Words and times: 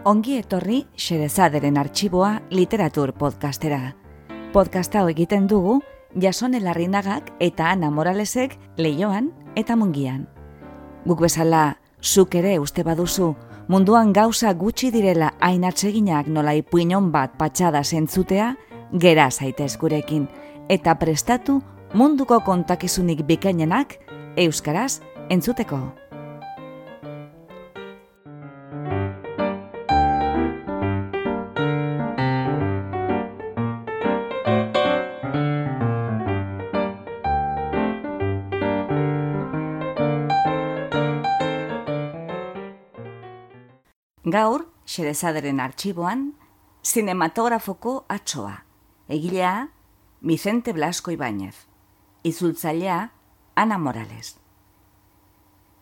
Ongi 0.00 0.38
etorri 0.40 0.86
Xerezaderen 0.96 1.76
arxiboa 1.76 2.38
literatur 2.48 3.10
podcastera. 3.12 3.90
Podcasta 4.54 5.02
egiten 5.10 5.44
dugu 5.46 5.74
Jasone 6.16 6.62
Larrinagak 6.64 7.28
eta 7.38 7.66
Ana 7.68 7.90
Moralesek 7.92 8.56
leioan 8.78 9.28
eta 9.60 9.76
mungian. 9.76 10.24
Guk 11.04 11.20
bezala, 11.20 11.76
zuk 12.00 12.34
ere 12.34 12.56
uste 12.58 12.80
baduzu, 12.82 13.34
munduan 13.68 14.14
gauza 14.16 14.54
gutxi 14.54 14.88
direla 14.90 15.34
ainatseginak 15.38 16.32
nola 16.32 16.56
ipuinon 16.56 17.12
bat 17.12 17.36
patxada 17.36 17.84
zentzutea, 17.84 18.54
gera 18.96 19.30
zaitez 19.30 19.76
gurekin, 19.76 20.30
eta 20.70 20.96
prestatu 20.96 21.60
munduko 21.92 22.40
kontakizunik 22.40 23.26
bikainenak 23.28 23.98
euskaraz 24.36 25.02
entzuteko. 25.28 25.90
Gaur, 44.30 44.68
xerezaderen 44.86 45.60
arxiboan, 45.60 46.34
sinematografoko 46.82 48.04
atsoa. 48.08 48.64
Egilea, 49.08 49.70
Vicente 50.20 50.72
Blasco 50.72 51.10
Ibáñez. 51.10 51.66
Izultzailea, 52.22 53.12
Ana 53.54 53.78
Morales. 53.78 54.36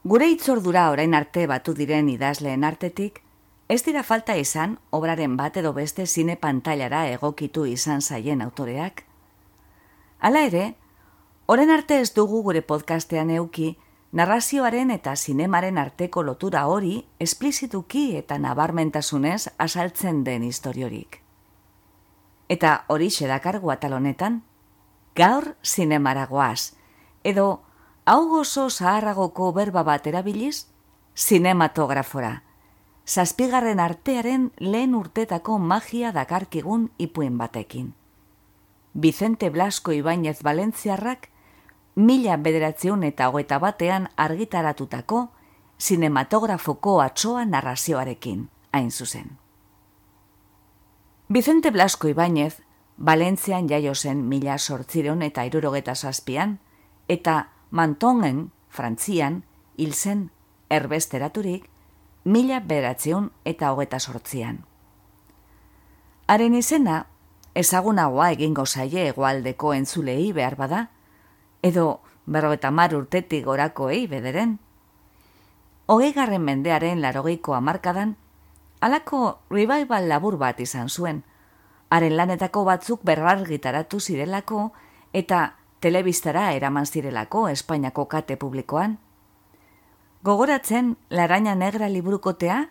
Gure 0.05 0.29
itzordura 0.31 0.91
orain 0.91 1.15
arte 1.15 1.47
batu 1.47 1.75
diren 1.75 2.09
idazleen 2.09 2.65
artetik, 2.65 3.23
ez 3.69 3.83
dira 3.85 4.03
falta 4.03 4.37
izan 4.41 4.79
obraren 4.91 5.37
bat 5.37 5.57
edo 5.61 5.75
beste 5.77 6.07
zine 6.07 6.37
pantailara 6.37 7.03
egokitu 7.11 7.67
izan 7.67 8.01
zaien 8.01 8.41
autoreak. 8.41 9.05
Hala 10.21 10.47
ere, 10.47 10.63
orain 11.47 11.71
arte 11.71 12.01
ez 12.01 12.15
dugu 12.15 12.41
gure 12.47 12.63
podcastean 12.63 13.31
euki, 13.31 13.77
narrazioaren 14.13 14.91
eta 14.91 15.15
zinemaren 15.17 15.79
arteko 15.79 16.23
lotura 16.23 16.67
hori 16.67 17.05
esplizituki 17.21 18.17
eta 18.17 18.39
nabarmentasunez 18.39 19.49
asaltzen 19.59 20.25
den 20.25 20.43
historiorik. 20.43 21.23
Eta 22.49 22.85
hori 22.89 23.11
sedakargu 23.11 23.71
atalonetan, 23.71 24.43
gaur 25.15 25.55
zinemaragoaz, 25.65 26.73
edo 27.25 27.63
hau 28.07 28.29
gozo 28.29 28.71
zaharragoko 28.71 29.53
berba 29.53 29.83
bat 29.83 30.07
erabiliz, 30.07 30.67
zinematografora. 31.17 32.43
Zazpigarren 33.09 33.81
artearen 33.81 34.51
lehen 34.59 34.95
urtetako 34.95 35.59
magia 35.59 36.13
dakarkigun 36.13 36.91
ipuen 36.99 37.39
batekin. 37.39 37.95
Vicente 38.95 39.51
Blasco 39.51 39.93
Ibáñez 39.93 40.43
Valentziarrak 40.43 41.29
mila 41.99 42.37
bederatzeun 42.37 43.03
eta 43.03 43.27
hogeita 43.29 43.59
batean 43.59 44.07
argitaratutako 44.17 45.29
sinematografoko 45.79 47.01
atsoa 47.03 47.45
narrazioarekin, 47.45 48.49
hain 48.73 48.91
zuzen. 48.91 49.39
Vicente 51.29 51.71
Blasco 51.71 52.09
Ibáñez, 52.09 52.63
Valentzian 52.99 53.69
jaio 53.69 53.95
zen 53.95 54.29
mila 54.29 54.59
sortzireun 54.59 55.23
eta 55.23 55.45
irurogeta 55.45 55.95
zazpian, 55.95 56.59
eta 57.09 57.51
Mantongen, 57.71 58.53
Frantzian, 58.69 59.45
hil 59.77 59.95
zen 59.95 60.31
erbesteraturik, 60.71 61.69
mila 62.25 62.61
beratzeun 62.61 63.33
eta 63.45 63.73
hogeta 63.73 63.99
sortzian. 63.99 64.65
Haren 66.29 66.55
izena, 66.55 67.07
ezagunagoa 67.55 68.31
egingo 68.37 68.67
zaie 68.67 69.09
egualdeko 69.09 69.75
entzulei 69.75 70.33
behar 70.33 70.57
bada, 70.57 70.89
edo 71.63 72.01
berrogeta 72.27 72.71
mar 72.71 72.95
urtetik 72.95 73.45
gorakoei 73.45 74.07
bederen. 74.07 74.59
Hogei 75.87 76.13
garren 76.13 76.45
mendearen 76.45 77.01
larogeiko 77.01 77.55
amarkadan, 77.55 78.17
alako 78.81 79.39
revival 79.51 80.09
labur 80.09 80.37
bat 80.37 80.61
izan 80.61 80.89
zuen, 80.89 81.23
haren 81.91 82.17
lanetako 82.17 82.65
batzuk 82.69 83.05
berrargitaratu 83.05 84.01
zirelako 84.01 84.73
eta 85.13 85.55
telebistara 85.81 86.53
eraman 86.53 86.87
zirelako 86.87 87.49
Espainiako 87.49 88.07
kate 88.09 88.37
publikoan. 88.37 88.99
Gogoratzen 90.23 90.97
Laraina 91.11 91.55
Negra 91.55 91.89
liburukotea, 91.89 92.69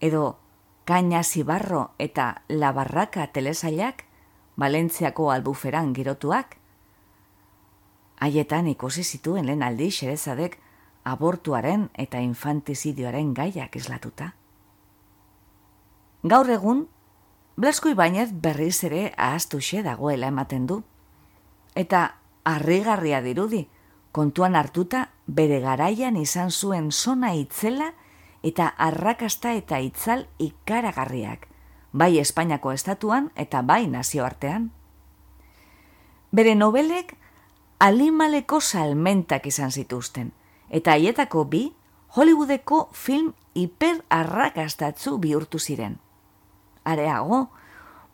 edo 0.00 0.38
Kaina 0.84 1.22
Zibarro 1.22 1.90
eta 1.98 2.42
Labarraka 2.48 3.26
telesailak, 3.32 4.04
Valentziako 4.56 5.30
albuferan 5.32 5.94
girotuak, 5.94 6.58
Haietan 8.22 8.68
ikusi 8.70 9.02
zituen 9.02 9.48
lehen 9.48 9.64
aldi 9.66 9.90
xerezadek 9.90 10.60
abortuaren 11.04 11.88
eta 11.98 12.20
infantizidioaren 12.22 13.32
gaiak 13.34 13.76
eslatuta. 13.76 14.28
Gaur 16.22 16.50
egun, 16.54 16.84
Blasko 17.58 17.90
Ibainez 17.90 18.30
berriz 18.32 18.84
ere 18.84 19.12
ahaztu 19.16 19.58
dagoela 19.84 20.28
ematen 20.28 20.66
du. 20.66 20.82
Eta 21.74 22.14
harrigarria 22.44 23.20
dirudi, 23.20 23.68
kontuan 24.12 24.56
hartuta 24.56 25.08
bere 25.26 25.60
garaian 25.60 26.16
izan 26.16 26.50
zuen 26.50 26.92
sona 26.92 27.34
itzela 27.34 27.92
eta 28.42 28.68
arrakasta 28.78 29.52
eta 29.52 29.78
itzal 29.80 30.26
ikaragarriak, 30.38 31.48
bai 31.92 32.18
Espainiako 32.18 32.72
estatuan 32.72 33.30
eta 33.36 33.62
bai 33.62 33.86
nazioartean. 33.86 34.70
Bere 36.32 36.54
nobelek 36.54 37.16
alimaleko 37.82 38.60
salmentak 38.60 39.46
izan 39.50 39.72
zituzten, 39.74 40.30
eta 40.70 40.92
haietako 40.94 41.44
bi 41.50 41.62
Hollywoodeko 42.14 42.84
film 42.94 43.32
hiper 43.58 44.04
arrakastatzu 44.08 45.16
bihurtu 45.18 45.58
ziren. 45.58 45.98
Areago, 46.84 47.48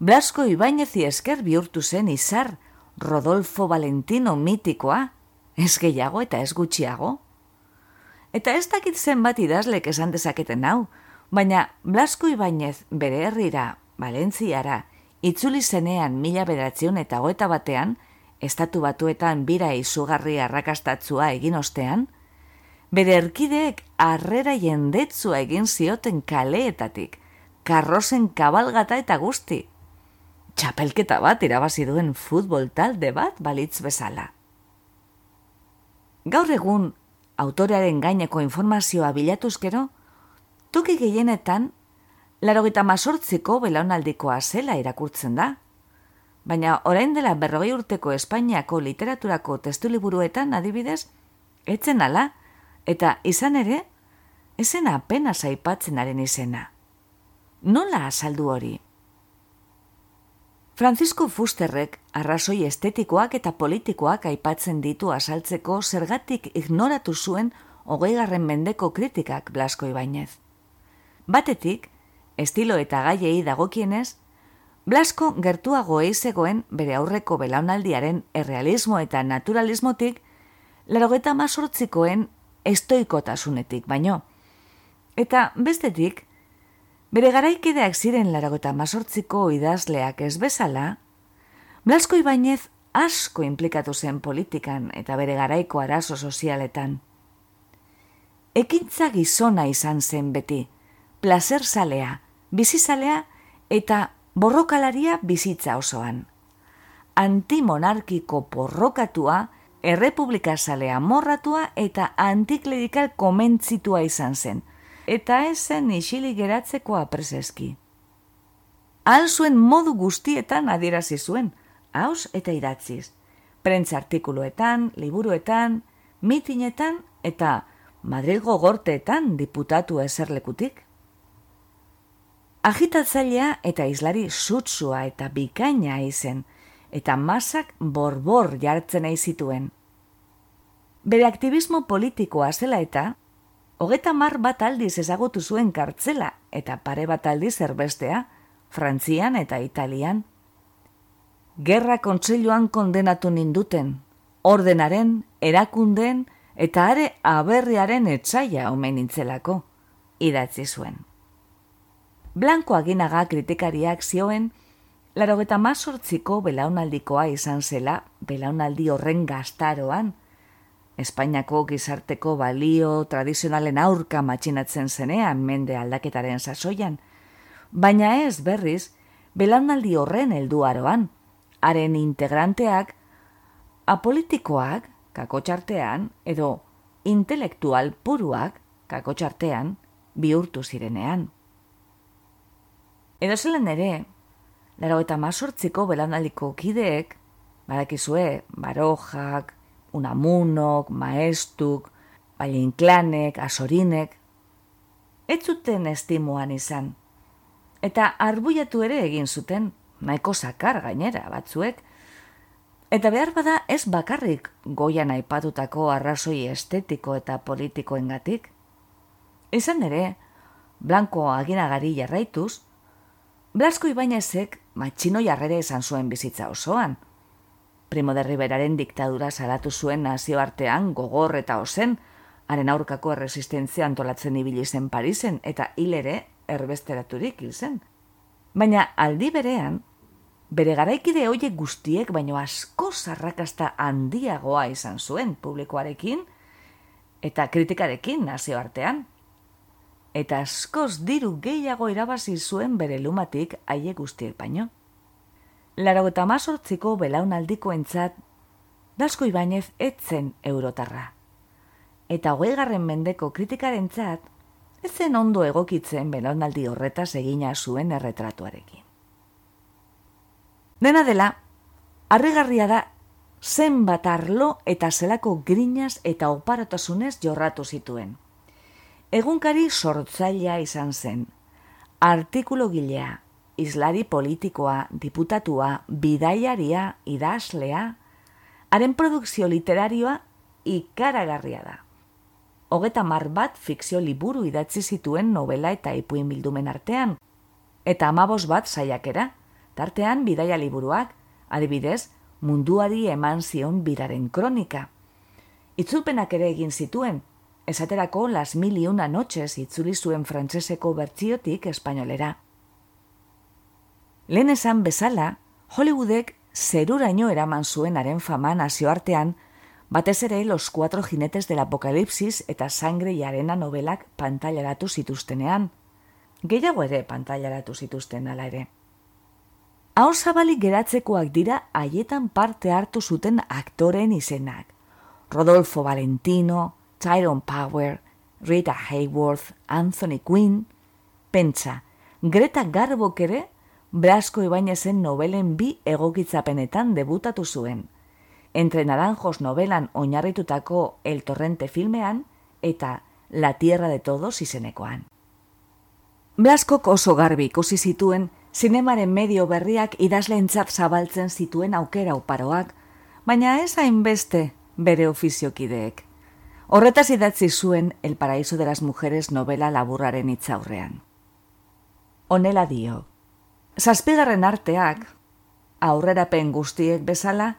Blasco 0.01 0.47
Ibañezi 0.49 1.05
esker 1.05 1.43
bihurtu 1.45 1.83
zen 1.83 2.09
izar 2.09 2.57
Rodolfo 2.97 3.69
Valentino 3.69 4.37
mitikoa, 4.37 5.13
ez 5.57 5.77
gehiago 5.79 6.25
eta 6.25 6.41
ez 6.41 6.55
gutxiago. 6.55 7.19
Eta 8.33 8.57
ez 8.57 8.71
dakit 8.73 8.97
zenbat 8.97 9.39
idazlek 9.39 9.87
esan 9.93 10.17
dezaketen 10.17 10.65
hau, 10.65 10.87
baina 11.31 11.69
Blasco 11.83 12.29
Ibañez 12.29 12.87
bere 12.91 13.27
herrira, 13.27 13.77
Valentziara, 13.99 14.87
itzuli 15.21 15.61
zenean 15.61 16.23
mila 16.23 16.49
bedatzion 16.49 16.97
eta 16.97 17.19
goeta 17.21 17.49
batean, 17.53 17.99
estatu 18.41 18.81
batuetan 18.81 19.45
bira 19.47 19.73
izugarri 19.75 20.39
arrakastatzua 20.41 21.33
egin 21.37 21.57
ostean, 21.59 22.07
bere 22.91 23.17
erkideek 23.19 23.83
arrera 23.99 24.55
jendetzua 24.57 25.41
egin 25.45 25.67
zioten 25.67 26.23
kaleetatik, 26.23 27.19
karrozen 27.65 28.29
kabalgata 28.29 28.97
eta 28.97 29.19
guzti. 29.19 29.67
Txapelketa 30.59 31.21
bat 31.23 31.43
irabazi 31.43 31.85
duen 31.87 32.15
futbol 32.15 32.71
talde 32.75 33.13
bat 33.13 33.37
balitz 33.43 33.83
bezala. 33.83 34.33
Gaur 36.29 36.51
egun, 36.51 36.93
autorearen 37.39 38.01
gaineko 38.01 38.41
informazioa 38.43 39.13
bilatuzkero, 39.13 39.89
toki 40.73 40.99
gehienetan, 40.99 41.71
laro 42.43 42.65
gita 42.67 42.83
masortziko 42.83 43.61
belaunaldikoa 43.63 44.41
zela 44.41 44.77
irakurtzen 44.81 45.39
da, 45.39 45.55
baina 46.49 46.81
orain 46.89 47.13
dela 47.13 47.35
berrogei 47.37 47.75
urteko 47.77 48.13
Espainiako 48.17 48.81
literaturako 48.81 49.59
testu 49.67 49.91
liburuetan 49.93 50.55
adibidez, 50.57 51.03
etzen 51.67 52.01
ala, 52.01 52.31
eta 52.87 53.19
izan 53.23 53.57
ere, 53.61 53.83
ezen 54.57 54.89
apena 54.89 55.35
zaipatzen 55.35 55.99
haren 55.99 56.21
izena. 56.25 56.71
Nola 57.63 58.07
azaldu 58.07 58.49
hori? 58.49 58.79
Francisco 60.79 61.27
Fusterrek 61.29 61.99
arrazoi 62.15 62.63
estetikoak 62.65 63.35
eta 63.35 63.53
politikoak 63.61 64.29
aipatzen 64.31 64.81
ditu 64.81 65.11
azaltzeko 65.11 65.81
zergatik 65.83 66.53
ignoratu 66.55 67.15
zuen 67.15 67.51
hogeigarren 67.85 68.45
mendeko 68.47 68.93
kritikak 68.95 69.51
Blasko 69.53 69.89
Ibainez. 69.91 70.39
Batetik, 71.27 71.91
estilo 72.39 72.79
eta 72.79 73.03
gaiei 73.03 73.43
dagokienez, 73.43 74.15
Blasko 74.89 75.35
gertuago 75.45 75.99
eizegoen 76.01 76.63
bere 76.73 76.95
aurreko 76.97 77.37
belaunaldiaren 77.37 78.23
errealismo 78.33 78.97
eta 79.05 79.21
naturalismotik, 79.23 80.23
larogeta 80.89 81.35
mazortzikoen 81.37 82.23
estoikotasunetik 82.65 83.85
baino. 83.87 84.23
Eta 85.21 85.51
bestetik, 85.57 86.25
bere 87.13 87.35
garaikideak 87.37 88.01
ziren 88.01 88.33
larogeta 88.33 88.73
mazortziko 88.73 89.51
idazleak 89.53 90.25
ez 90.25 90.39
bezala, 90.41 90.89
Blasko 91.85 92.17
Ibainez 92.17 92.71
asko 92.97 93.45
implikatu 93.45 93.93
zen 93.93 94.23
politikan 94.25 94.91
eta 94.97 95.17
bere 95.21 95.37
garaiko 95.37 95.85
arazo 95.85 96.17
sozialetan. 96.17 97.01
Ekintza 98.57 99.13
gizona 99.13 99.69
izan 99.69 100.01
zen 100.01 100.33
beti, 100.33 100.67
placer 101.21 101.65
salea, 101.65 102.23
bizizalea 102.51 103.27
eta 103.69 104.07
borrokalaria 104.35 105.19
bizitza 105.23 105.77
osoan. 105.77 106.27
Antimonarkiko 107.17 108.43
porrokatua, 108.51 109.49
errepublikazalea 109.83 111.01
morratua 111.01 111.69
eta 111.77 112.13
antiklerikal 112.17 113.11
komentzitua 113.17 114.01
izan 114.01 114.35
zen, 114.35 114.63
eta 115.07 115.43
zen 115.55 115.91
isilik 115.91 116.37
geratzeko 116.37 116.97
apreseski. 116.97 117.77
Al 119.05 119.29
zuen 119.29 119.57
modu 119.57 119.95
guztietan 119.95 120.69
adierazi 120.69 121.19
zuen, 121.19 121.53
haus 121.93 122.29
eta 122.35 122.53
idatziz, 122.53 123.13
prentza 123.63 123.97
artikuluetan, 123.97 124.93
liburuetan, 124.97 125.83
mitinetan 126.21 127.03
eta 127.23 127.65
Madrilgo 128.03 128.59
gorteetan 128.59 129.37
diputatu 129.37 129.99
eserlekutik. 130.01 130.85
Agitatzailea 132.63 133.61
eta 133.63 133.85
islari 133.87 134.27
sutsua 134.31 135.05
eta 135.07 135.29
bikaina 135.31 136.01
izen, 136.03 136.43
eta 136.91 137.17
masak 137.17 137.75
borbor 137.79 138.57
jartzen 138.59 139.07
nahi 139.07 139.17
zituen. 139.17 139.71
Bere 141.05 141.25
aktivismo 141.27 141.85
politikoa 141.87 142.51
zela 142.53 142.81
eta, 142.83 143.15
hogeta 143.79 144.13
mar 144.13 144.39
bat 144.43 144.63
aldiz 144.63 144.99
ezagutu 144.99 145.41
zuen 145.41 145.71
kartzela 145.73 146.33
eta 146.51 146.81
pare 146.83 147.07
bat 147.07 147.27
aldiz 147.27 147.61
erbestea, 147.61 148.27
Frantzian 148.69 149.37
eta 149.37 149.63
Italian. 149.65 150.25
Gerra 151.65 151.99
kontseiluan 152.05 152.69
kondenatu 152.69 153.31
ninduten, 153.31 154.01
ordenaren, 154.43 155.23
erakunden 155.41 156.27
eta 156.57 156.91
are 156.93 157.13
aberriaren 157.23 158.07
etzaia 158.13 158.71
omen 158.73 158.99
nintzelako, 158.99 159.63
idatzi 160.19 160.67
zuen. 160.67 161.08
Blanko 162.39 162.77
aginaga 162.77 163.25
kritikariak 163.27 164.05
zioen, 164.05 164.45
larogeta 165.19 165.57
mazortziko 165.59 166.37
belaunaldikoa 166.47 167.25
izan 167.33 167.63
zela, 167.67 167.95
belaunaldi 168.21 168.85
horren 168.95 169.25
gaztaroan, 169.27 170.13
Espainiako 171.03 171.65
gizarteko 171.67 172.37
balio 172.39 172.91
tradizionalen 173.11 173.79
aurka 173.79 174.23
matxinatzen 174.23 174.89
zenean 174.89 175.43
mende 175.49 175.75
aldaketaren 175.79 176.39
sasoian, 176.39 177.01
baina 177.73 178.11
ez 178.27 178.37
berriz, 178.49 178.93
belaunaldi 179.35 179.97
horren 179.99 180.35
helduaroan, 180.37 181.09
haren 181.61 181.97
integranteak, 181.99 182.93
apolitikoak, 183.87 184.87
kakotxartean, 185.19 186.11
edo 186.25 186.53
intelektual 187.03 187.93
puruak, 188.05 188.61
kakotxartean, 188.87 189.75
bihurtu 190.15 190.63
zirenean. 190.63 191.29
Edo 193.19 193.35
zelen 193.37 193.67
ere, 193.67 194.05
laro 194.79 195.01
eta 195.03 195.17
mazortziko 195.19 195.89
belaunaldiko 195.91 196.53
kideek, 196.55 197.17
badakizue, 197.67 198.45
barojak, 198.55 199.51
unamunok, 199.99 200.93
maestuk, 200.95 201.89
balienklanek, 202.39 203.41
asorinek, 203.43 204.15
ez 205.27 205.41
zuten 205.43 205.89
estimuan 205.91 206.53
izan. 206.55 206.93
Eta 207.83 208.07
arbuiatu 208.23 208.85
ere 208.87 209.01
egin 209.09 209.27
zuten, 209.27 209.73
nahiko 210.01 210.35
zakar 210.35 210.79
gainera 210.87 211.25
batzuek, 211.35 211.83
eta 212.95 213.11
behar 213.11 213.35
bada 213.35 213.57
ez 213.67 213.83
bakarrik 213.91 214.53
goian 214.79 215.11
aipatutako 215.11 215.91
arrazoi 215.91 216.47
estetiko 216.55 217.19
eta 217.19 217.43
politikoengatik. 217.43 218.49
Izan 219.51 219.83
ere, 219.91 220.15
blanko 220.79 221.27
aginagari 221.35 221.97
jarraituz, 221.99 222.68
Blasko 223.57 223.89
Ibainezek 223.89 224.59
matxino 224.77 225.23
jarrere 225.25 225.57
esan 225.63 225.83
zuen 225.83 226.11
bizitza 226.13 226.51
osoan. 226.53 226.99
Primo 227.89 228.13
de 228.13 228.23
Riberaren 228.23 228.77
diktadura 228.77 229.31
salatu 229.31 229.71
zuen 229.71 230.03
nazioartean 230.05 230.93
gogor 230.93 231.35
eta 231.37 231.57
ozen, 231.59 231.97
haren 232.47 232.69
aurkako 232.69 233.15
erresistentzia 233.15 233.87
antolatzen 233.87 234.37
ibili 234.37 234.67
zen 234.67 234.91
Parisen 234.93 235.41
eta 235.43 235.71
hilere 235.77 236.27
erbesteraturik 236.47 237.41
hil 237.41 237.55
zen. 237.55 237.81
Baina 238.53 238.91
aldi 238.97 239.31
berean, 239.33 239.81
bere 240.51 240.75
garaikide 240.77 241.27
hoiek 241.29 241.57
guztiek 241.57 242.13
baino 242.13 242.37
asko 242.37 242.93
zarrakasta 242.93 243.73
handiagoa 243.79 244.67
izan 244.67 244.99
zuen 244.99 245.37
publikoarekin 245.37 246.27
eta 247.23 247.49
kritikarekin 247.49 248.27
nazioartean. 248.29 249.07
Eta 250.15 250.41
askoz 250.41 251.05
diru 251.05 251.39
gehiago 251.41 251.89
irabazi 251.89 252.37
zuen 252.37 252.79
bere 252.79 252.99
lumatik 252.99 253.55
haie 253.67 253.95
guztiek 253.95 254.37
baino. 254.39 254.69
Laro 255.77 256.07
eta 256.09 256.25
mazortziko 256.27 256.97
belaunaldiko 256.97 257.73
entzat, 257.73 258.17
Dasko 258.99 259.29
Ibanez 259.31 259.71
etzen 259.79 260.33
eurotarra. 260.43 261.13
Eta 262.09 262.33
hogei 262.35 262.57
garren 262.59 262.83
mendeko 262.83 263.31
kritikaren 263.31 263.87
txat, 263.95 264.25
etzen 264.83 265.15
ondo 265.15 265.45
egokitzen 265.47 266.11
belaunaldi 266.11 266.67
horretaz 266.67 267.15
egina 267.21 267.55
zuen 267.55 267.93
erretratuarekin. 267.93 268.83
Dena 270.81 271.05
dela, 271.07 271.29
harrigarria 272.09 272.67
da 272.67 272.81
zenbat 273.43 274.07
arlo 274.07 274.59
eta 274.67 274.91
zelako 274.91 275.43
grinaz 275.47 276.01
eta 276.03 276.31
oparatasunez 276.31 277.19
jorratu 277.23 277.65
zituen. 277.65 278.17
Egunkari 279.09 279.71
sortzailea 279.71 280.59
izan 280.61 280.91
zen, 280.93 281.23
artikulo 282.05 282.67
gilea, 282.69 283.23
islari 283.57 284.03
politikoa, 284.05 284.83
diputatua, 284.93 285.69
bidaiaria, 285.89 286.83
idazlea, 287.09 287.95
haren 288.69 288.93
produkzio 288.99 289.49
literarioa 289.49 290.13
ikaragarria 290.69 291.63
da. 291.65 291.79
Hogeta 292.69 293.01
mar 293.03 293.31
bat 293.33 293.57
fikzio 293.57 294.03
liburu 294.05 294.45
idatzi 294.45 294.83
zituen 294.83 295.33
novela 295.33 295.73
eta 295.73 295.97
ipuin 295.97 296.29
bildumen 296.29 296.69
artean, 296.69 297.17
eta 297.89 298.13
amabos 298.13 298.45
bat 298.45 298.69
saiakera, 298.69 299.31
tartean 299.75 300.27
bidaia 300.29 300.61
liburuak, 300.61 301.17
adibidez, 301.49 302.11
munduari 302.43 303.07
eman 303.09 303.41
zion 303.41 303.81
biraren 303.89 304.29
kronika. 304.29 304.91
Itzulpenak 305.81 306.37
ere 306.37 306.53
egin 306.53 306.71
zituen, 306.71 307.23
esaterako 307.69 308.29
las 308.29 308.57
mil 308.57 308.79
y 308.79 308.87
una 308.87 309.09
noches 309.09 309.59
itzuli 309.59 309.95
zuen 309.95 310.25
frantseseko 310.25 310.95
bertziotik 310.95 311.67
espainolera. 311.67 312.39
Lehen 314.27 314.49
esan 314.51 314.83
bezala, 314.83 315.39
Hollywoodek 315.77 316.35
zeruraino 316.55 317.29
eraman 317.29 317.65
zuen 317.65 317.97
haren 317.97 318.21
fama 318.21 318.55
nazioartean, 318.55 319.37
batez 319.91 320.23
ere 320.23 320.45
Los 320.45 320.71
Cuatro 320.71 321.03
Jinetes 321.03 321.47
del 321.49 321.59
Apocalipsis 321.59 322.45
eta 322.49 322.71
Sangre 322.71 323.13
y 323.13 323.23
Arena 323.23 323.57
novelak 323.57 324.07
pantailaratu 324.17 324.89
zituztenean. 324.89 325.71
Gehiago 326.43 326.83
ere 326.83 327.03
pantailaratu 327.05 327.75
zituzten 327.75 328.29
ala 328.29 328.47
ere. 328.47 328.69
Hau 329.95 330.15
zabalik 330.15 330.61
geratzekoak 330.63 331.33
dira 331.33 331.69
haietan 331.75 332.29
parte 332.29 332.73
hartu 332.73 333.03
zuten 333.03 333.41
aktoren 333.49 334.13
izenak. 334.13 334.73
Rodolfo 335.31 335.83
Valentino, 335.83 336.78
Tyrone 336.99 337.43
Power, 337.45 338.01
Rita 338.41 338.75
Hayworth, 338.91 339.53
Anthony 339.67 340.21
Quinn, 340.21 340.67
pentsa, 341.31 341.85
Greta 342.23 342.65
Garbok 342.65 343.21
ere, 343.21 343.49
Brasko 343.91 344.43
Ibainezen 344.43 345.03
novelen 345.03 345.57
bi 345.57 345.79
egokitzapenetan 345.85 346.95
debutatu 346.95 347.45
zuen. 347.45 347.89
Entre 348.55 348.85
naranjos 348.85 349.41
novelan 349.41 349.91
oinarritutako 349.93 350.99
El 351.05 351.23
Torrente 351.25 351.69
filmean 351.69 352.25
eta 352.63 353.03
La 353.31 353.55
Tierra 353.55 353.89
de 353.89 353.99
Todos 353.99 354.43
izenekoan. 354.43 355.07
Blaskok 356.37 356.87
oso 356.89 357.15
garbi 357.15 357.49
ikusi 357.49 357.79
zituen 357.79 358.31
zinemaren 358.55 359.13
medio 359.13 359.47
berriak 359.47 359.95
idazleentzat 359.99 360.71
zabaltzen 360.71 361.31
zituen 361.31 361.75
aukera 361.75 362.15
uparoak, 362.15 362.75
baina 363.27 363.59
ez 363.63 363.77
hainbeste 363.79 364.53
bere 364.77 365.09
ofiziokideek. 365.09 366.08
Horretaz 366.71 367.09
idatzi 367.09 367.49
zuen 367.49 367.95
El 368.03 368.17
paraíso 368.17 368.59
de 368.59 368.67
las 368.67 368.83
mujeres 368.83 369.31
novela 369.33 369.71
laburraren 369.71 370.29
itzaurrean. 370.29 371.01
Honela 372.29 372.67
dio. 372.67 373.07
Zazpigarren 373.81 374.45
arteak, 374.45 375.07
aurrerapen 375.81 376.53
guztiek 376.53 377.07
bezala, 377.09 377.55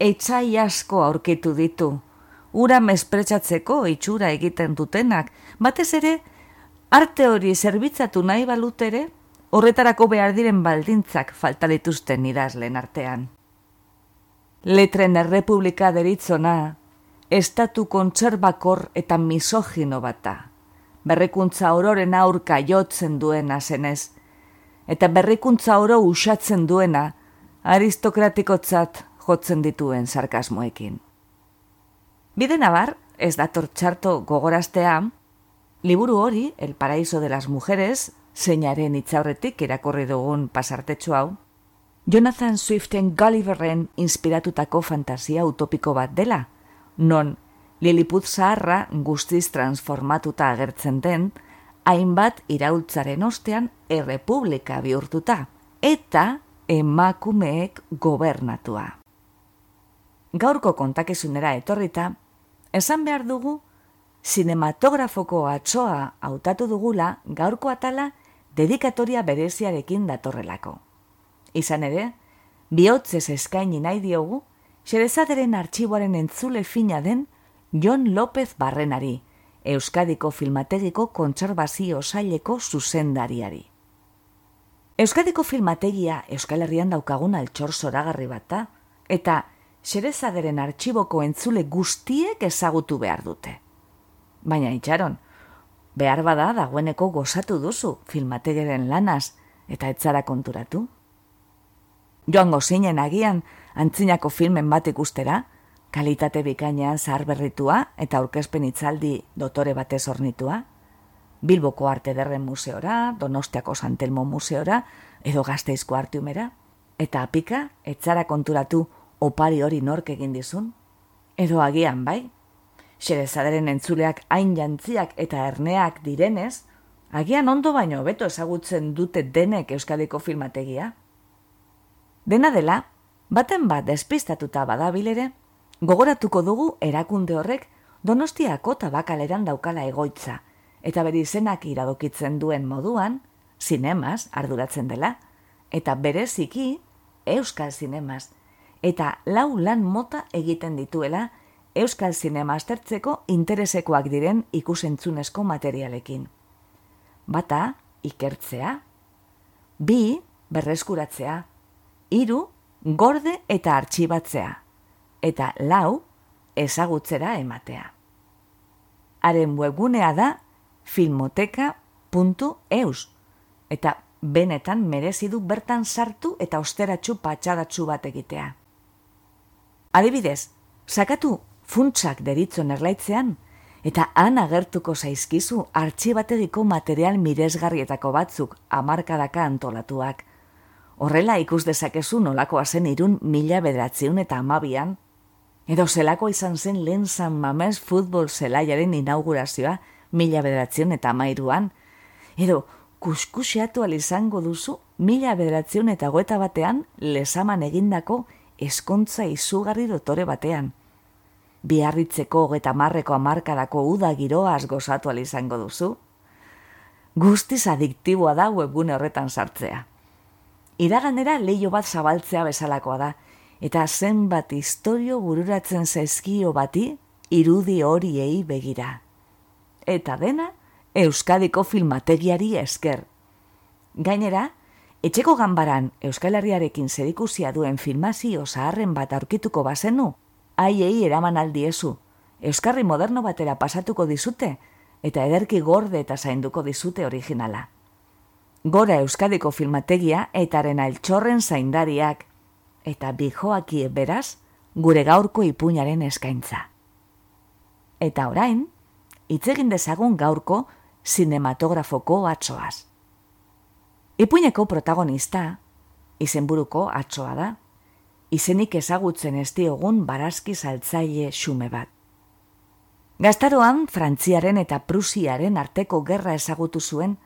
eitzai 0.00 0.56
asko 0.58 1.04
aurkitu 1.04 1.54
ditu, 1.54 2.00
ura 2.50 2.80
mespretsatzeko 2.80 3.86
itxura 3.86 4.32
egiten 4.34 4.74
dutenak, 4.74 5.30
batez 5.60 5.94
ere, 5.94 6.16
arte 6.90 7.28
hori 7.28 7.54
zerbitzatu 7.54 8.24
nahi 8.26 8.48
balutere, 8.50 9.04
horretarako 9.50 10.08
behar 10.08 10.34
diren 10.34 10.64
baldintzak 10.66 11.36
falta 11.38 11.70
dituzten 11.70 12.26
idazlen 12.26 12.76
artean. 12.76 13.28
Letren 14.64 15.14
errepublika 15.16 15.92
deritzona, 15.92 16.79
estatu 17.30 17.86
kontserbakor 17.86 18.88
eta 18.94 19.16
misogino 19.18 20.00
bata, 20.02 20.50
berrekuntza 21.06 21.72
ororen 21.78 22.14
aurka 22.14 22.58
jotzen 22.66 23.20
duen 23.22 23.52
azenez, 23.54 24.10
eta 24.90 25.06
berrikuntza 25.08 25.78
oro 25.78 26.00
usatzen 26.02 26.66
duena, 26.66 27.14
aristokratikotzat 27.62 29.04
jotzen 29.26 29.62
dituen 29.62 30.06
sarkasmoekin. 30.06 30.98
Bide 32.34 32.58
nabar, 32.58 32.96
ez 33.16 33.36
dator 33.38 33.68
txarto 33.68 34.20
gogoraztea, 34.26 34.98
liburu 35.82 36.18
hori, 36.18 36.54
El 36.58 36.74
Paraíso 36.74 37.20
de 37.20 37.28
las 37.28 37.48
Mujeres, 37.48 38.10
zeinaren 38.34 38.96
itzaurretik 38.96 39.62
irakurri 39.62 40.06
dugun 40.06 40.48
pasartetxo 40.48 41.14
hau, 41.14 41.36
Jonathan 42.06 42.58
Swiften 42.58 43.14
Gulliverren 43.14 43.88
inspiratutako 43.96 44.80
fantasia 44.82 45.44
utopiko 45.46 45.94
bat 45.94 46.10
dela, 46.16 46.48
non 46.96 47.36
Liliput 47.80 48.26
zaharra 48.26 48.88
guztiz 48.92 49.48
transformatuta 49.52 50.50
agertzen 50.52 51.00
den, 51.00 51.30
hainbat 51.88 52.42
iraultzaren 52.52 53.22
ostean 53.24 53.70
errepublika 53.88 54.82
bihurtuta, 54.84 55.46
eta 55.80 56.40
emakumeek 56.68 57.80
gobernatua. 57.90 58.84
Gaurko 60.36 60.74
kontakizunera 60.76 61.54
etorrita, 61.56 62.12
esan 62.72 63.06
behar 63.08 63.24
dugu, 63.26 63.62
sinematografoko 64.22 65.46
atsoa 65.48 66.12
hautatu 66.20 66.68
dugula 66.68 67.16
gaurko 67.24 67.72
atala 67.72 68.10
dedikatoria 68.56 69.22
bereziarekin 69.22 70.06
datorrelako. 70.06 70.76
Izan 71.54 71.82
ere, 71.88 72.10
bihotzez 72.70 73.30
eskaini 73.30 73.80
nahi 73.80 74.04
diogu, 74.04 74.44
xerezaderen 74.90 75.54
artxiboaren 75.54 76.16
entzule 76.18 76.64
fina 76.64 77.00
den 77.00 77.28
Jon 77.70 78.08
López 78.14 78.56
Barrenari, 78.58 79.22
Euskadiko 79.62 80.32
Filmategiko 80.32 81.12
Kontserbazio 81.12 82.02
Saileko 82.02 82.58
zuzendariari. 82.58 83.68
Euskadiko 84.98 85.44
Filmategia 85.44 86.24
Euskal 86.28 86.62
Herrian 86.66 86.90
daukagun 86.90 87.36
altxor 87.38 87.70
zoragarri 87.72 88.26
bat 88.26 88.56
eta 89.08 89.44
xerezaderen 89.84 90.58
artxiboko 90.58 91.22
entzule 91.22 91.62
guztiek 91.62 92.42
ezagutu 92.42 92.98
behar 92.98 93.22
dute. 93.22 93.60
Baina 94.42 94.72
itxaron, 94.74 95.18
behar 95.94 96.24
bada 96.26 96.52
dagoeneko 96.52 97.12
gozatu 97.14 97.60
duzu 97.62 97.98
filmategeren 98.08 98.88
lanaz 98.88 99.36
eta 99.68 99.88
etzara 99.88 100.24
konturatu. 100.24 100.88
Joango 102.26 102.60
zinen 102.60 102.98
agian 102.98 103.42
antzinako 103.74 104.28
filmen 104.28 104.70
bat 104.70 104.86
ikustera, 104.86 105.44
kalitate 105.90 106.42
bikainean 106.42 106.98
zahar 106.98 107.24
berritua 107.26 107.90
eta 107.98 108.18
aurkezpen 108.18 108.64
itzaldi 108.64 109.24
dotore 109.36 109.74
batez 109.74 110.06
ornitua, 110.08 110.64
Bilboko 111.40 111.88
Arte 111.88 112.12
Derren 112.14 112.42
Museora, 112.42 113.14
Donostiako 113.18 113.74
Santelmo 113.74 114.24
Museora, 114.24 114.84
edo 115.24 115.42
Gazteizko 115.42 115.96
Artiumera, 115.96 116.50
eta 116.98 117.22
apika, 117.22 117.70
etzara 117.84 118.26
konturatu 118.28 118.84
opari 119.18 119.62
hori 119.62 119.80
nork 119.80 120.10
egin 120.12 120.34
dizun, 120.36 120.74
edo 121.40 121.62
agian 121.64 122.04
bai, 122.04 122.30
xerezaderen 123.00 123.68
entzuleak 123.72 124.20
hain 124.28 124.52
jantziak 124.56 125.14
eta 125.16 125.46
erneak 125.48 126.02
direnez, 126.04 126.66
agian 127.10 127.48
ondo 127.48 127.72
baino 127.72 128.04
beto 128.04 128.28
ezagutzen 128.28 128.92
dute 128.94 129.22
denek 129.22 129.72
Euskadiko 129.72 130.20
filmategia. 130.20 130.92
Dena 132.24 132.50
dela, 132.50 132.84
baten 133.28 133.68
bat 133.68 133.84
despistatuta 133.86 134.64
badabilere, 134.64 135.30
gogoratuko 135.80 136.42
dugu 136.42 136.66
erakunde 136.80 137.36
horrek 137.36 137.66
donostiako 138.02 138.76
tabakaleran 138.76 139.44
daukala 139.44 139.84
egoitza, 139.88 140.42
eta 140.82 141.02
bere 141.02 141.20
izenak 141.24 141.64
iradokitzen 141.66 142.38
duen 142.38 142.66
moduan, 142.68 143.20
zinemaz 143.60 144.28
arduratzen 144.32 144.88
dela, 144.88 145.16
eta 145.70 145.94
bereziki 145.94 146.80
Euskal 147.26 147.72
Zinemaz, 147.72 148.30
eta 148.82 149.18
lau 149.26 149.58
lan 149.58 149.82
mota 149.84 150.24
egiten 150.32 150.76
dituela 150.76 151.30
Euskal 151.74 152.14
Zinema 152.14 152.56
aztertzeko 152.58 153.22
interesekoak 153.30 154.08
diren 154.10 154.44
ikusentzunezko 154.52 155.44
materialekin. 155.46 156.24
Bata, 157.30 157.76
ikertzea, 158.02 158.80
bi, 159.78 160.18
berreskuratzea, 160.50 161.44
hiru, 162.10 162.48
gorde 162.82 163.40
eta 163.48 163.76
artxibatzea, 163.76 164.62
eta 165.22 165.54
lau, 165.60 166.02
ezagutzera 166.56 167.38
ematea. 167.38 167.92
Haren 169.22 169.58
webgunea 169.58 170.12
da 170.16 170.40
filmoteka.eus, 170.84 173.08
eta 173.70 173.96
benetan 174.20 174.88
merezi 174.88 175.28
du 175.28 175.40
bertan 175.40 175.84
sartu 175.84 176.36
eta 176.40 176.58
osteratsu 176.60 177.16
patxadatsu 177.22 177.86
bat 177.86 178.06
egitea. 178.06 178.54
Adibidez, 179.92 180.50
sakatu 180.86 181.40
funtsak 181.64 182.20
deritzon 182.26 182.70
erlaitzean, 182.70 183.36
eta 183.84 184.10
han 184.14 184.38
agertuko 184.38 184.94
zaizkizu 184.94 185.66
artxibategiko 185.72 186.64
material 186.64 187.18
miresgarrietako 187.18 188.12
batzuk 188.12 188.56
amarkadaka 188.68 189.44
antolatuak. 189.44 190.24
Horrela 191.00 191.38
ikus 191.40 191.64
dezakezu 191.64 192.18
nolakoa 192.20 192.66
zen 192.68 192.84
irun 192.86 193.14
mila 193.22 193.62
bederatziun 193.64 194.18
eta 194.20 194.36
amabian, 194.42 194.98
edo 195.64 195.86
zelako 195.88 196.28
izan 196.28 196.58
zen 196.58 196.82
lehen 196.84 197.06
San 197.08 197.38
Mames 197.40 197.78
futbol 197.80 198.28
zelaiaren 198.28 198.92
inaugurazioa 198.98 199.78
mila 200.12 200.42
bederatziun 200.44 200.92
eta 200.92 201.14
amairuan, 201.14 201.70
edo 202.36 202.66
kuskusiatu 203.00 203.86
izango 203.96 204.42
duzu 204.42 204.78
mila 204.98 205.34
bederatziun 205.34 205.88
eta 205.88 206.10
goeta 206.10 206.36
batean 206.36 206.84
lesaman 206.98 207.62
egindako 207.62 208.26
eskontza 208.58 209.24
izugarri 209.24 209.86
dotore 209.86 210.26
batean. 210.26 210.72
Biarritzeko 211.62 212.54
eta 212.54 212.74
marreko 212.74 213.14
amarkadako 213.14 213.88
uda 213.88 214.12
giroa 214.14 214.58
gozatu 214.68 215.10
izango 215.16 215.56
duzu. 215.56 215.96
Guztiz 217.16 217.66
adiktiboa 217.66 218.34
da 218.34 218.50
webgune 218.50 218.94
horretan 218.94 219.30
sartzea 219.30 219.86
iraganera 220.80 221.36
leio 221.38 221.68
bat 221.70 221.84
zabaltzea 221.84 222.44
bezalakoa 222.46 222.96
da, 222.98 223.10
eta 223.60 223.84
zenbat 223.86 224.52
historio 224.56 225.18
bururatzen 225.20 225.84
zaizkio 225.84 226.54
bati 226.56 226.84
irudi 227.30 227.82
horiei 227.84 228.42
begira. 228.48 229.02
Eta 229.86 230.16
dena, 230.16 230.52
Euskadiko 230.94 231.64
filmategiari 231.64 232.56
esker. 232.58 233.04
Gainera, 233.94 234.46
etxeko 235.06 235.36
ganbaran 235.36 235.90
Euskal 236.00 236.38
Herriarekin 236.40 236.88
zerikusia 236.88 237.52
duen 237.52 237.76
filmazio 237.78 238.46
zaharren 238.46 238.94
bat 238.94 239.12
aurkituko 239.12 239.62
bazenu, 239.66 240.14
haiei 240.56 241.04
eraman 241.04 241.36
aldiezu, 241.36 241.98
Euskarri 242.40 242.86
moderno 242.88 243.20
batera 243.22 243.58
pasatuko 243.60 244.06
dizute, 244.08 244.56
eta 245.02 245.28
ederki 245.28 245.60
gorde 245.60 246.00
eta 246.00 246.16
zainduko 246.16 246.64
dizute 246.64 247.04
originala 247.04 247.68
gora 248.64 249.00
Euskadiko 249.00 249.50
filmategia 249.50 250.28
etaren 250.36 250.80
altxorren 250.80 251.40
zaindariak, 251.40 252.26
eta 252.84 253.12
bijoakie 253.12 253.88
beraz, 253.88 254.36
gure 254.74 255.04
gaurko 255.04 255.42
ipuñaren 255.42 256.02
eskaintza. 256.02 256.68
Eta 258.00 258.28
orain, 258.28 258.66
itzegin 259.28 259.68
dezagun 259.68 260.16
gaurko 260.16 260.66
sinematografoko 261.02 262.26
atzoaz. 262.28 262.86
Ipuñeko 264.20 264.66
protagonista, 264.66 265.60
izenburuko 266.18 266.90
atzoa 266.92 267.34
da, 267.34 267.48
izenik 268.30 268.74
ezagutzen 268.74 269.38
ez 269.40 269.54
diogun 269.56 270.04
barazki 270.06 270.54
saltzaile 270.54 271.30
xume 271.32 271.70
bat. 271.72 271.88
Gaztaroan, 273.20 273.86
Frantziaren 273.88 274.56
eta 274.56 274.78
Prusiaren 274.88 275.56
arteko 275.60 276.02
gerra 276.04 276.34
ezagutu 276.34 276.80
zuen, 276.80 277.16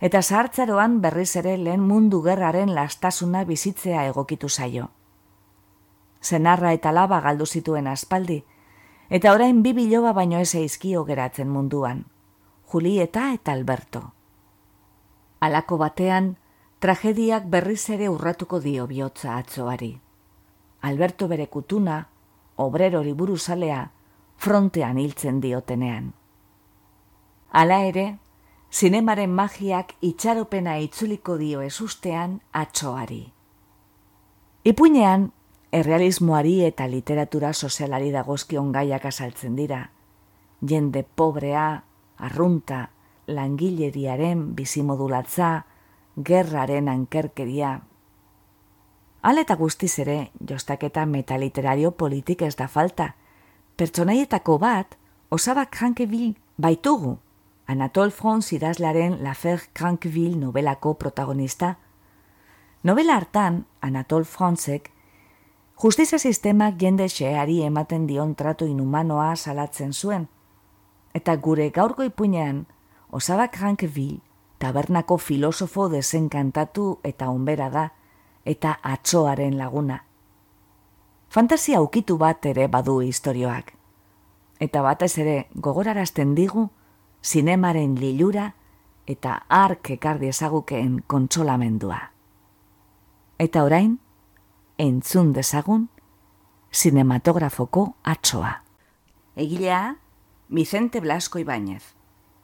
eta 0.00 0.22
sartzaroan 0.22 1.00
berriz 1.00 1.36
ere 1.36 1.56
lehen 1.56 1.80
mundu 1.80 2.20
gerraren 2.22 2.74
lastasuna 2.74 3.44
bizitzea 3.44 4.04
egokitu 4.10 4.48
zaio. 4.48 4.90
Zenarra 6.22 6.72
eta 6.72 6.92
laba 6.92 7.20
galdu 7.20 7.46
zituen 7.46 7.86
aspaldi, 7.86 8.42
eta 9.08 9.32
orain 9.32 9.62
bi 9.62 9.72
biloba 9.72 10.12
baino 10.12 10.38
ez 10.38 10.54
eizkio 10.54 11.04
geratzen 11.04 11.48
munduan, 11.48 12.04
Julieta 12.66 13.32
eta 13.32 13.52
Alberto. 13.52 14.12
Alako 15.40 15.78
batean, 15.78 16.36
tragediak 16.80 17.46
berriz 17.48 17.88
ere 17.90 18.08
urratuko 18.08 18.60
dio 18.60 18.86
bihotza 18.86 19.36
atzoari. 19.36 20.00
Alberto 20.82 21.28
bere 21.28 21.46
kutuna, 21.46 22.08
obrero 22.56 23.02
liburuzalea, 23.02 23.90
frontean 24.36 24.98
hiltzen 24.98 25.40
diotenean. 25.40 26.12
Hala 27.50 27.80
ere, 27.84 28.18
zinemaren 28.76 29.30
magiak 29.32 29.94
itxaropena 30.04 30.74
itzuliko 30.84 31.38
dio 31.40 31.62
ezustean 31.64 32.40
atxoari. 32.52 33.22
Ipuinean, 34.68 35.30
errealismoari 35.72 36.58
eta 36.66 36.88
literatura 36.92 37.54
sozialari 37.54 38.10
dagozkion 38.12 38.74
gaiak 38.76 39.06
azaltzen 39.08 39.56
dira. 39.56 39.80
Jende 40.60 41.06
pobrea, 41.16 41.84
arrunta, 42.18 42.90
langileriaren 43.26 44.44
bizimodulatza, 44.56 45.50
gerraren 46.16 46.92
ankerkeria. 46.92 47.80
Aleta 49.22 49.56
guztiz 49.56 49.94
ere, 50.04 50.18
jostaketa 50.48 51.06
metaliterario 51.06 51.96
politik 51.96 52.42
ez 52.42 52.54
da 52.56 52.68
falta. 52.68 53.14
Pertsonaietako 53.76 54.58
bat, 54.58 54.98
osabak 55.30 55.72
Cranqueville 55.78 56.36
baitugu. 56.58 57.16
Anatole 57.66 58.10
Frantz 58.10 58.52
idazlaren 58.52 59.18
L'Affaire 59.22 59.62
Cranqueville 59.72 60.36
novelako 60.36 60.94
protagonista. 60.94 61.76
Novela 62.82 63.16
hartan, 63.16 63.66
Anatole 63.80 64.24
Frantzek, 64.24 64.92
justizia 65.82 66.18
sistemak 66.18 66.78
jende 66.78 67.08
xeari 67.08 67.62
ematen 67.66 68.06
dion 68.06 68.36
tratu 68.38 68.68
inhumanoa 68.70 69.34
salatzen 69.36 69.92
zuen. 69.92 70.28
Eta 71.14 71.34
gure 71.36 71.70
gaurko 71.70 72.06
ipuinean, 72.06 72.66
osabak 73.10 73.58
Cranqueville 73.58 74.20
tabernako 74.58 75.18
filosofo 75.18 75.88
desenkantatu 75.88 77.00
eta 77.02 77.28
onbera 77.28 77.68
da, 77.70 77.88
eta 78.44 78.78
atzoaren 78.82 79.58
laguna. 79.58 80.04
Fantasia 81.28 81.82
ukitu 81.82 82.16
bat 82.16 82.46
ere 82.46 82.68
badu 82.68 83.00
istorioak. 83.02 83.74
Eta 84.60 84.82
batez 84.82 85.16
ere 85.18 85.48
gogorarazten 85.54 86.34
digu, 86.34 86.70
zinemaren 87.26 87.96
lilura 88.00 88.52
eta 89.06 89.40
ark 89.48 89.90
ekardi 89.90 90.30
ezagukeen 90.30 91.00
kontsolamendua. 91.06 91.98
Eta 93.38 93.64
orain, 93.66 93.98
entzun 94.78 95.32
dezagun, 95.34 95.88
sinematografoko 96.70 97.96
atzoa. 98.04 98.52
Egilea, 99.36 99.96
Vicente 100.48 101.00
Blasco 101.00 101.38
Ibáñez. 101.38 101.94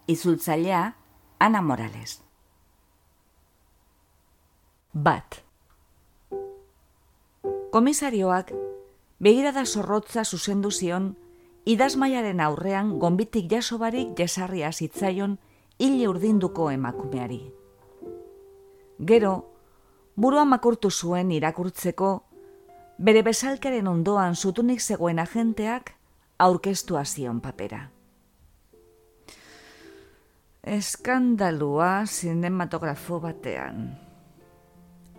Izultzailea, 0.07 0.97
Ana 1.39 1.63
Morales. 1.63 2.21
Bat. 4.93 5.43
Komisarioak 7.71 8.53
begirada 9.19 9.65
zorrotza 9.65 10.25
zuzendu 10.25 10.71
zion 10.71 11.17
idazmaiaren 11.67 12.41
aurrean 12.41 12.99
gonbitik 12.99 13.51
jasobarik 13.51 14.17
jesarria 14.19 14.73
zitzaion 14.73 15.39
hile 15.79 16.09
urdinduko 16.09 16.71
emakumeari. 16.71 17.41
Gero, 18.99 19.33
buruan 20.17 20.49
makurtu 20.49 20.91
zuen 20.91 21.33
irakurtzeko, 21.33 22.13
bere 22.99 23.23
bezalkaren 23.23 23.89
ondoan 23.89 24.37
zutunik 24.37 24.81
zegoen 24.81 25.19
agenteak 25.19 25.95
aurkeztu 26.39 26.99
zion 27.05 27.41
papera 27.41 27.91
eskandalua 30.63 32.07
sinematografo 32.07 33.21
batean. 33.21 33.99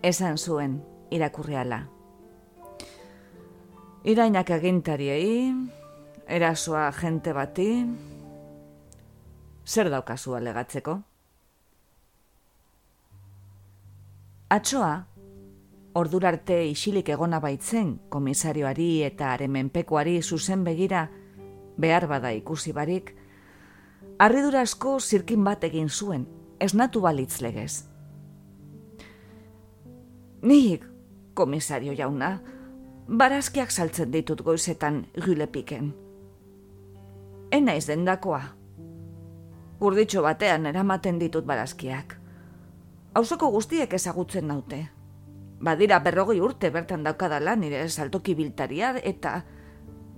Esan 0.02 0.38
zuen, 0.38 0.80
irakurriala. 1.10 1.84
Irainak 4.04 4.50
agintariei, 4.50 5.52
erasoa 6.28 6.90
jente 6.92 7.32
bati, 7.32 7.68
zer 9.66 9.90
daukazu 9.90 10.34
alegatzeko? 10.34 10.98
Atsoa, 14.54 14.92
ordurarte 15.94 16.60
isilik 16.68 17.08
egona 17.08 17.40
baitzen 17.40 17.98
komisarioari 18.08 19.02
eta 19.02 19.32
aremenpekoari 19.32 20.20
zuzen 20.22 20.64
begira 20.64 21.08
behar 21.78 22.06
bada 22.06 22.30
ikusi 22.32 22.72
barik, 22.72 23.14
Arridura 24.18 24.60
asko 24.62 25.00
zirkin 25.00 25.42
bat 25.44 25.64
egin 25.66 25.88
zuen, 25.90 26.28
esnatu 26.62 27.00
balitz 27.02 27.40
legez. 27.42 27.84
Nik, 30.46 30.84
komisario 31.34 31.96
jauna, 31.98 32.36
barazkiak 33.08 33.72
saltzen 33.72 34.12
ditut 34.12 34.44
goizetan 34.46 35.06
piken. 35.52 36.03
Ena 37.54 37.76
ez 37.78 37.86
dendakoa. 37.86 38.40
Urditxo 39.86 40.22
batean 40.24 40.64
eramaten 40.66 41.20
ditut 41.20 41.44
barazkiak. 41.46 42.16
Hauzoko 43.14 43.50
guztiek 43.54 43.92
ezagutzen 43.94 44.48
naute. 44.50 44.80
Badira 45.62 46.00
berrogei 46.02 46.40
urte 46.42 46.70
bertan 46.74 47.04
daukadala 47.06 47.54
nire 47.60 47.84
saltoki 47.88 48.34
biltaria 48.34 48.88
eta 49.12 49.36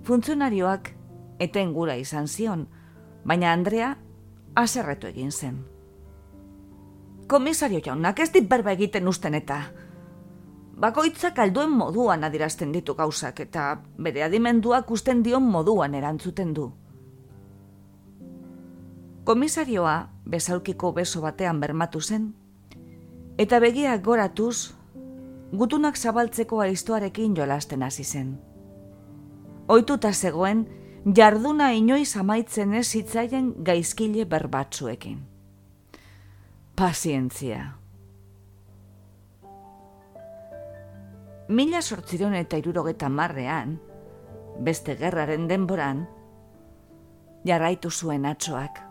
funtzionarioak 0.07 0.89
eten 1.45 1.75
gura 1.75 1.99
izan 2.01 2.27
zion, 2.27 2.65
baina 3.23 3.53
Andrea 3.53 3.91
aserretu 4.55 5.11
egin 5.11 5.29
zen. 5.31 5.61
Komisario 7.27 7.83
jaunak 7.85 8.23
ez 8.25 8.31
dit 8.33 8.49
berba 8.49 8.73
egiten 8.73 9.07
usten 9.13 9.37
eta 9.37 9.59
bakoitzak 10.81 11.37
alduen 11.45 11.69
moduan 11.83 12.23
adirazten 12.23 12.73
ditu 12.73 12.97
gauzak 12.97 13.45
eta 13.45 13.69
bere 13.97 14.25
adimenduak 14.25 14.89
usten 14.91 15.23
dion 15.23 15.45
moduan 15.53 15.93
erantzuten 16.01 16.57
du. 16.57 16.71
Komisarioa 19.27 20.07
bezaukiko 20.23 20.93
beso 20.95 21.19
batean 21.19 21.57
bermatu 21.59 21.99
zen, 21.99 22.29
eta 23.35 23.57
begiak 23.59 23.99
goratuz, 24.05 24.71
gutunak 25.51 25.99
zabaltzeko 25.99 26.61
aiztoarekin 26.63 27.35
jolasten 27.35 27.83
hasi 27.83 28.05
zen. 28.05 28.29
Oituta 29.67 30.13
zegoen, 30.13 30.63
jarduna 31.19 31.73
inoiz 31.75 32.15
amaitzen 32.15 32.71
ez 32.79 32.87
hitzaien 32.95 33.51
gaizkile 33.67 34.23
berbatzuekin. 34.23 35.19
Pazientzia. 36.79 37.59
Mila 41.49 41.81
sortziron 41.81 42.39
eta 42.45 42.63
irurogeta 42.63 43.11
marrean, 43.11 43.75
beste 44.63 44.95
gerraren 44.95 45.51
denboran, 45.51 46.07
jarraitu 47.43 47.91
zuen 47.91 48.25
atsoak. 48.25 48.86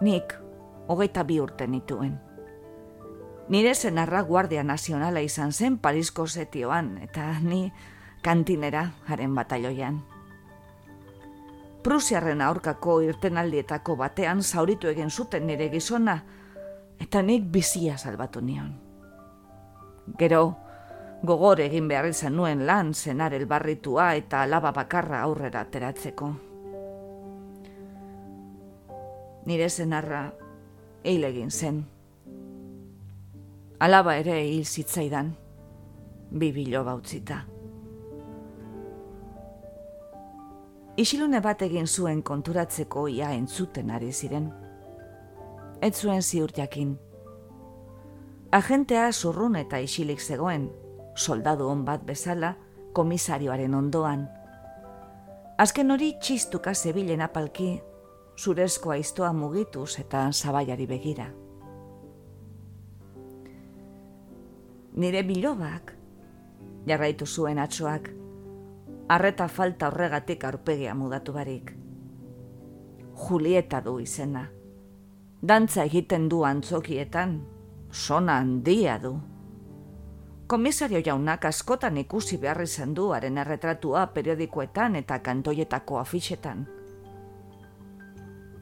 Nik, 0.00 0.34
hogeita 0.88 1.24
bi 1.24 1.38
urte 1.40 1.66
nituen. 1.66 2.18
Nire 3.48 3.74
zenarra 3.74 4.20
guardia 4.22 4.62
nazionala 4.64 5.22
izan 5.24 5.52
zen 5.52 5.78
Parisko 5.78 6.26
zetioan, 6.26 6.98
eta 6.98 7.38
ni 7.40 7.70
kantinera 8.22 8.90
haren 9.06 9.34
batalloian. 9.34 10.02
Prusiarren 11.82 12.42
aurkako 12.42 13.00
irtenaldietako 13.06 13.96
batean 13.96 14.42
zauritu 14.42 14.90
egin 14.90 15.10
zuten 15.10 15.46
nire 15.46 15.70
gizona, 15.70 16.18
eta 17.00 17.22
nik 17.22 17.46
bizia 17.52 17.96
salbatu 17.96 18.42
nion. 18.42 18.74
Gero, 20.18 20.56
gogor 21.22 21.60
egin 21.60 21.88
behar 21.88 22.10
izan 22.10 22.36
nuen 22.36 22.66
lan 22.66 22.92
zenar 22.94 23.32
elbarritua 23.34 24.14
eta 24.14 24.42
alaba 24.42 24.72
bakarra 24.72 25.22
aurrera 25.22 25.62
ateratzeko. 25.64 26.45
Nire 29.46 29.68
zenarra 29.70 30.32
eil 31.04 31.24
egin 31.24 31.50
zen. 31.50 31.84
Alaba 33.78 34.16
ere 34.16 34.40
hil 34.42 34.64
zitzaidan, 34.64 35.34
bibilo 36.30 36.82
bautzita. 36.84 37.44
isilune 40.96 41.42
bat 41.44 41.60
egin 41.62 41.86
zuen 41.86 42.22
konturatzeko 42.24 43.06
ia 43.12 43.32
entzuten 43.36 43.90
ari 43.92 44.12
ziren. 44.12 44.48
Ez 45.84 45.92
zuen 46.00 46.22
ziur 46.22 46.52
jakin. 46.56 46.94
Agentea 48.56 49.10
zurrun 49.12 49.58
eta 49.60 49.78
isilik 49.84 50.20
zegoen, 50.20 50.70
soldadu 51.14 51.68
hon 51.68 51.84
bat 51.84 52.04
bezala, 52.08 52.54
komisarioaren 52.96 53.74
ondoan. 53.74 54.24
Azken 55.60 55.90
hori 55.90 56.14
txistuka 56.20 56.74
zebilen 56.74 57.20
apalki, 57.20 57.74
zurezko 58.36 58.90
aiztoa 58.90 59.32
mugituz 59.32 59.98
eta 60.00 60.28
zabaiari 60.32 60.86
begira. 60.86 61.26
Nire 64.96 65.22
bilobak, 65.28 65.92
jarraitu 66.88 67.26
zuen 67.26 67.58
atsoak, 67.58 68.10
arreta 69.08 69.48
falta 69.48 69.88
horregatik 69.88 70.44
aurpegia 70.44 70.94
mudatu 70.94 71.32
barik. 71.32 71.72
Julieta 73.16 73.80
du 73.80 73.98
izena. 74.00 74.46
Dantza 75.42 75.84
egiten 75.84 76.28
du 76.28 76.42
antzokietan, 76.44 77.40
sona 77.90 78.38
handia 78.40 78.98
du. 78.98 79.14
Komisario 80.46 81.00
jaunak 81.02 81.44
askotan 81.44 81.96
ikusi 81.98 82.38
behar 82.38 82.60
izan 82.62 82.94
du 82.94 83.10
haren 83.12 83.38
erretratua 83.38 84.06
periodikoetan 84.14 84.96
eta 84.96 85.18
kantoietako 85.18 85.98
afixetan. 85.98 86.66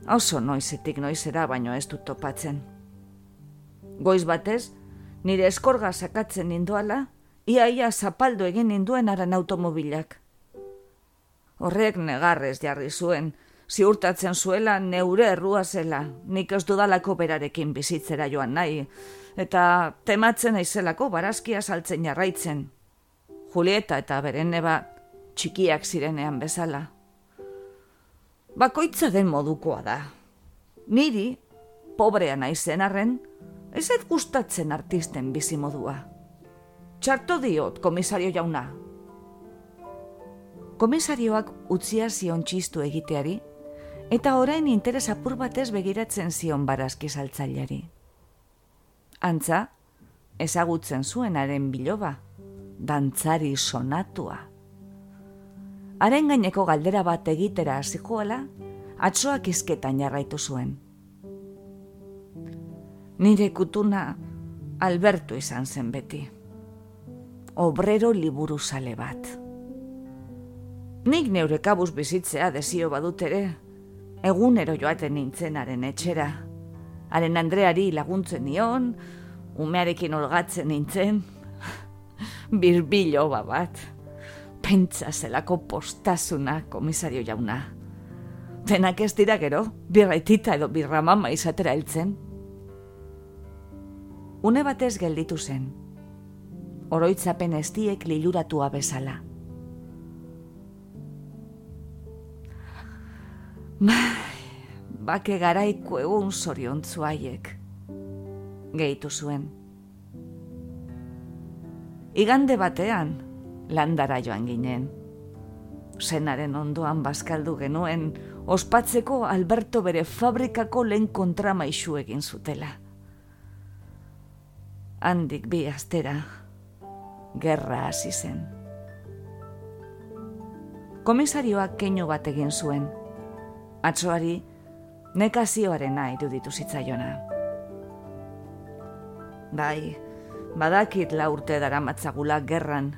Oso 0.09 0.41
noizetik 0.41 0.99
noizera 0.99 1.47
baino 1.47 1.75
ez 1.75 1.87
dut 1.89 2.05
topatzen. 2.05 2.61
Goiz 4.01 4.25
batez, 4.25 4.73
nire 5.25 5.47
eskorga 5.47 5.93
sakatzen 5.93 6.49
ninduala, 6.49 7.07
iaia 7.47 7.93
zapaldo 7.93 8.45
egin 8.45 8.69
ninduen 8.69 9.09
aran 9.09 9.33
automobilak 9.33 10.21
horrek 11.59 11.97
negarrez 11.97 12.59
jarri 12.61 12.91
zuen, 12.91 13.33
ziurtatzen 13.71 14.35
zuela 14.35 14.79
neure 14.81 15.31
errua 15.33 15.65
zela, 15.65 16.03
nik 16.27 16.53
ez 16.53 16.65
dudalako 16.69 17.17
berarekin 17.21 17.73
bizitzera 17.75 18.29
joan 18.31 18.55
nahi, 18.55 18.83
eta 19.37 19.95
tematzen 20.05 20.61
aizelako 20.61 21.09
barazkia 21.11 21.63
saltzen 21.63 22.05
jarraitzen. 22.05 22.67
Julieta 23.55 23.99
eta 24.03 24.21
beren 24.21 24.51
neba 24.51 24.81
txikiak 25.35 25.87
zirenean 25.87 26.39
bezala. 26.43 26.89
Bakoitza 28.57 29.11
den 29.11 29.27
modukoa 29.27 29.81
da. 29.83 29.97
Niri, 30.87 31.39
pobrea 31.99 32.37
naizen 32.37 32.85
arren, 32.87 33.17
ez 33.75 33.89
ez 33.91 34.05
gustatzen 34.07 34.73
artisten 34.73 35.33
bizimodua. 35.35 35.97
Txarto 37.03 37.41
diot, 37.43 37.81
komisario 37.83 38.31
jauna. 38.31 38.69
Komisarioak 40.79 41.51
utzia 41.75 42.07
zion 42.11 42.45
txistu 42.47 42.85
egiteari, 42.87 43.41
eta 44.15 44.37
orain 44.39 44.71
interes 44.71 45.09
apur 45.11 45.35
batez 45.41 45.73
begiratzen 45.75 46.31
zion 46.31 46.67
barazki 46.67 47.11
saltzailari. 47.11 47.83
Antza, 49.21 49.65
ezagutzen 50.39 51.03
zuenaren 51.03 51.71
biloba, 51.75 52.15
dantzari 52.79 53.57
sonatua. 53.57 54.54
Haren 56.03 56.29
gaineko 56.29 56.65
galdera 56.67 57.05
bat 57.07 57.29
egitera 57.31 57.77
hasikoela, 57.79 58.41
atsoak 58.99 59.49
izketan 59.49 60.01
jarraitu 60.03 60.39
zuen. 60.39 60.75
Nire 63.19 63.51
kutuna 63.55 64.17
Alberto 64.83 65.37
izan 65.39 65.67
zen 65.67 65.93
beti. 65.95 66.25
Obrero 67.55 68.11
liburu 68.13 68.59
sale 68.59 68.97
bat. 68.99 69.29
Nik 71.07 71.31
neure 71.31 71.61
kabuz 71.63 71.93
bizitzea 71.95 72.51
desio 72.51 72.91
badut 72.91 73.23
ere, 73.23 73.45
egunero 74.25 74.75
joaten 74.81 75.15
nintzenaren 75.15 75.85
etxera. 75.85 76.29
Haren 77.15 77.37
Andreari 77.39 77.91
laguntzen 77.93 78.45
nion, 78.49 78.95
umearekin 79.55 80.15
olgatzen 80.19 80.73
nintzen, 80.73 81.23
birbilo 82.65 83.29
bat. 83.31 83.94
Pentsa 84.65 85.13
zelako 85.13 85.59
postazuna, 85.69 86.63
komisario 86.69 87.23
jauna. 87.27 87.59
Denak 88.69 89.01
ez 89.05 89.13
dira 89.17 89.37
gero, 89.37 89.67
birraitita 89.93 90.55
edo 90.57 90.71
birramama 90.73 91.29
izatera 91.31 91.75
hiltzen. 91.77 92.15
Une 94.43 94.63
batez 94.65 94.97
gelditu 94.99 95.37
zen. 95.37 95.69
Oroitzapen 96.91 97.53
estiek 97.61 98.07
liluratua 98.09 98.71
bezala. 98.73 99.19
bake 105.05 105.39
garaiko 105.39 105.99
egun 106.01 106.33
zoriontzu 106.33 107.05
haiek. 107.05 107.51
Gehitu 108.75 109.11
zuen. 109.11 109.45
Igande 112.15 112.57
batean, 112.57 113.24
landara 113.69 114.21
joan 114.21 114.47
ginen. 114.47 114.89
Zenaren 116.01 116.57
ondoan 116.57 117.03
bazkaldu 117.03 117.57
genuen, 117.57 118.13
ospatzeko 118.47 119.25
Alberto 119.25 119.83
bere 119.83 120.05
fabrikako 120.05 120.85
lehen 120.85 121.09
kontramaixu 121.09 121.97
egin 121.97 122.23
zutela. 122.23 122.73
Handik 125.01 125.47
bi 125.49 125.67
astera, 125.69 126.17
gerra 127.41 127.87
hasi 127.89 128.13
zen. 128.13 128.43
Komisarioak 131.05 131.77
keinu 131.77 132.07
bat 132.09 132.27
egin 132.27 132.51
zuen. 132.51 132.89
Atzoari, 133.85 134.39
nekazioarena 135.15 136.09
iruditu 136.15 136.51
zitzaiona. 136.51 137.11
Bai, 139.55 139.95
badakit 140.57 141.13
la 141.13 141.29
urte 141.31 141.61
dara 141.61 141.81
matzagula 141.85 142.41
gerran, 142.41 142.95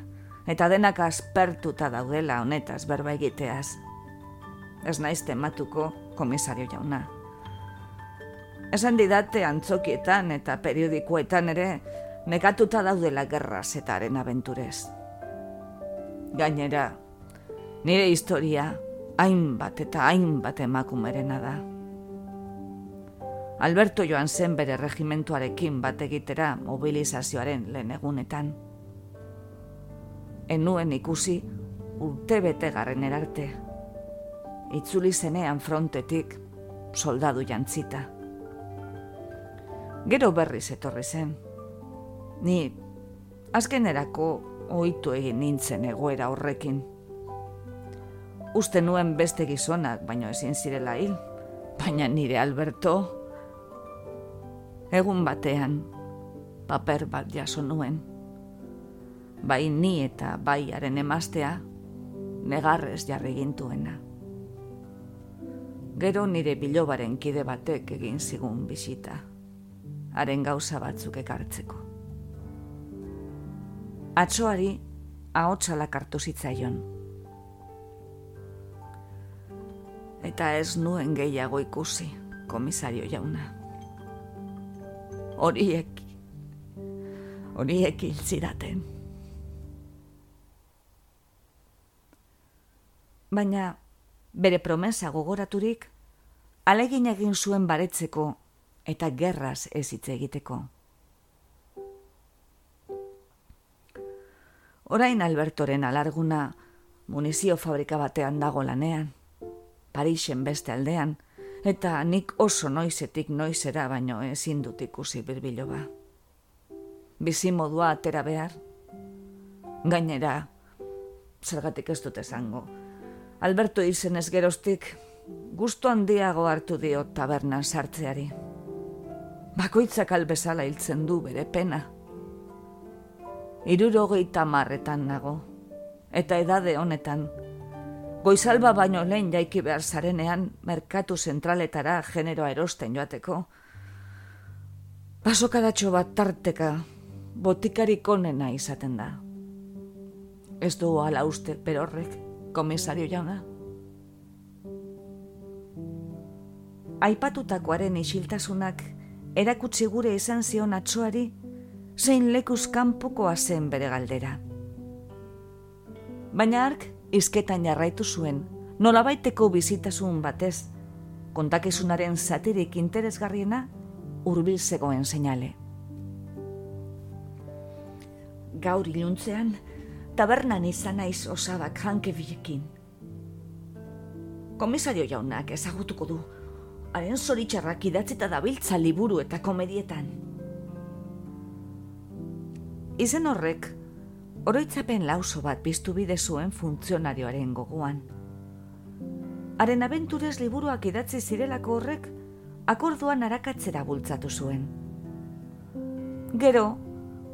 eta 0.47 0.69
denak 0.69 1.01
aspertuta 1.01 1.91
daudela 1.91 2.41
honetaz 2.41 2.87
berba 2.87 3.13
egiteaz. 3.19 3.67
Ez 4.87 4.99
naiz 5.01 5.23
tematuko 5.27 5.93
komisario 6.15 6.69
jauna. 6.71 7.03
Esan 8.73 8.99
didate 8.99 9.45
antzokietan 9.45 10.33
eta 10.35 10.57
periodikoetan 10.63 11.49
ere 11.49 11.69
nekatuta 12.27 12.83
daudela 12.83 13.27
gerraz 13.31 13.77
eta 13.77 13.97
haren 13.97 14.17
abenturez. 14.17 14.87
Gainera, 16.37 16.91
nire 17.85 18.09
historia 18.11 18.73
hainbat 19.19 19.81
eta 19.81 20.09
hainbat 20.11 20.61
emakumerena 20.61 21.41
da. 21.41 21.55
Alberto 23.59 24.05
joan 24.05 24.29
zen 24.29 24.57
bere 24.57 24.77
regimentuarekin 24.77 25.81
bat 25.81 26.03
egitera 26.03 26.57
mobilizazioaren 26.61 27.71
lehen 27.73 27.91
egunetan. 27.91 28.66
Enuen 30.49 30.93
ikusi 30.93 31.41
urte 32.01 32.41
bete 32.41 32.71
garren 32.71 33.05
erarte. 33.05 33.47
Itzuli 34.77 35.13
zenean 35.13 35.61
frontetik 35.61 36.37
soldadu 36.95 37.43
jantzita. 37.47 38.03
Gero 40.07 40.31
berriz 40.33 40.71
etorri 40.71 41.03
zen. 41.03 41.37
Ni 42.43 42.73
azkenerako 43.53 44.29
ohitu 44.71 45.13
egin 45.17 45.41
nintzen 45.41 45.85
egoera 45.85 46.31
horrekin. 46.31 46.83
Uste 48.57 48.81
nuen 48.81 49.17
beste 49.17 49.47
gizonak, 49.47 50.07
baino 50.07 50.31
ezin 50.31 50.55
zirela 50.55 50.97
hil. 50.97 51.15
Baina 51.79 52.09
nire 52.09 52.39
Alberto 52.39 52.95
Egun 54.95 55.25
batean, 55.27 55.81
paper 56.69 57.09
bat 57.11 57.33
jaso 57.35 57.63
nuen. 57.63 58.16
Bai 59.47 59.69
ni 59.71 60.01
eta 60.03 60.37
bai 60.43 60.73
haren 60.75 60.99
emaztea, 60.99 61.53
negarrez 62.51 63.07
jarri 63.07 63.35
gintuena. 63.37 63.95
Gero 65.99 66.27
nire 66.27 66.57
bilobaren 66.61 67.17
kide 67.19 67.45
batek 67.47 67.93
egin 67.97 68.19
zigun 68.21 68.67
bisita, 68.67 69.17
haren 70.15 70.43
gauza 70.43 70.81
batzuk 70.83 71.17
ekartzeko. 71.23 71.83
Atsoari, 74.17 74.71
ahotsalak 75.35 76.01
hartu 76.01 76.19
zitzaion. 76.19 76.81
Eta 80.27 80.55
ez 80.59 80.77
nuen 80.77 81.15
gehiago 81.15 81.61
ikusi, 81.63 82.09
komisario 82.49 83.07
jauna 83.11 83.53
horiek, 85.37 86.03
horiek 87.57 88.03
hil 88.03 88.21
zidaten. 88.25 88.96
Baina, 93.37 93.77
bere 94.33 94.59
promesa 94.65 95.11
gogoraturik, 95.13 95.83
alegin 96.65 97.09
egin 97.11 97.35
zuen 97.35 97.67
baretzeko 97.69 98.31
eta 98.89 99.11
gerraz 99.23 99.67
ez 99.77 99.91
hitz 99.93 100.09
egiteko. 100.15 100.57
Orain 104.97 105.21
Albertoren 105.27 105.85
alarguna 105.85 106.41
munizio 107.13 107.59
fabrika 107.61 107.99
batean 108.01 108.41
dago 108.41 108.63
lanean, 108.63 109.13
Parisen 109.93 110.45
beste 110.45 110.73
aldean, 110.73 111.17
eta 111.65 111.99
nik 112.05 112.33
oso 112.41 112.73
noizetik 112.73 113.29
noizera 113.29 113.85
baino 113.93 114.23
ezin 114.23 114.63
dut 114.63 114.81
ikusi 114.89 115.23
birbilo 115.27 115.69
ba. 115.75 115.83
Bizi 117.19 117.53
modua 117.53 117.91
atera 117.91 118.23
behar. 118.23 118.57
Gainera, 119.85 120.35
zergatik 121.45 121.91
ez 121.91 122.01
dut 122.05 122.25
esango. 122.25 122.67
Alberto 123.41 123.83
izen 123.83 124.17
ez 124.17 124.29
geroztik, 124.31 124.87
gustu 125.57 125.89
handiago 125.89 126.47
hartu 126.47 126.79
dio 126.81 127.05
tabernan 127.15 127.65
sartzeari. 127.65 128.31
Bakoitzak 129.57 130.13
albezala 130.13 130.65
hiltzen 130.65 131.07
du 131.07 131.21
bere 131.25 131.45
pena. 131.45 131.83
Irurogeita 133.67 134.45
marretan 134.45 135.07
nago, 135.09 135.35
eta 136.13 136.39
edade 136.39 136.77
honetan, 136.79 137.27
Goizalba 138.27 138.73
baino 138.75 139.05
lehen 139.07 139.29
jaiki 139.31 139.61
behar 139.63 139.85
zarenean 139.87 140.41
merkatu 140.67 141.15
zentraletara 141.17 142.01
generoa 142.03 142.49
erosten 142.51 142.97
joateko. 142.99 143.37
Pasokadatxo 145.23 145.93
bat 145.95 146.11
tarteka, 146.19 146.73
botikarik 147.47 148.09
onena 148.09 148.51
izaten 148.51 148.97
da. 148.99 149.07
Ez 150.59 150.73
du 150.81 150.91
ala 150.99 151.23
uste 151.29 151.55
perorrek, 151.55 152.19
komisario 152.57 153.05
jauna. 153.11 153.37
Aipatutakoaren 157.05 157.97
isiltasunak 158.01 158.83
erakutsi 159.37 159.87
gure 159.93 160.15
izan 160.17 160.43
zion 160.43 160.73
atsoari 160.73 161.27
zein 162.01 162.31
lekuz 162.33 162.63
kanpokoa 162.73 163.35
zen 163.37 163.69
bere 163.71 163.91
galdera. 163.93 164.39
Baina 166.37 166.65
ark 166.65 166.89
izketan 167.13 167.69
jarraitu 167.69 168.05
zuen, 168.05 168.41
nolabaiteko 168.79 169.49
bizitasun 169.53 170.23
batez, 170.25 170.71
kontakizunaren 171.37 172.17
satirik 172.17 172.77
interesgarriena 172.81 173.67
urbil 174.25 174.59
zegoen 174.59 175.05
seinale. 175.05 175.53
Gaur 178.61 178.89
iluntzean, 178.89 179.53
tabernan 180.17 180.65
izan 180.65 180.97
naiz 180.97 181.27
osabak 181.29 181.77
janke 181.85 182.13
bilekin. 182.17 182.63
Komisario 184.57 185.05
jaunak 185.05 185.51
ezagutuko 185.53 186.07
du, 186.09 186.17
haren 186.97 187.19
zoritxarrak 187.21 187.85
idatzeta 187.91 188.29
dabiltza 188.33 188.79
liburu 188.81 189.21
eta 189.21 189.43
komedietan. 189.45 190.07
Izen 192.97 193.29
horrek, 193.29 193.69
oroitzapen 194.49 195.05
lauso 195.05 195.43
bat 195.45 195.61
biztu 195.63 195.93
bide 195.93 196.17
zuen 196.17 196.51
funtzionarioaren 196.51 197.53
gogoan. 197.53 198.01
Haren 199.61 199.85
abenturez 199.85 200.39
liburuak 200.41 200.89
idatzi 200.89 201.21
zirelako 201.21 201.77
horrek, 201.77 202.09
akorduan 202.67 203.23
arakatzera 203.23 203.85
bultzatu 203.85 204.31
zuen. 204.33 204.65
Gero, 206.41 206.67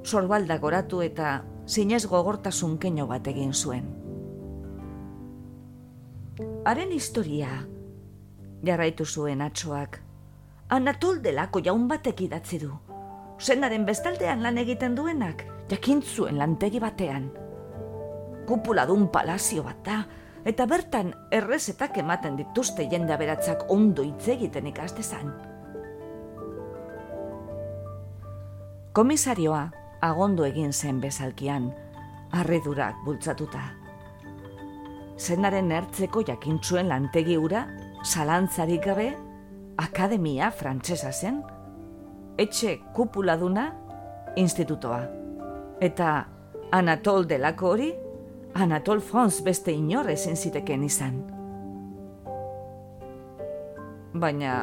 sorbalda 0.02 0.58
goratu 0.58 1.00
eta 1.02 1.38
zinez 1.66 2.06
gogortasun 2.06 2.78
keino 2.78 3.06
bat 3.06 3.26
egin 3.26 3.52
zuen. 3.52 3.90
Haren 6.64 6.92
historia, 6.92 7.66
jarraitu 8.64 9.04
zuen 9.04 9.42
atsoak, 9.42 10.00
Anatol 10.72 11.18
delako 11.20 11.60
jaun 11.60 11.82
batek 11.84 12.22
idatzi 12.24 12.56
du. 12.62 12.70
Zenaren 13.36 13.82
bestaldean 13.84 14.40
lan 14.40 14.56
egiten 14.56 14.94
duenak, 14.96 15.42
jakintzuen 15.68 16.38
lantegi 16.40 16.80
batean. 16.80 17.26
Kupula 18.48 18.86
dun 18.88 19.10
palazio 19.12 19.66
bat 19.66 19.82
da, 19.84 19.98
eta 20.48 20.64
bertan 20.70 21.12
errezetak 21.30 21.98
ematen 22.00 22.38
dituzte 22.40 22.86
jende 22.88 23.12
aberatzak 23.12 23.66
ondo 23.68 24.06
hitz 24.06 24.30
egiten 24.32 24.70
ikastezan. 24.72 25.28
Komisarioa 28.96 29.66
agondo 30.02 30.44
egin 30.44 30.72
zen 30.72 31.00
bezalkian, 31.00 31.70
harridurak 32.34 32.98
bultzatuta. 33.06 33.62
Zenaren 35.18 35.70
ertzeko 35.70 36.24
jakintzuen 36.26 36.88
lantegi 36.90 37.36
ura, 37.38 37.66
salantzarik 38.02 38.82
gabe, 38.84 39.12
akademia 39.78 40.50
frantsesa 40.50 41.12
zen, 41.12 41.42
etxe 42.38 42.78
kupuladuna, 42.96 43.68
institutoa. 44.36 45.02
Eta 45.82 46.14
Anatol 46.72 47.26
delako 47.28 47.68
hori, 47.74 47.90
Anatol 48.54 49.00
Franz 49.00 49.42
beste 49.44 49.72
inor 49.72 50.08
ezin 50.12 50.36
ziteken 50.36 50.82
izan. 50.84 51.20
Baina, 54.12 54.54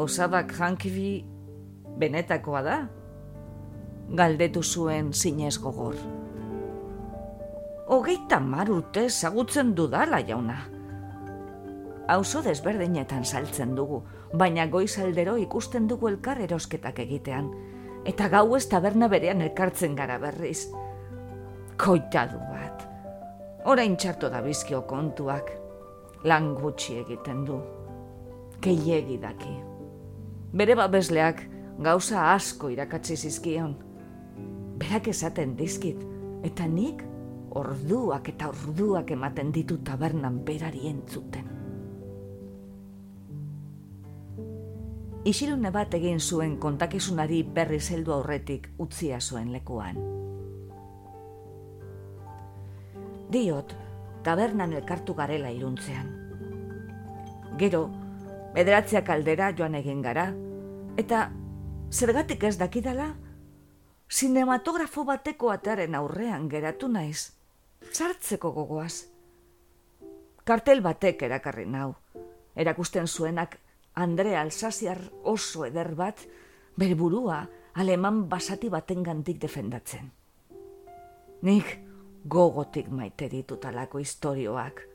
osabak 0.00 0.52
jankibi 0.56 1.22
benetakoa 2.00 2.62
da? 2.64 2.76
Galdetu 4.10 4.62
zuen 4.62 5.12
zinez 5.12 5.58
gogor. 5.58 5.94
Hogeita 7.86 8.40
mar 8.40 8.70
urte 8.70 9.08
zagutzen 9.10 9.74
dudala 9.74 10.20
jauna. 10.26 10.58
Auzo 12.08 12.42
desberdinetan 12.42 13.24
saltzen 13.24 13.74
dugu, 13.76 14.02
baina 14.34 14.66
goizaldero 14.66 15.36
ikusten 15.38 15.86
dugu 15.88 16.08
elkar 16.08 16.40
erosketak 16.40 16.98
egitean, 17.04 17.50
eta 18.04 18.28
gau 18.28 18.56
ez 18.56 18.66
taberna 18.68 19.08
berean 19.08 19.40
elkartzen 19.40 19.94
gara 19.96 20.18
berriz. 20.18 20.66
Koitadu 21.78 22.40
bat. 22.50 22.88
Orain 23.64 23.96
txarto 23.96 24.28
da 24.30 24.40
bizkio 24.42 24.82
kontuak. 24.86 25.52
Lan 26.24 26.52
gutxi 26.54 26.98
egiten 27.00 27.44
du. 27.46 27.60
Keiegi 28.62 29.18
daki. 29.22 29.54
Bere 30.52 30.74
babesleak 30.78 31.40
gauza 31.82 32.32
asko 32.32 32.70
irakatsi 32.70 33.16
zizkion. 33.16 33.74
Berak 34.82 35.06
esaten 35.12 35.54
dizkit, 35.54 36.00
eta 36.42 36.66
nik 36.66 37.04
orduak 37.54 38.32
eta 38.32 38.48
orduak 38.50 39.12
ematen 39.14 39.52
ditu 39.54 39.76
tabernan 39.86 40.40
berari 40.42 40.88
entzuten. 40.90 41.46
Isilune 45.22 45.70
bat 45.70 45.94
egin 45.94 46.18
zuen 46.18 46.56
kontakizunari 46.58 47.44
berri 47.46 47.78
zeldu 47.78 48.16
aurretik 48.16 48.72
utzia 48.82 49.20
zuen 49.20 49.52
lekuan. 49.54 50.02
diot, 53.32 53.72
tabernan 54.26 54.74
elkartu 54.76 55.14
garela 55.16 55.50
iruntzean. 55.50 56.10
Gero, 57.60 57.86
bederatziak 58.52 59.08
aldera 59.14 59.50
joan 59.56 59.78
egin 59.78 60.02
gara, 60.04 60.26
eta 61.00 61.24
zergatik 61.92 62.44
ez 62.44 62.56
dakidala, 62.60 63.12
sinematografo 64.12 65.06
bateko 65.08 65.50
ataren 65.50 65.94
aurrean 65.96 66.48
geratu 66.52 66.88
naiz, 66.92 67.32
sartzeko 67.92 68.52
gogoaz. 68.52 69.06
Kartel 70.44 70.82
batek 70.84 71.22
erakarri 71.28 71.64
nau, 71.66 71.94
erakusten 72.56 73.08
zuenak 73.08 73.56
Andre 73.94 74.36
Alsaziar 74.36 75.00
oso 75.24 75.64
eder 75.64 75.94
bat, 75.96 76.20
berburua 76.76 77.46
aleman 77.74 78.26
basati 78.28 78.68
baten 78.68 79.02
gantik 79.02 79.40
defendatzen. 79.40 80.12
Nik, 81.42 81.72
gogotik 82.28 82.88
maite 82.92 83.28
ditutalako 83.32 83.98
istorioak. 83.98 84.86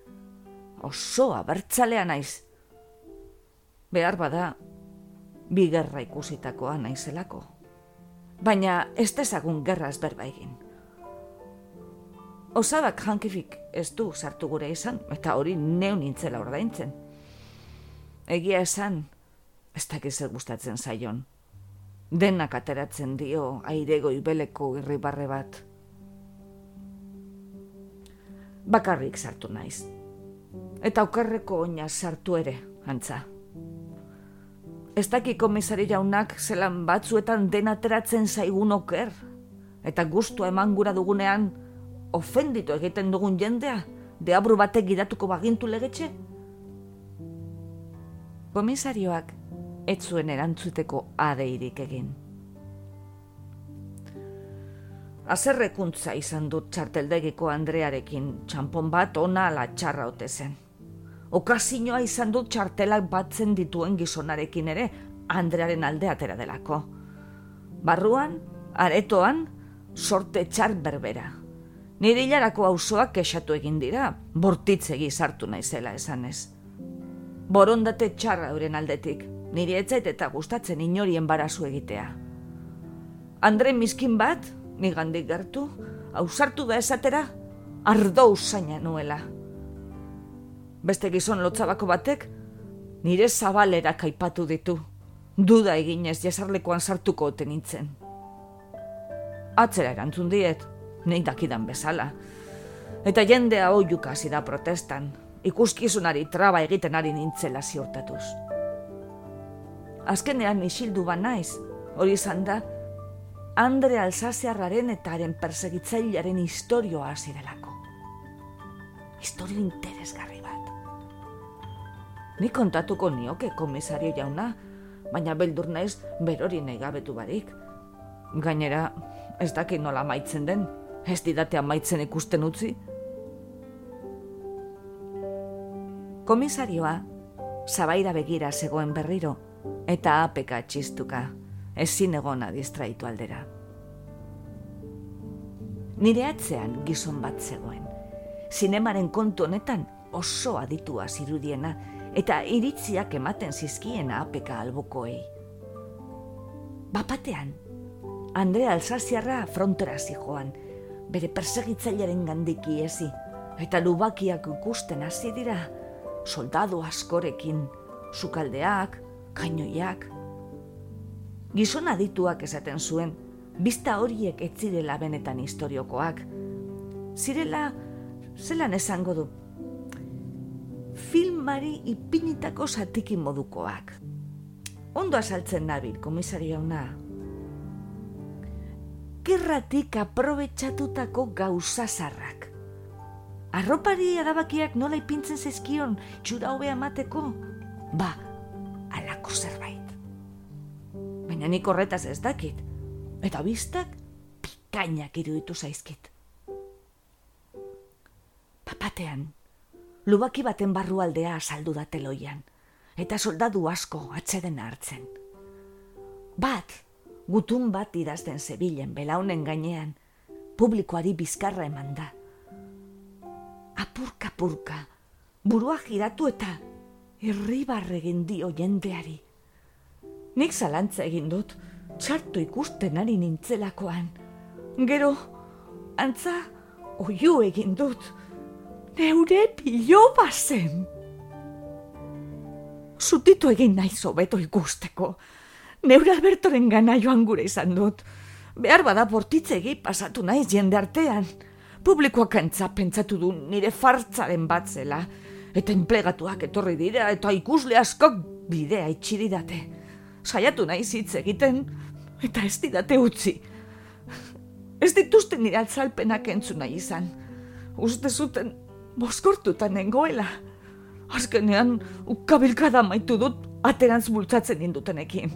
Oso 0.86 1.32
abertzalea 1.34 2.06
naiz. 2.06 2.44
Behar 3.92 4.18
bada, 4.18 4.56
bigerra 5.50 6.06
ikusitakoa 6.06 6.78
naizelako. 6.78 7.57
Baina 8.44 8.88
ez 8.96 9.12
dezagun 9.18 9.64
gerraz 9.66 9.98
berba 10.00 10.26
egin. 10.26 10.54
Osabak 12.56 13.02
jankifik 13.06 13.58
ez 13.74 13.92
du 13.96 14.12
sartu 14.14 14.48
gure 14.48 14.70
izan, 14.70 15.00
eta 15.12 15.36
hori 15.36 15.56
neu 15.56 15.96
nintzela 15.96 16.40
ordaintzen. 16.40 16.94
Egia 18.28 18.62
esan, 18.62 19.04
ez 19.76 19.88
dakiz 19.88 20.22
gustatzen 20.32 20.78
zaion. 20.78 21.26
Denak 22.12 22.56
ateratzen 22.56 23.18
dio 23.18 23.62
airego 23.66 24.12
ibeleko 24.12 24.76
irribarre 24.78 25.28
bat 25.28 25.64
bakarrik 28.68 29.18
sartu 29.18 29.50
naiz. 29.54 29.86
Eta 30.84 31.04
okerreko 31.08 31.64
oina 31.66 31.88
sartu 31.90 32.38
ere, 32.38 32.58
antza. 32.86 33.22
Ez 34.98 35.06
daki 35.14 35.36
komisari 35.38 35.84
jaunak 35.86 36.32
zelan 36.42 36.80
batzuetan 36.88 37.52
denateratzen 37.54 38.24
zaigun 38.26 38.72
oker, 38.74 39.12
eta 39.86 40.06
gustua 40.10 40.48
eman 40.50 40.74
gura 40.74 40.94
dugunean, 40.98 41.52
ofenditu 42.18 42.74
egiten 42.74 43.12
dugun 43.14 43.38
jendea, 43.38 43.76
deabru 44.18 44.58
batek 44.58 44.88
gidatuko 44.90 45.30
bagintu 45.30 45.70
legetxe? 45.70 46.10
Komisarioak 48.58 49.34
ez 49.86 50.00
zuen 50.02 50.34
erantzuteko 50.34 51.06
adeirik 51.30 51.86
egin. 51.86 52.10
Azerrekuntza 55.30 56.18
izan 56.18 56.50
dut 56.50 56.72
txarteldegiko 56.74 57.54
Andrearekin, 57.54 58.32
txampon 58.50 58.90
bat 58.90 59.18
ona 59.22 59.52
ala 59.52 59.70
txarra 59.76 60.08
ote 60.10 60.28
zen. 60.28 60.64
Okazinoa 61.32 62.00
izan 62.02 62.32
dut 62.32 62.50
txartelak 62.50 63.10
batzen 63.12 63.56
dituen 63.56 63.98
gizonarekin 64.00 64.68
ere, 64.72 64.90
Andrearen 65.28 65.84
alde 65.84 66.08
atera 66.08 66.38
delako. 66.40 66.84
Barruan, 67.84 68.38
aretoan, 68.74 69.44
sorte 69.94 70.46
txar 70.48 70.78
berbera. 70.84 71.26
Nire 72.00 72.24
hilarako 72.24 72.68
auzoak 72.68 73.12
kexatu 73.18 73.56
egin 73.58 73.80
dira, 73.82 74.12
bortitzegi 74.34 75.10
sartu 75.12 75.50
naizela 75.50 75.94
esanez. 75.98 76.54
Borondate 77.50 78.14
txarra 78.16 78.52
euren 78.54 78.76
aldetik, 78.76 79.26
nire 79.52 79.80
etzait 79.82 80.08
eta 80.08 80.30
gustatzen 80.32 80.82
inorien 80.82 81.28
barazu 81.28 81.66
egitea. 81.66 82.08
Andre 83.42 83.74
miskin 83.74 84.18
bat, 84.18 84.46
nigandik 84.80 85.28
gertu, 85.28 85.68
hausartu 86.14 86.68
da 86.70 86.78
esatera, 86.78 87.26
ardo 87.84 88.30
usaina 88.32 88.80
nuela. 88.80 89.20
Beste 90.88 91.10
gizon 91.12 91.42
lotzabako 91.44 91.88
batek, 91.90 92.22
nire 93.04 93.28
zabalera 93.28 93.98
kaipatu 94.00 94.46
ditu, 94.48 94.78
duda 95.36 95.76
eginez 95.76 96.22
jasarlekoan 96.24 96.80
sartuko 96.80 97.28
oten 97.34 97.50
nintzen. 97.52 97.90
Atzera 99.60 99.92
erantzun 99.92 100.30
diet, 100.32 100.64
nahi 101.06 101.26
dakidan 101.28 101.66
bezala. 101.68 102.08
Eta 103.04 103.26
jendea 103.28 103.72
oiuka 103.76 104.14
da 104.32 104.42
protestan, 104.46 105.12
ikuskizunari 105.44 106.26
traba 106.32 106.62
egiten 106.62 106.96
ari 106.96 107.12
nintzela 107.14 107.62
ziortatuz. 107.62 108.24
Azkenean 110.06 110.64
isildu 110.64 111.04
ba 111.04 111.16
naiz, 111.16 111.52
hori 111.98 112.14
izan 112.14 112.44
da, 112.46 112.62
Andre 113.58 114.00
Alsaziarraren 114.00 114.90
eta 114.94 115.12
haren 115.12 115.34
persegitzailearen 115.34 116.38
historioa 116.38 117.10
hasi 117.10 117.34
delako. 117.34 117.74
Historio 119.20 119.58
interesgarri. 119.58 120.37
Ni 122.40 122.50
kontatuko 122.50 123.10
nioke 123.10 123.50
komisario 123.58 124.14
jauna, 124.16 124.52
baina 125.12 125.34
beldur 125.36 125.68
naiz 125.74 125.98
berori 126.22 126.62
nahi 126.62 126.78
gabetu 126.78 127.14
barik. 127.14 127.50
Gainera, 128.44 128.92
ez 129.40 129.54
dakit 129.54 129.82
nola 129.82 130.04
maitzen 130.04 130.46
den, 130.46 130.68
ez 131.06 131.22
didatea 131.26 131.62
maitzen 131.62 132.04
ikusten 132.04 132.44
utzi. 132.44 132.76
Komisarioa, 136.28 136.94
zabaira 137.68 138.14
begira 138.14 138.52
zegoen 138.52 138.94
berriro, 138.94 139.36
eta 139.88 140.22
apeka 140.24 140.62
txistuka, 140.68 141.24
ezin 141.76 142.18
egona 142.20 142.52
distraitu 142.52 143.08
aldera. 143.08 143.46
Nire 145.98 146.26
atzean 146.28 146.82
gizon 146.86 147.22
bat 147.24 147.40
zegoen. 147.42 147.86
Zinemaren 148.52 149.08
kontu 149.10 149.48
honetan 149.48 149.88
oso 150.14 150.58
aditua 150.60 151.08
zirudiena, 151.08 151.72
eta 152.18 152.40
iritziak 152.42 153.14
ematen 153.14 153.54
zizkiena 153.54 154.24
apeka 154.24 154.58
albokoei. 154.64 155.20
Bapatean, 156.94 157.52
Andrea 158.34 158.72
Alsaziarra 158.74 159.44
frontera 159.46 160.00
zijoan, 160.00 160.50
bere 161.14 161.30
persegitzailearen 161.30 162.26
gandiki 162.26 162.82
ezi, 162.82 163.08
eta 163.62 163.82
lubakiak 163.84 164.50
ikusten 164.56 165.06
hasi 165.06 165.32
dira, 165.36 165.60
soldadu 166.26 166.82
askorekin, 166.82 167.64
sukaldeak, 168.14 168.98
kainoiak. 169.38 170.10
Gizon 171.54 171.88
adituak 171.94 172.42
esaten 172.44 172.80
zuen, 172.80 173.14
bizta 173.62 174.00
horiek 174.02 174.42
ez 174.42 174.56
zirela 174.58 174.98
benetan 174.98 175.40
historiokoak. 175.46 176.24
Zirela, 177.18 177.68
zelan 178.38 178.74
esango 178.74 179.14
du, 179.14 179.28
filmari 180.98 181.82
ipinitako 181.86 182.68
zatiki 182.68 183.18
modukoak. 183.18 183.94
Ondo 184.98 185.18
azaltzen 185.18 185.68
nabil, 185.70 186.00
komisario 186.02 186.60
una. 186.60 186.88
Gerratik 189.24 189.96
aprobetsatutako 189.96 191.28
gauzazarrak. 191.38 192.48
Arropari 193.58 194.18
adabakiak 194.22 194.76
nola 194.76 194.98
ipintzen 195.00 195.38
zezkion 195.38 195.96
txura 196.24 196.52
hobea 196.56 196.76
mateko? 196.76 197.24
Ba, 197.94 198.12
alako 198.98 199.36
zerbait. 199.36 199.94
Baina 201.28 201.48
nik 201.48 201.68
horretaz 201.68 202.06
ez 202.06 202.20
dakit. 202.24 202.60
Eta 203.22 203.42
biztak 203.46 203.94
pikainak 204.42 205.18
iruditu 205.18 205.54
zaizkit. 205.54 206.12
Papatean, 208.68 209.28
lubaki 210.08 210.44
baten 210.44 210.74
barrualdea 210.74 211.36
azaldu 211.36 211.74
da 211.76 211.84
teloian, 211.86 212.40
eta 212.98 213.18
soldadu 213.18 213.68
asko 213.68 214.08
atzeden 214.16 214.60
hartzen. 214.64 215.04
Bat, 216.38 216.74
gutun 217.28 217.72
bat 217.72 217.96
idazten 217.96 218.40
zebilen 218.40 218.94
belaunen 218.96 219.44
gainean, 219.44 219.94
publikoari 220.58 221.14
bizkarra 221.14 221.66
eman 221.68 221.94
da. 221.98 222.08
Apurka 223.84 224.32
purka, 224.38 224.80
burua 225.44 225.78
giratu 225.84 226.30
eta 226.32 226.56
irribarre 227.22 227.98
egin 228.00 228.24
dio 228.30 228.52
jendeari. 228.56 229.18
Nik 230.38 230.54
zalantza 230.54 231.04
egin 231.04 231.28
dut, 231.30 231.56
txarto 231.98 232.40
ikusten 232.40 232.98
ari 233.02 233.18
nintzelakoan. 233.18 234.08
Gero, 234.88 235.12
antza, 235.98 236.36
oiu 237.02 237.42
egin 237.42 237.76
dut, 237.76 238.12
neure 238.98 239.48
pilo 239.56 240.14
bazen. 240.18 240.86
Zutitu 242.98 243.52
egin 243.54 243.76
nahi 243.78 243.90
zobeto 243.94 244.40
ikusteko. 244.42 245.12
Neure 245.86 246.16
Albertoren 246.16 246.70
gana 246.70 246.98
joan 247.02 247.24
gure 247.26 247.46
izan 247.46 247.76
dut. 247.78 248.02
Behar 248.58 248.84
bada 248.84 249.06
bortitzegi 249.06 249.76
pasatu 249.84 250.24
naiz 250.26 250.48
jende 250.50 250.78
artean. 250.80 251.26
Publikoak 251.86 252.40
antza 252.42 252.72
pentsatu 252.74 253.20
du 253.22 253.32
nire 253.52 253.72
fartzaren 253.72 254.48
bat 254.50 254.68
zela. 254.68 255.04
Eta 255.54 255.74
enplegatuak 255.74 256.48
etorri 256.50 256.76
dira 256.76 257.12
eta 257.14 257.32
ikusle 257.32 257.78
askok 257.78 258.18
bidea 258.50 258.90
itxiridate. 258.90 259.62
Saiatu 260.26 260.66
naiz 260.66 260.90
hitz 260.94 261.14
egiten 261.22 261.64
eta 262.26 262.42
ez 262.46 262.58
didate 262.62 262.98
utzi. 262.98 263.38
Ez 264.82 264.94
dituzten 264.94 265.44
nire 265.46 265.62
altzalpenak 265.62 266.28
entzuna 266.34 266.66
izan. 266.66 267.12
Uste 267.78 268.10
zuten 268.10 268.56
boskortuta 269.00 269.70
nengoela. 269.70 270.26
Azkenean, 271.10 271.80
ukabilkada 272.06 272.84
maitu 272.84 273.18
dut 273.20 273.46
aterantz 273.64 274.10
bultzatzen 274.12 274.62
indutenekin. 274.62 275.32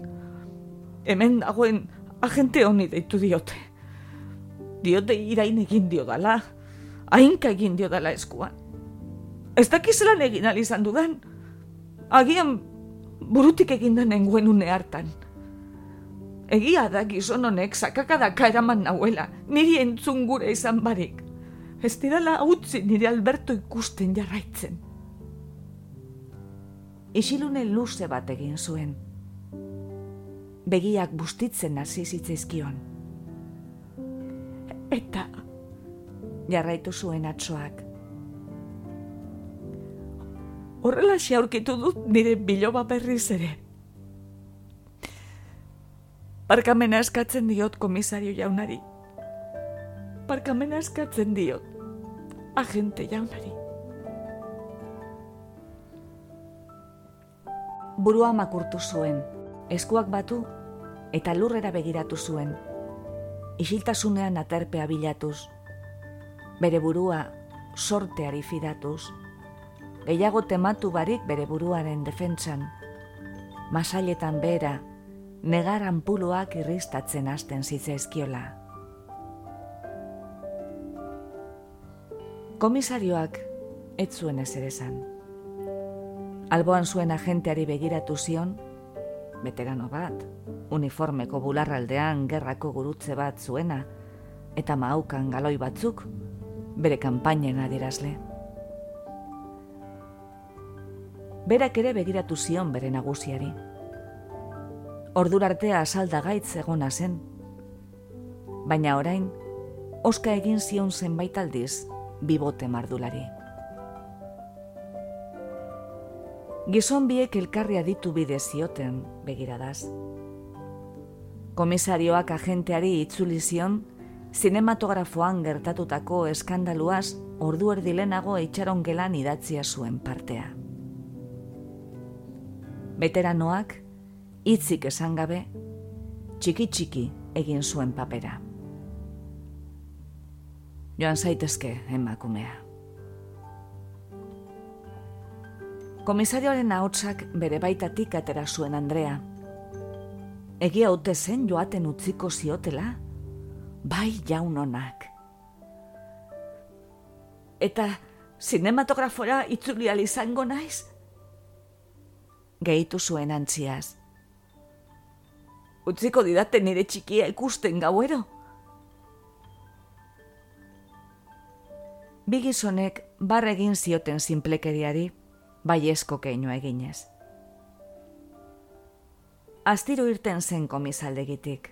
Hemen 1.07 1.39
dagoen 1.39 1.85
agente 2.21 2.65
honi 2.65 2.89
deitu 2.91 3.19
diote. 3.21 3.55
Diote 4.83 5.15
irain 5.15 5.61
egin 5.61 5.87
dio 5.89 6.03
dala, 6.05 6.39
hainka 7.11 7.53
egin 7.53 7.77
dio 7.77 7.89
dala 7.89 8.11
eskuan. 8.11 8.51
Ez 9.55 9.69
dakizelan 9.69 10.21
egin 10.25 10.45
alizan 10.45 10.83
dudan, 10.83 11.17
agian 12.09 12.59
burutik 13.21 13.71
egin 13.71 13.95
da 13.95 14.05
nengoen 14.05 14.47
une 14.47 14.69
hartan. 14.69 15.07
Egia 16.51 16.89
da 16.91 17.05
gizon 17.07 17.45
honek 17.47 17.75
sakakadaka 17.75 18.49
eraman 18.51 18.83
nahuela, 18.83 19.29
niri 19.47 19.77
entzun 19.79 20.25
gure 20.27 20.51
izan 20.51 20.81
barik 20.83 21.20
ez 21.81 21.97
didala 21.99 22.37
utzi 22.45 22.83
nire 22.85 23.07
Alberto 23.09 23.53
ikusten 23.53 24.13
jarraitzen. 24.15 24.77
Isilune 27.17 27.65
luze 27.65 28.07
bat 28.07 28.29
egin 28.29 28.57
zuen. 28.57 28.93
Begiak 30.69 31.13
bustitzen 31.17 31.79
hasi 31.81 32.05
zitzaizkion. 32.05 32.77
Eta 34.91 35.25
jarraitu 36.51 36.93
zuen 36.93 37.25
atsoak. 37.25 37.81
Horrela 40.81 41.17
aurkitu 41.37 41.75
dut 41.77 42.07
nire 42.07 42.35
biloba 42.35 42.83
berriz 42.83 43.31
ere. 43.31 43.51
Barkamena 46.47 46.99
eskatzen 46.99 47.47
diot 47.47 47.77
komisario 47.77 48.33
jaunari. 48.35 48.79
Barkamena 50.27 50.77
eskatzen 50.77 51.33
diot 51.33 51.70
agente 52.55 53.07
jaunari. 53.07 53.53
Burua 57.97 58.33
makurtu 58.33 58.79
zuen, 58.79 59.21
eskuak 59.69 60.09
batu 60.09 60.43
eta 61.13 61.33
lurrera 61.35 61.71
begiratu 61.71 62.17
zuen. 62.17 62.55
Isiltasunean 63.59 64.37
aterpea 64.37 64.87
bilatuz, 64.87 65.37
bere 66.61 66.79
burua 66.79 67.25
sorteari 67.75 68.41
fidatuz, 68.41 69.01
gehiago 70.05 70.41
tematu 70.41 70.91
barik 70.91 71.21
bere 71.27 71.45
buruaren 71.45 72.03
defentsan, 72.03 72.65
masailetan 73.71 74.41
bera, 74.41 74.79
negar 75.43 75.83
anpuluak 75.83 76.55
irristatzen 76.55 77.27
hasten 77.27 77.63
zitzaizkiola. 77.63 78.60
Komisarioak 82.61 83.39
ez 83.97 84.11
zuen 84.13 84.37
ez 84.37 84.51
ere 84.53 84.67
zan. 84.69 84.99
Alboan 86.53 86.85
zuen 86.85 87.09
agenteari 87.09 87.63
begiratu 87.65 88.13
zion, 88.13 88.51
veterano 89.41 89.87
bat, 89.89 90.19
uniformeko 90.69 91.39
bularraldean 91.41 92.27
gerrako 92.29 92.69
gurutze 92.75 93.15
bat 93.17 93.39
zuena, 93.41 93.79
eta 94.53 94.75
maukan 94.77 95.31
galoi 95.33 95.55
batzuk, 95.57 96.03
bere 96.77 96.99
kanpainen 97.01 97.63
adierazle. 97.63 98.11
Berak 101.49 101.79
ere 101.81 101.95
begiratu 101.97 102.37
zion 102.37 102.69
bere 102.75 102.91
nagusiari. 102.93 103.49
Ordurartea 105.15 105.79
asalda 105.79 106.21
gaitz 106.21 106.59
egona 106.61 106.91
zen, 106.91 107.17
baina 108.69 108.99
orain, 109.01 109.25
oska 110.03 110.37
egin 110.37 110.61
zion 110.61 110.91
zenbait 110.91 111.41
aldiz 111.41 111.87
bibote 112.21 112.67
mardulari. 112.67 113.23
Gizon 116.71 117.07
biek 117.09 117.35
elkarria 117.35 117.81
ditu 117.83 118.13
bide 118.13 118.37
zioten 118.39 119.01
begiradaz. 119.25 119.85
Komisarioak 121.57 122.31
agenteari 122.31 122.93
itzuli 123.01 123.39
zion, 123.39 123.81
zinematografoan 124.33 125.41
gertatutako 125.43 126.25
eskandaluaz 126.31 127.15
ordu 127.39 127.71
erdilenago 127.73 128.37
eitxaron 128.37 128.83
gelan 128.83 129.17
idatzia 129.17 129.63
zuen 129.63 129.97
partea. 129.99 130.45
Veteranoak, 133.01 133.75
hitzik 134.45 134.85
esan 134.85 135.17
gabe, 135.17 135.41
txiki-txiki 136.39 137.09
egin 137.41 137.65
zuen 137.65 137.91
papera 137.97 138.37
joan 141.01 141.17
zaitezke 141.17 141.79
emakumea. 141.89 142.51
Komisarioaren 146.05 146.71
ahotsak 146.71 147.23
bere 147.33 147.59
baitatik 147.59 148.15
atera 148.15 148.45
zuen 148.47 148.73
Andrea. 148.77 149.19
Egia 150.61 150.89
haute 150.89 151.15
zen 151.15 151.47
joaten 151.49 151.87
utziko 151.89 152.29
ziotela? 152.29 152.93
Bai 153.83 154.11
jaun 154.29 154.57
honak. 154.57 155.05
Eta 157.59 157.87
sinematografora 158.39 159.45
itzuli 159.47 159.89
izango 160.01 160.45
naiz? 160.45 160.85
Gehitu 162.65 162.99
zuen 162.99 163.31
antziaz. 163.31 163.95
Utziko 165.85 166.23
didate 166.23 166.59
nire 166.59 166.83
txikia 166.83 167.27
ikusten 167.27 167.79
gauero? 167.79 168.23
Bigizonek 172.31 173.01
barregin 173.19 173.73
zioten 173.75 174.19
sinplekeriari, 174.23 175.09
bai 175.67 175.89
esko 175.91 176.17
keinoa 176.23 176.53
eginez. 176.61 177.07
Astiro 179.67 180.05
irten 180.07 180.39
zen 180.41 180.67
komisaldegitik. 180.71 181.67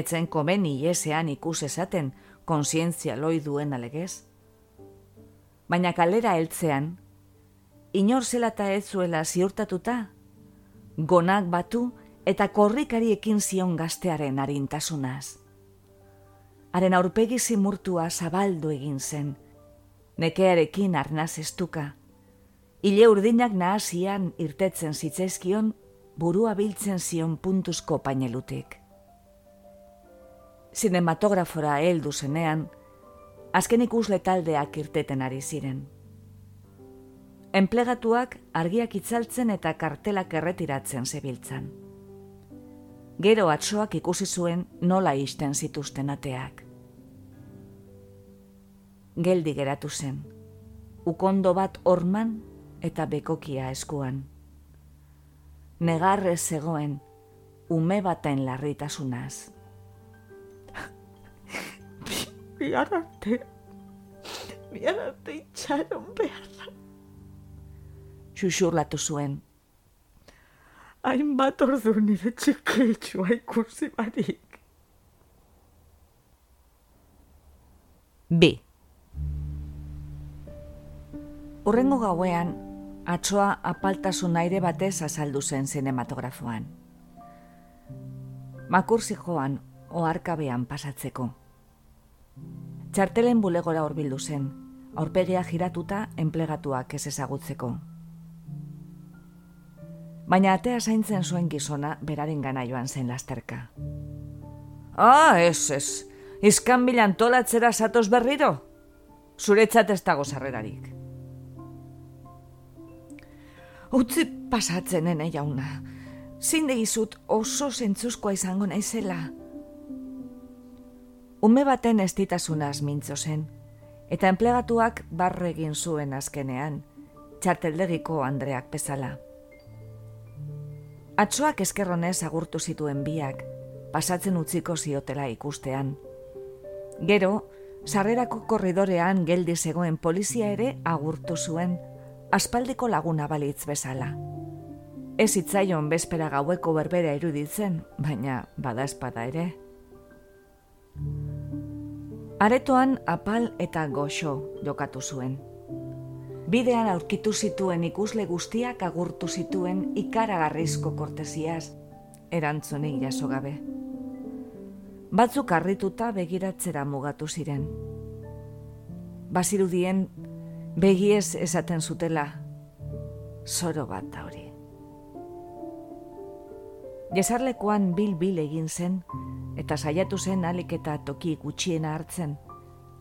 Etzen 0.00 0.26
komeni 0.26 0.72
iesean 0.82 1.30
ikus 1.32 1.62
esaten 1.62 2.10
konsientzia 2.44 3.16
loi 3.16 3.38
duen 3.44 3.72
alegez. 3.72 4.26
Baina 5.68 5.94
kalera 5.96 6.34
heltzean, 6.36 6.90
inor 7.94 8.24
zelata 8.24 8.66
ez 8.72 8.84
zuela 8.84 9.22
ziurtatuta, 9.24 9.94
gonak 10.98 11.48
batu 11.54 11.86
eta 12.26 12.50
korrikari 12.52 13.14
ekin 13.16 13.40
zion 13.40 13.78
gaztearen 13.80 14.44
harintasunaz. 14.44 15.38
Haren 16.72 16.98
aurpegi 17.00 17.38
zimurtua 17.38 18.10
zabaldu 18.10 18.74
egin 18.76 19.00
zen, 19.00 19.32
nekearekin 20.16 20.96
arnaz 20.96 21.38
estuka. 21.38 21.90
Ile 22.82 23.08
urdinak 23.08 23.52
nahasian 23.52 24.32
irtetzen 24.38 24.94
zitzaizkion 24.94 25.74
burua 26.18 26.54
biltzen 26.54 26.98
zion 26.98 27.38
puntuzko 27.38 27.98
painelutik. 27.98 28.76
Sinematografora 30.72 31.78
heldu 31.78 32.12
zenean, 32.12 32.68
azken 33.52 33.82
ikusle 33.82 34.18
taldeak 34.18 34.76
irteten 34.76 35.22
ari 35.22 35.40
ziren. 35.40 35.84
Enplegatuak 37.54 38.36
argiak 38.52 38.94
itzaltzen 38.98 39.50
eta 39.54 39.74
kartelak 39.78 40.34
erretiratzen 40.34 41.06
zebiltzan. 41.06 41.70
Gero 43.22 43.48
atsoak 43.48 43.94
ikusi 43.94 44.26
zuen 44.26 44.66
nola 44.80 45.12
isten 45.14 45.54
zituzten 45.54 46.10
ateak 46.10 46.63
geldi 49.16 49.54
geratu 49.54 49.88
zen. 49.88 50.22
Ukondo 51.06 51.54
bat 51.54 51.78
orman 51.84 52.42
eta 52.82 53.06
bekokia 53.06 53.70
eskuan. 53.70 54.24
Negarre 55.80 56.36
zegoen 56.36 57.00
ume 57.68 58.02
baten 58.02 58.44
larritasunaz. 58.46 59.50
Biararte, 62.58 63.40
biararte 64.72 65.32
itxaron 65.34 66.14
behar. 66.16 66.70
Xuxurlatu 68.34 68.98
zuen. 68.98 69.38
Hainbat 71.04 71.60
ordu 71.62 72.00
nire 72.00 72.32
txikitxua 72.32 73.28
ikusi 73.36 73.90
barik. 73.96 74.60
Bi. 78.30 78.63
Urrengo 81.64 81.96
gauean, 81.98 82.50
atsoa 83.08 83.58
apaltasun 83.62 84.36
aire 84.36 84.58
batez 84.60 85.00
azaldu 85.02 85.40
zen 85.40 85.66
zinematografoan. 85.66 86.66
Makursi 88.68 89.14
joan, 89.16 89.60
oarkabean 89.88 90.66
pasatzeko. 90.68 91.30
Txartelen 92.92 93.40
bulegora 93.40 93.84
horbildu 93.84 94.18
zen, 94.18 94.50
aurpegia 94.94 95.42
giratuta 95.44 96.08
enplegatuak 96.20 96.92
ez 96.98 97.06
ezagutzeko. 97.06 97.70
Baina 100.28 100.52
atea 100.58 100.80
zaintzen 100.80 101.24
zuen 101.24 101.48
gizona 101.48 101.94
beraren 102.02 102.42
gana 102.42 102.66
joan 102.68 102.88
zen 102.88 103.08
lasterka. 103.08 103.70
Ah, 104.96 105.40
ez, 105.40 105.70
ez, 105.70 106.04
izkan 106.42 106.84
bilan 106.84 107.16
tolatzera 107.16 107.72
zatoz 107.72 108.10
berriro? 108.10 108.52
Zuretzat 109.40 109.90
ez 109.90 110.02
dago 110.04 110.24
zarrerarik. 110.24 111.03
Utzi 113.94 114.24
pasatzen 114.50 115.06
ene 115.06 115.28
jauna. 115.30 115.66
Zinde 116.42 116.74
izut 116.74 117.14
oso 117.28 117.68
zentzuzkoa 117.70 118.32
izango 118.34 118.66
naizela. 118.66 119.18
Ume 121.46 121.62
baten 121.68 122.00
ez 122.02 122.10
ditasunaz 122.18 122.80
mintzo 122.82 123.14
zen, 123.14 123.44
eta 124.10 124.32
enplegatuak 124.32 125.04
barregin 125.14 125.76
zuen 125.78 126.12
azkenean, 126.18 126.80
txarteldegiko 127.38 128.18
Andreak 128.26 128.66
bezala. 128.72 129.12
Atsoak 131.16 131.62
eskerronez 131.62 132.16
agurtu 132.26 132.58
zituen 132.58 133.06
biak, 133.06 133.46
pasatzen 133.92 134.36
utziko 134.36 134.74
ziotela 134.76 135.28
ikustean. 135.30 135.94
Gero, 137.06 137.34
sarrerako 137.86 138.42
korridorean 138.50 139.22
geldi 139.24 139.54
zegoen 139.54 139.98
polizia 139.98 140.50
ere 140.50 140.78
agurtu 140.82 141.36
zuen, 141.36 141.78
aspaldiko 142.34 142.88
laguna 142.88 143.28
balitz 143.30 143.62
bezala. 143.66 144.08
Ez 145.22 145.36
itzaion 145.38 145.86
bespera 145.88 146.26
gaueko 146.32 146.72
berbera 146.74 147.12
iruditzen, 147.14 147.76
baina 148.02 148.40
bada 148.58 148.82
espada 148.88 149.26
ere. 149.30 149.44
Aretoan 152.42 152.96
apal 153.06 153.52
eta 153.62 153.86
goxo 153.86 154.34
jokatu 154.66 155.00
zuen. 155.00 155.38
Bidean 156.50 156.90
aurkitu 156.90 157.32
zituen 157.32 157.86
ikusle 157.86 158.26
guztiak 158.26 158.82
agurtu 158.82 159.30
zituen 159.30 159.86
ikaragarrizko 159.94 160.96
kortesiaz, 160.98 161.70
erantzunik 162.34 163.00
jaso 163.06 163.30
gabe. 163.30 163.54
Batzuk 165.14 165.54
harrituta 165.54 166.10
begiratzera 166.10 166.84
mugatu 166.84 167.30
ziren. 167.30 167.68
Bazirudien 169.30 170.08
begiez 170.76 171.34
esaten 171.34 171.80
zutela, 171.80 172.40
zoro 173.46 173.86
bat 173.86 174.16
hori. 174.24 174.50
Jesarlekoan 177.14 177.92
bil-bil 177.94 178.40
egin 178.42 178.68
zen, 178.68 179.02
eta 179.56 179.76
saiatu 179.76 180.18
zen 180.18 180.44
alik 180.44 180.72
eta 180.72 180.98
toki 180.98 181.36
gutxiena 181.36 181.94
hartzen, 181.94 182.36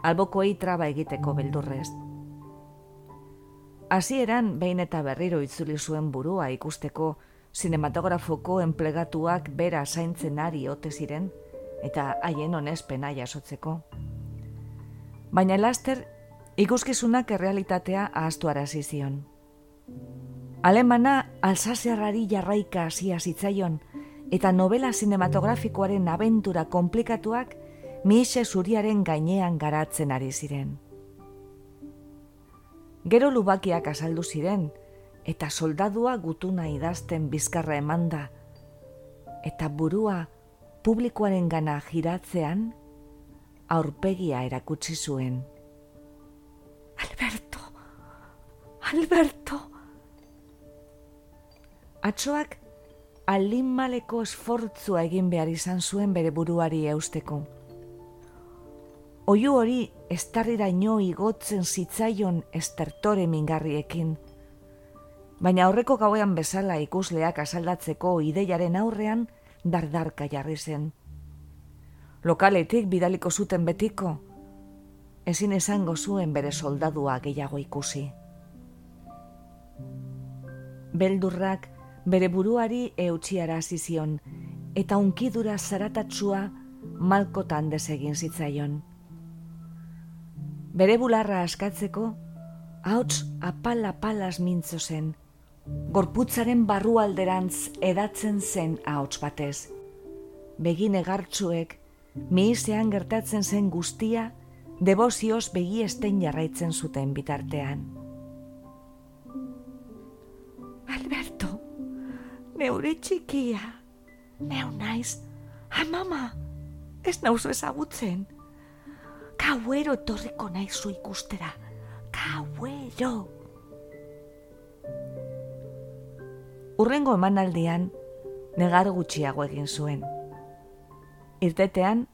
alboko 0.03 0.43
traba 0.59 0.87
egiteko 0.87 1.33
beldurrez. 1.33 1.89
Hasieran 3.89 4.59
behin 4.59 4.79
eta 4.79 5.01
berriro 5.01 5.41
itzuli 5.41 5.77
zuen 5.77 6.11
burua 6.11 6.49
ikusteko 6.49 7.17
sinematografoko 7.51 8.59
enplegatuak 8.61 9.49
bera 9.55 9.85
zaintzen 9.85 10.39
ari 10.39 10.67
ote 10.67 10.91
ziren 10.91 11.31
eta 11.83 12.15
haien 12.23 12.55
honezpena 12.55 13.11
jasotzeko. 13.11 13.81
Baina 15.31 15.57
laster 15.57 16.05
ikuskizunak 16.57 17.31
errealitatea 17.31 18.09
ahaztu 18.13 18.47
arazizion. 18.47 19.23
Alemana 20.63 21.29
alsaziarrari 21.41 22.27
jarraika 22.29 22.85
hasia 22.85 23.19
zitzaion, 23.19 23.79
eta 24.31 24.51
novela 24.51 24.93
sinematografikoaren 24.93 26.07
abentura 26.07 26.65
komplikatuak 26.65 27.55
mixe 28.05 28.45
zuriaren 28.45 29.03
gainean 29.03 29.57
garatzen 29.57 30.11
ari 30.11 30.31
ziren. 30.31 30.77
Gero 33.09 33.31
lubakiak 33.31 33.87
azaldu 33.87 34.23
ziren, 34.23 34.71
eta 35.25 35.49
soldadua 35.49 36.15
gutuna 36.17 36.67
idazten 36.69 37.29
bizkarra 37.29 37.75
emanda, 37.75 38.29
eta 39.43 39.67
burua 39.69 40.27
publikoaren 40.83 41.49
gana 41.49 41.81
giratzean, 41.89 42.73
aurpegia 43.67 44.43
erakutsi 44.43 44.95
zuen. 44.95 45.41
Alberto! 47.03 47.59
Alberto! 48.91 49.59
Atsoak 52.03 52.57
alin 53.27 53.67
maleko 53.75 54.21
esfortzua 54.23 55.03
egin 55.07 55.29
behar 55.31 55.51
izan 55.51 55.81
zuen 55.81 56.13
bere 56.13 56.31
buruari 56.31 56.85
eusteko. 56.91 57.41
Oiu 59.33 59.53
hori 59.55 59.77
estarrira 60.11 60.67
ino 60.67 60.97
igotzen 60.99 61.63
zitzaion 61.63 62.41
estertore 62.51 63.27
mingarriekin. 63.27 64.17
Baina 65.39 65.65
aurreko 65.67 65.95
gauean 65.97 66.35
bezala 66.35 66.75
ikusleak 66.83 67.39
asaldatzeko 67.39 68.19
ideiaren 68.21 68.75
aurrean 68.75 69.29
dardarka 69.63 70.27
jarri 70.31 70.57
zen. 70.57 70.91
Lokaletik 72.23 72.87
bidaliko 72.91 73.31
zuten 73.31 73.65
betiko, 73.65 74.17
ezin 75.25 75.53
esango 75.53 75.95
zuen 75.95 76.33
bere 76.33 76.51
soldadua 76.51 77.19
gehiago 77.19 77.57
ikusi. 77.57 78.11
beldurrak 80.93 81.67
bere 82.05 82.29
buruari 82.29 82.93
eutxiara 82.97 83.59
zizion, 83.61 84.17
eta 84.75 84.97
unkidura 84.97 85.57
zaratatsua 85.57 86.47
malkotan 86.99 87.69
desegin 87.71 88.15
zitzaion. 88.15 88.81
Bere 90.73 90.97
bularra 90.97 91.41
askatzeko, 91.45 92.05
hauts 92.83 93.23
apala 93.41 93.93
palas 94.01 94.39
mintzo 94.39 94.79
zen, 94.79 95.13
gorputzaren 95.93 96.65
barrualderantz 96.67 97.69
edatzen 97.81 98.41
zen 98.41 98.79
hauts 98.85 99.19
batez. 99.21 99.69
Begin 100.57 100.95
egartsuek, 100.95 101.77
mihizean 102.29 102.89
gertatzen 102.93 103.43
zen 103.43 103.69
guztia, 103.69 104.31
debozioz 104.83 105.51
begi 105.53 105.83
esten 105.83 106.19
jarraitzen 106.21 106.73
zuten 106.73 107.13
bitartean. 107.15 107.83
Alberto, 110.91 111.49
neure 112.59 112.91
txikia, 112.99 113.61
neu 114.43 114.71
naiz, 114.75 115.21
amama, 115.81 116.25
ez 117.03 117.21
nauzu 117.23 117.53
ezagutzen. 117.53 118.25
Kauero 119.39 119.95
etorriko 119.95 120.49
naizu 120.51 120.91
ikustera, 120.91 121.53
kauero. 122.11 123.13
Urrengo 126.83 127.15
emanaldian, 127.15 127.89
negar 128.59 128.89
gutxiago 128.91 129.45
egin 129.47 129.67
zuen. 129.67 130.03
Irtetean, 131.43 132.07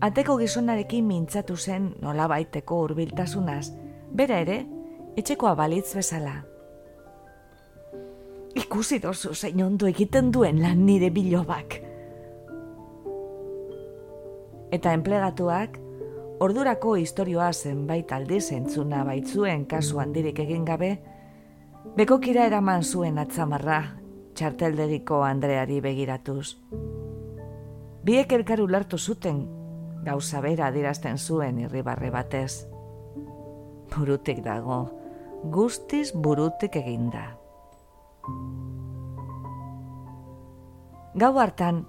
ateko 0.00 0.36
gizonarekin 0.38 1.06
mintzatu 1.06 1.56
zen 1.56 1.92
nola 2.02 2.28
baiteko 2.30 2.82
urbiltasunaz, 2.86 3.72
bera 4.14 4.38
ere, 4.44 4.60
etxekoa 5.18 5.54
balitz 5.58 5.90
bezala. 5.96 6.36
Ikusi 8.58 9.00
dozu 9.02 9.34
zein 9.34 9.62
ondo 9.62 9.86
egiten 9.90 10.30
duen 10.32 10.62
lan 10.62 10.84
nire 10.86 11.10
bilobak. 11.14 11.80
Eta 14.70 14.92
enplegatuak, 14.92 15.78
ordurako 16.44 16.94
historioa 17.00 17.52
zenbait 17.52 18.12
aldiz 18.12 18.52
entzuna 18.52 19.02
baitzuen 19.04 19.64
kasu 19.66 19.98
handirik 19.98 20.38
egin 20.44 20.64
gabe, 20.64 20.92
bekokira 21.96 22.46
eraman 22.46 22.84
zuen 22.84 23.18
atzamarra, 23.18 23.82
txarteldegiko 24.38 25.22
Andreari 25.26 25.80
begiratuz. 25.82 26.54
Biek 28.04 28.32
elkaru 28.32 28.68
lartu 28.70 28.98
zuten, 28.98 29.57
gauza 30.08 30.40
bera 30.40 30.70
dirazten 30.72 31.18
zuen 31.18 31.58
irribarre 31.60 32.08
batez. 32.10 32.64
Burutik 33.92 34.40
dago, 34.44 34.80
guztiz 35.52 36.12
burutik 36.14 36.76
eginda. 36.80 37.26
Gau 41.18 41.32
hartan, 41.42 41.82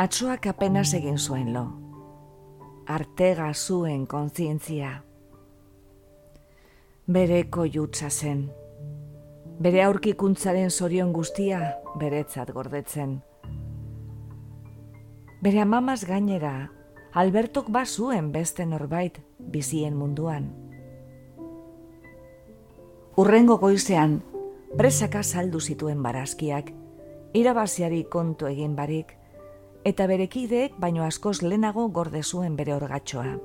atzoak 0.00 0.46
apenas 0.52 0.92
egin 0.96 1.18
zuen 1.18 1.52
lo. 1.52 1.64
Artega 2.86 3.50
zuen 3.54 4.04
kontzientzia. 4.06 4.92
Bereko 7.06 7.64
jutsa 7.68 8.10
zen. 8.10 8.46
Bere 9.64 9.82
aurkikuntzaren 9.84 10.70
zorion 10.70 11.12
guztia 11.12 11.60
beretzat 12.00 12.52
gordetzen. 12.56 13.18
Bere 15.44 15.60
amamaz 15.60 16.04
gainera, 16.08 16.54
Albertok 17.14 17.68
bazuen 17.70 18.32
beste 18.34 18.64
norbait 18.66 19.20
bizien 19.38 19.94
munduan. 19.94 20.48
Urrengo 23.14 23.54
goizean, 23.62 24.16
presaka 24.74 25.22
saldu 25.22 25.60
zituen 25.60 26.02
barazkiak, 26.02 26.72
irabaziari 27.38 28.02
kontu 28.10 28.50
egin 28.50 28.74
barik, 28.74 29.14
eta 29.86 30.08
berekideek 30.10 30.74
baino 30.82 31.06
askoz 31.06 31.36
lehenago 31.46 31.86
gorde 31.94 32.24
zuen 32.24 32.58
bere 32.58 32.74
orgatxoa. 32.74 33.38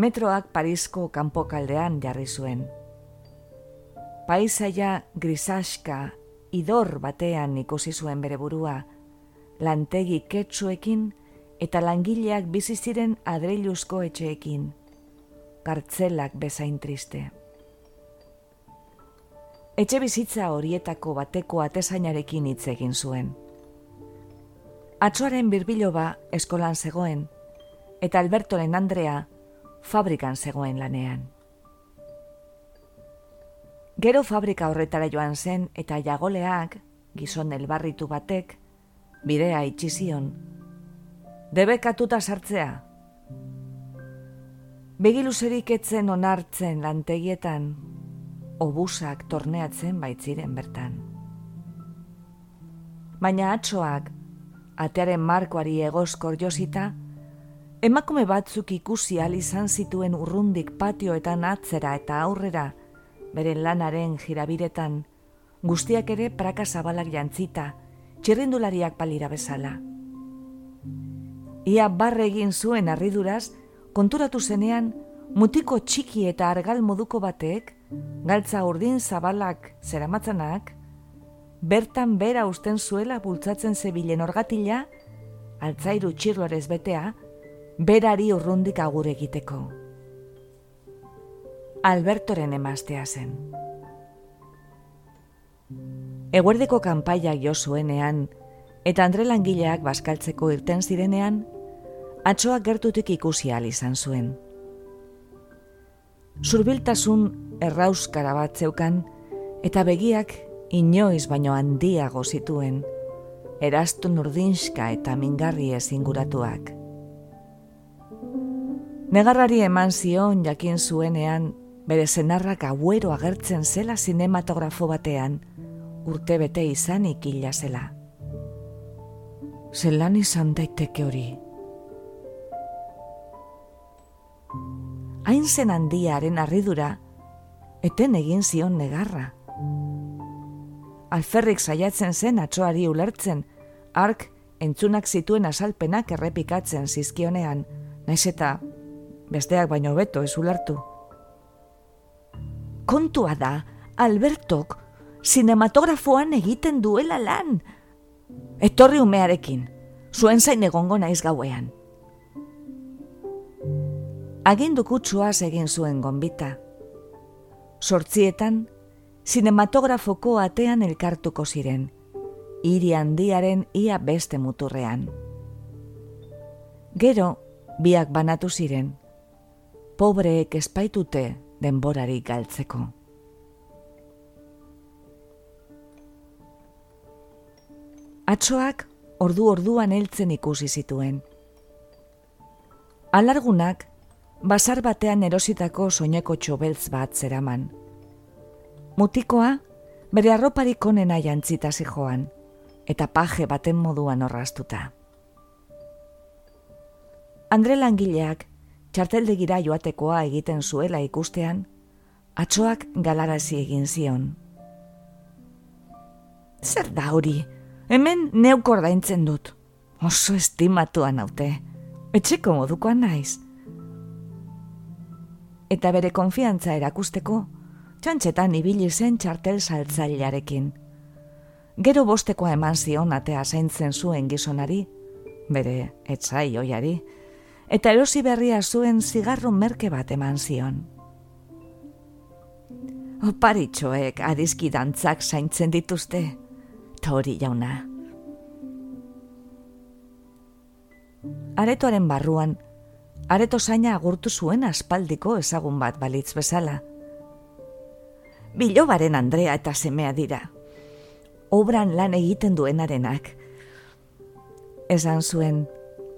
Metroak 0.00 0.48
Parisko 0.56 1.10
kanpokaldean 1.12 2.00
jarri 2.00 2.24
zuen. 2.26 2.64
Paisaia 4.26 5.02
grisaska 5.12 6.14
idor 6.50 6.96
batean 6.98 7.58
ikusi 7.60 7.92
zuen 7.92 8.24
bere 8.24 8.40
burua, 8.40 8.78
lantegi 9.60 10.24
ketsuekin 10.32 11.10
eta 11.62 11.80
langileak 11.80 12.48
bizi 12.50 12.74
ziren 12.74 13.12
adreiluzko 13.24 14.00
etxeekin, 14.02 14.72
kartzelak 15.62 16.34
bezain 16.34 16.80
triste. 16.82 17.20
Etxe 19.78 20.00
bizitza 20.02 20.48
horietako 20.52 21.14
bateko 21.20 21.60
atesainarekin 21.62 22.48
hitz 22.50 22.66
egin 22.72 22.92
zuen. 22.94 23.30
Atsoaren 25.02 25.50
birbiloba 25.54 26.08
eskolan 26.34 26.74
zegoen, 26.74 27.28
eta 28.02 28.18
Albertoren 28.18 28.74
Andrea 28.74 29.14
fabrikan 29.82 30.36
zegoen 30.36 30.82
lanean. 30.82 31.28
Gero 34.02 34.24
fabrika 34.26 34.68
horretara 34.72 35.06
joan 35.14 35.36
zen 35.36 35.68
eta 35.78 36.00
jagoleak, 36.02 36.80
gizon 37.14 37.52
elbarritu 37.52 38.08
batek, 38.10 38.56
bidea 39.24 39.62
itxizion. 39.70 40.32
Debekatuta 41.52 42.16
sartzea. 42.16 42.68
Begiluzerik 45.04 45.68
etzen 45.74 46.08
onartzen 46.08 46.78
lantegietan, 46.80 47.66
obusak 48.64 49.26
torneatzen 49.28 49.98
baitziren 50.00 50.54
bertan. 50.56 50.94
Baina 53.20 53.50
atsoak, 53.52 54.08
atearen 54.86 55.20
markoari 55.20 55.76
egoskor 55.90 56.40
josita, 56.40 56.86
emakume 57.82 58.24
batzuk 58.24 58.72
ikusi 58.72 59.20
izan 59.20 59.68
zituen 59.68 60.14
urrundik 60.14 60.78
patioetan 60.78 61.44
atzera 61.44 61.94
eta 62.00 62.22
aurrera, 62.22 62.72
beren 63.34 63.62
lanaren 63.62 64.16
jirabiretan, 64.16 65.04
guztiak 65.62 66.08
ere 66.08 66.30
praka 66.30 66.64
zabalak 66.64 67.12
jantzita, 67.12 67.74
txirrindulariak 68.22 68.96
palira 68.96 69.28
bezala. 69.28 69.92
Ia 71.64 71.88
barre 71.88 72.26
egin 72.26 72.50
zuen 72.52 72.88
arriduraz, 72.88 73.52
konturatu 73.94 74.40
zenean, 74.40 74.92
mutiko 75.34 75.78
txiki 75.78 76.26
eta 76.26 76.50
argal 76.50 76.82
moduko 76.82 77.20
batek, 77.22 77.70
galtza 78.26 78.64
urdin 78.66 78.98
zabalak 79.00 79.70
zeramatzanak, 79.82 80.72
bertan 81.62 82.16
bera 82.18 82.46
usten 82.50 82.78
zuela 82.78 83.20
bultzatzen 83.22 83.74
zebilen 83.74 84.20
orgatila, 84.20 84.86
altzairu 85.62 86.12
txirloarez 86.12 86.66
betea, 86.68 87.12
berari 87.78 88.32
urrundik 88.34 88.80
agur 88.82 89.06
egiteko. 89.06 89.62
Albertoren 91.82 92.52
emaztea 92.58 93.06
zen. 93.06 93.32
Eguerdeko 96.32 96.80
kanpaiak 96.82 97.38
jo 97.42 97.54
zuenean, 97.54 98.26
eta 98.84 99.04
Andre 99.04 99.24
langileak 99.24 99.82
baskaltzeko 99.82 100.50
irten 100.50 100.82
zirenean, 100.82 101.42
atsoak 102.24 102.64
gertutik 102.64 103.10
ikusi 103.10 103.50
izan 103.50 103.94
zuen. 103.96 104.36
Zurbiltasun 106.42 107.58
errauskara 107.60 108.34
bat 108.34 108.56
zeukan, 108.56 109.04
eta 109.62 109.84
begiak 109.84 110.34
inoiz 110.70 111.28
baino 111.28 111.54
handiago 111.54 112.24
zituen, 112.24 112.82
erastu 113.60 114.08
nurdinska 114.08 114.90
eta 114.90 115.16
mingarri 115.16 115.72
ezinguratuak. 115.74 116.72
Negarrari 119.12 119.60
eman 119.60 119.92
zion 119.92 120.42
jakin 120.44 120.78
zuenean, 120.78 121.52
bere 121.86 122.06
zenarrak 122.06 122.64
abuero 122.64 123.12
agertzen 123.12 123.64
zela 123.64 123.96
sinematografo 123.96 124.88
batean, 124.88 125.40
urte 126.06 126.38
bete 126.38 126.64
izanik 126.64 127.26
hila 127.26 127.52
zela. 127.52 128.01
Zelan 129.72 130.16
izan 130.20 130.52
daiteke 130.52 131.04
hori, 131.06 131.30
hain 135.24 135.46
zen 135.48 135.70
handiaren 135.72 136.36
arridura, 136.38 136.90
eten 137.80 138.18
egin 138.18 138.42
zion 138.42 138.76
negarra. 138.76 139.30
Alferrik 141.12 141.60
saiatzen 141.60 142.12
zen 142.12 142.38
atsoari 142.42 142.86
ulertzen, 142.88 143.44
ark 143.94 144.28
entzunak 144.60 145.08
zituen 145.08 145.48
azalpenak 145.48 146.12
errepikatzen 146.18 146.86
zizkionean, 146.86 147.64
naiz 148.06 148.26
eta 148.28 148.58
besteak 149.32 149.70
baino 149.72 149.94
beto 149.96 150.22
ez 150.22 150.36
ulertu. 150.36 150.76
Kontua 152.84 153.34
da, 153.40 153.54
Albertok, 153.96 154.76
sinematografoan 155.22 156.34
egiten 156.36 156.82
duela 156.84 157.18
lan. 157.18 157.62
Etorri 158.62 159.00
umearekin, 159.00 159.68
zuen 160.14 160.40
zain 160.40 160.62
egongo 160.62 160.98
naiz 160.98 161.20
gauean 161.22 161.72
agindu 164.44 164.84
kutsua 164.84 165.30
egin 165.46 165.68
zuen 165.68 166.00
gonbita. 166.00 166.56
Sortzietan, 167.80 168.68
sinematografoko 169.24 170.38
atean 170.38 170.82
elkartuko 170.82 171.44
ziren, 171.44 171.90
hiri 172.62 172.92
handiaren 172.94 173.66
ia 173.74 173.98
beste 173.98 174.38
muturrean. 174.38 175.08
Gero, 176.98 177.38
biak 177.82 178.10
banatu 178.12 178.50
ziren, 178.50 178.96
pobreek 179.98 180.54
espaitute 180.54 181.36
denborari 181.62 182.20
galtzeko. 182.20 183.01
Atsoak 188.32 188.86
ordu 189.20 189.48
orduan 189.50 189.92
heltzen 189.92 190.30
ikusi 190.32 190.68
zituen. 190.68 191.18
Alargunak, 193.12 193.84
basar 194.52 194.80
batean 194.86 195.26
erositako 195.26 195.90
soineko 195.90 196.38
txobeltz 196.40 196.88
bat 196.94 197.12
zeraman. 197.12 197.66
Mutikoa, 198.96 199.50
bere 200.16 200.32
arroparik 200.32 200.86
onena 200.86 201.18
jantzita 201.20 201.74
joan, 201.76 202.24
eta 202.86 203.06
paje 203.06 203.46
baten 203.46 203.76
moduan 203.76 204.22
orrastuta. 204.22 204.90
Andre 207.50 207.76
langileak, 207.76 208.46
txarteldegira 208.92 209.60
joatekoa 209.60 210.22
egiten 210.22 210.62
zuela 210.62 211.00
ikustean, 211.00 211.66
atsoak 212.34 212.86
galarazi 212.96 213.58
egin 213.60 213.86
zion. 213.86 214.36
Zer 216.62 216.88
da 216.94 217.12
hori, 217.12 217.42
hemen 217.92 218.30
neuk 218.32 218.68
ordaintzen 218.68 219.26
dut. 219.28 219.52
Oso 220.02 220.34
estimatuan 220.34 221.20
haute, 221.20 221.48
etxeko 222.16 222.54
modukoan 222.56 223.02
naiz. 223.04 223.36
Eta 225.70 225.92
bere 225.92 226.10
konfiantza 226.10 226.72
erakusteko, 226.74 227.42
txantxetan 228.02 228.56
ibili 228.58 228.88
zen 228.90 229.18
txartel 229.20 229.60
saltzailearekin. 229.60 230.72
Gero 231.84 232.04
bostekoa 232.08 232.56
eman 232.56 232.76
zion 232.76 233.12
atea 233.12 233.44
zaintzen 233.44 233.92
zuen 233.92 234.28
gizonari, 234.28 234.82
bere 235.52 235.92
etzai 236.08 236.48
oiari, 236.58 236.96
eta 237.68 237.92
erosi 237.92 238.22
berria 238.22 238.62
zuen 238.62 239.00
zigarro 239.00 239.52
merke 239.52 239.90
bat 239.90 240.10
eman 240.10 240.38
zion. 240.38 240.82
Oparitxoek 243.22 244.20
adizki 244.26 244.70
dantzak 244.72 245.22
zaintzen 245.22 245.70
dituzte, 245.70 246.22
jauna. 247.40 247.86
Aretoaren 251.56 252.08
barruan, 252.08 252.58
areto 253.28 253.58
zaina 253.58 253.94
agurtu 253.94 254.30
zuen 254.30 254.64
aspaldiko 254.64 255.36
ezagun 255.38 255.78
bat 255.78 255.98
balitz 255.98 256.34
bezala. 256.34 256.82
Bilobaren 258.56 259.14
Andrea 259.14 259.54
eta 259.54 259.74
semea 259.74 260.12
dira. 260.12 260.50
Obran 261.50 261.96
lan 261.96 262.14
egiten 262.14 262.54
duenarenak. 262.54 263.36
Esan 264.88 265.22
zuen, 265.22 265.68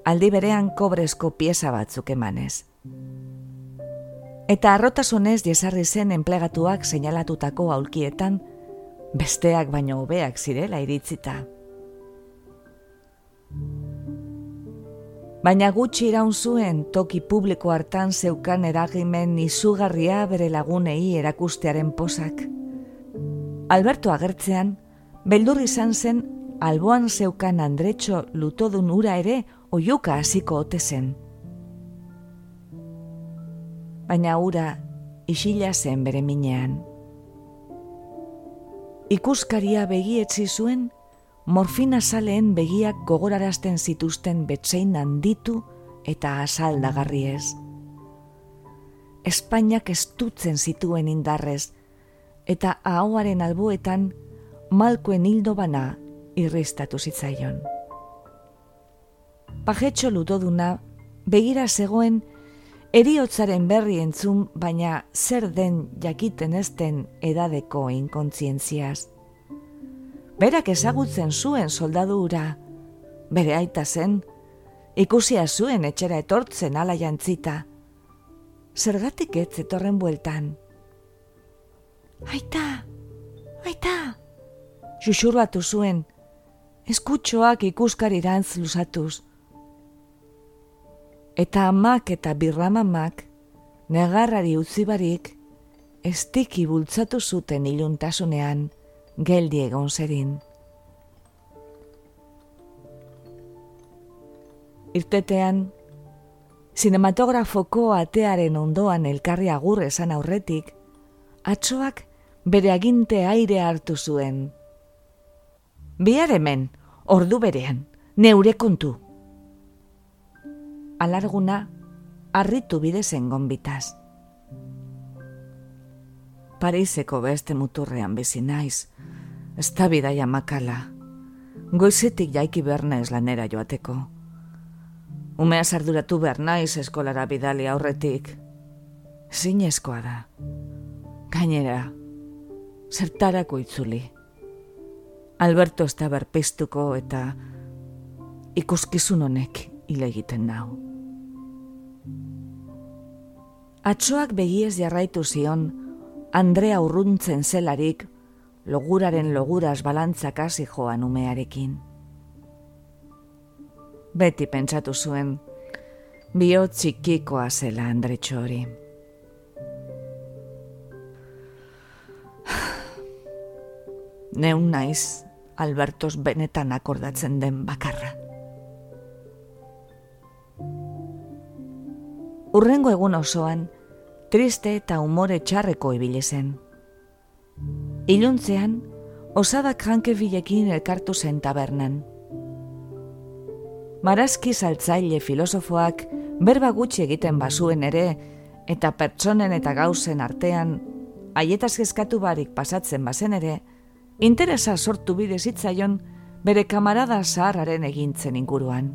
aldi 0.05 0.31
berean 0.31 0.71
kobrezko 0.77 1.31
pieza 1.37 1.71
batzuk 1.71 2.11
emanez. 2.11 2.65
Eta 4.49 4.75
arrotasunez 4.75 5.43
jesarri 5.45 5.85
zen 5.85 6.13
enplegatuak 6.13 6.85
seinalatutako 6.85 7.73
aulkietan, 7.73 8.43
besteak 9.15 9.71
baino 9.71 10.01
hobeak 10.03 10.39
zirela 10.39 10.81
iritzita. 10.83 11.39
Baina 15.45 15.69
gutxi 15.77 16.07
iraun 16.09 16.33
zuen 16.33 16.85
toki 16.93 17.21
publiko 17.21 17.71
hartan 17.71 18.13
zeukan 18.13 18.65
eragimen 18.65 19.37
izugarria 19.39 20.23
bere 20.27 20.49
lagunei 20.49 21.17
erakustearen 21.21 21.91
posak. 21.93 22.41
Alberto 23.69 24.13
agertzean, 24.13 24.77
beldur 25.29 25.61
izan 25.61 25.93
zen 25.93 26.23
alboan 26.61 27.11
zeukan 27.11 27.61
andretxo 27.61 28.25
lutodun 28.33 28.91
ura 28.91 29.19
ere 29.21 29.43
oiuka 29.71 30.17
hasiko 30.17 30.63
ote 30.65 30.81
zen. 30.81 31.13
Baina 34.09 34.39
ura 34.39 34.67
isila 35.29 35.73
zen 35.73 36.05
bere 36.05 36.23
minean. 36.23 36.94
Ikuskaria 39.15 39.85
begietzi 39.87 40.47
zuen, 40.49 40.89
morfina 41.47 42.01
saleen 42.01 42.55
begiak 42.57 43.05
gogorarazten 43.07 43.79
zituzten 43.79 44.47
betzein 44.49 44.97
handitu 44.97 45.61
eta 46.09 46.41
asaldagarriez. 46.43 47.45
Espainiak 49.25 49.93
estutzen 49.95 50.59
zituen 50.59 51.09
indarrez, 51.09 51.71
eta 52.47 52.79
ahoaren 52.85 53.45
albuetan 53.45 54.11
malkoen 54.71 55.31
hildo 55.31 55.55
bana 55.55 55.87
irristatu 56.35 56.99
zitzaion 56.99 57.63
pajetxo 59.65 60.11
lutoduna, 60.11 60.79
begira 61.27 61.67
zegoen, 61.69 62.23
eriotzaren 62.95 63.65
berri 63.67 63.97
entzun, 63.99 64.45
baina 64.55 65.01
zer 65.13 65.49
den 65.51 65.79
jakiten 66.03 66.53
ezten 66.55 67.01
edadeko 67.27 67.89
inkontzientziaz. 67.91 69.09
Berak 70.39 70.71
ezagutzen 70.71 71.33
zuen 71.33 71.71
soldadu 71.71 72.21
ura, 72.29 72.45
bere 73.35 73.57
aita 73.59 73.85
zen, 73.85 74.21
ikusia 74.95 75.47
zuen 75.49 75.85
etxera 75.91 76.23
etortzen 76.23 76.79
ala 76.79 76.95
jantzita. 76.95 77.65
Zergatik 78.79 79.37
ez 79.43 79.59
etorren 79.59 79.99
bueltan. 79.99 80.53
Aita, 82.31 82.65
aita, 83.67 83.99
xuxurbatu 85.03 85.63
zuen, 85.63 86.05
eskutxoak 86.87 87.67
ikuskarirantz 87.75 88.57
lusatuz 88.63 89.25
eta 91.37 91.69
amak 91.69 92.11
eta 92.15 92.35
birramamak 92.35 93.25
negarrari 93.89 94.57
utzibarik 94.57 95.33
estiki 96.05 96.67
bultzatu 96.67 97.21
zuten 97.21 97.67
iluntasunean 97.67 98.69
geldi 99.19 99.65
egon 99.67 99.91
zerin. 99.91 100.37
Irtetean, 104.95 105.73
sinematografoko 106.75 107.93
atearen 107.97 108.57
ondoan 108.57 109.07
elkarri 109.11 109.51
agur 109.51 109.83
esan 109.83 110.13
aurretik, 110.15 110.71
atsoak 111.43 112.05
bere 112.45 112.71
aginte 112.71 113.25
aire 113.27 113.59
hartu 113.61 113.97
zuen. 113.97 114.53
Bihar 115.99 116.31
hemen, 116.31 116.69
ordu 117.07 117.41
berean, 117.43 117.87
neure 118.17 118.55
kontu 118.55 118.95
alarguna 120.99 121.69
arritu 122.33 122.81
bide 122.81 123.03
zen 123.03 123.29
gonbitaz. 123.29 123.95
Pariseko 126.61 127.21
beste 127.21 127.55
muturrean 127.55 128.15
bizi 128.15 128.41
naiz, 128.41 128.89
ez 129.57 129.69
da 129.75 129.89
bidaia 129.89 130.27
makala. 130.27 130.77
Goizetik 131.75 132.33
jaiki 132.35 132.63
bernaiz 132.63 133.11
lanera 133.11 133.47
joateko. 133.51 133.97
Umea 135.39 135.65
sarduratu 135.65 136.19
behar 136.23 136.39
naiz 136.39 136.77
eskolara 136.79 137.27
bidali 137.27 137.67
aurretik. 137.69 138.31
Zinezkoa 139.33 140.01
da. 140.03 140.17
Gainera, 141.35 141.91
zertarako 142.91 143.59
itzuli. 143.59 144.03
Alberto 145.39 145.85
ez 145.85 145.97
da 145.99 146.09
berpiztuko 146.09 146.95
eta 146.95 147.27
ikuskizun 148.55 149.23
honek 149.27 149.74
hile 149.89 150.07
egiten 150.11 150.47
nau. 150.47 150.67
Atsoak 153.85 154.33
begiez 154.33 154.79
jarraitu 154.79 155.25
zion, 155.25 155.67
Andrea 156.33 156.81
urruntzen 156.81 157.45
zelarik, 157.45 158.09
loguraren 158.67 159.35
loguraz 159.35 159.83
balantzak 159.85 160.39
hasi 160.41 160.65
joan 160.67 161.05
umearekin. 161.05 161.77
Beti 164.15 164.47
pentsatu 164.49 164.95
zuen, 164.95 165.39
bio 166.33 166.67
txikikoa 166.67 167.51
zela 167.51 167.85
Andre 167.93 168.19
hori. 168.33 168.67
Neun 174.41 174.71
naiz, 174.71 175.25
Albertos 175.57 176.17
benetan 176.17 176.73
akordatzen 176.73 177.41
den 177.41 177.67
bakarra. 177.67 178.24
Urrengo 182.55 182.91
egun 182.95 183.17
osoan, 183.19 183.67
triste 184.31 184.77
eta 184.79 185.01
umore 185.03 185.41
txarreko 185.43 185.91
ibile 185.97 186.23
zen. 186.23 186.53
Iluntzean, 188.07 188.77
osadak 189.35 189.83
janke 189.83 190.15
bilekin 190.15 190.71
elkartu 190.71 191.15
zen 191.15 191.41
tabernan. 191.43 192.03
Marazki 194.07 194.55
saltzaile 194.55 195.19
filosofoak 195.21 196.05
berba 196.41 196.71
gutxi 196.77 197.03
egiten 197.09 197.41
bazuen 197.43 197.83
ere, 197.83 198.07
eta 198.71 198.93
pertsonen 198.93 199.53
eta 199.53 199.73
gauzen 199.75 200.21
artean, 200.21 200.77
haietaz 201.35 201.75
kezkatu 201.81 202.21
barik 202.21 202.53
pasatzen 202.55 203.05
bazen 203.05 203.35
ere, 203.35 203.63
interesa 204.21 204.77
sortu 204.77 205.17
bide 205.19 205.41
zitzaion 205.41 205.99
bere 206.45 206.69
kamarada 206.71 207.19
zaharraren 207.25 207.83
egintzen 207.91 208.37
inguruan. 208.37 208.93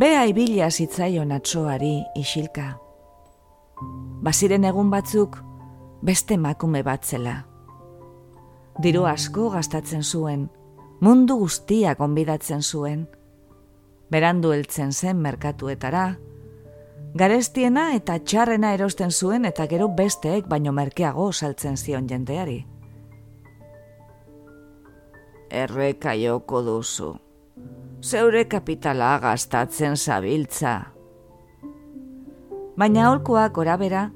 Bea 0.00 0.22
ibila 0.24 0.70
zitzaion 0.70 1.32
atsoari 1.34 1.98
isilka. 2.16 2.70
Baziren 4.24 4.64
egun 4.64 4.88
batzuk, 4.88 5.36
beste 6.00 6.38
makume 6.40 6.80
batzela. 6.86 7.34
Diru 8.80 9.04
asko 9.10 9.50
gastatzen 9.52 10.00
zuen, 10.00 10.48
mundu 11.04 11.36
guztia 11.42 11.92
konbidatzen 12.00 12.64
zuen. 12.64 13.04
Berandu 14.08 14.56
heltzen 14.56 14.96
zen 14.96 15.20
merkatuetara, 15.20 16.08
garestiena 17.12 17.90
eta 18.00 18.16
txarrena 18.24 18.72
erosten 18.80 19.12
zuen 19.12 19.44
eta 19.44 19.68
gero 19.68 19.92
besteek 20.02 20.48
baino 20.48 20.72
merkeago 20.72 21.32
saltzen 21.32 21.76
zion 21.76 22.08
jendeari. 22.08 22.62
Erreka 25.50 26.16
joko 26.16 26.62
duzu. 26.62 27.18
Zeure 28.00 28.46
kapitala 28.48 29.18
gastatzen 29.20 29.96
zabiltza. 29.96 30.92
Baina 32.80 33.10
holkoak 33.10 33.58
orabera, 33.60 34.06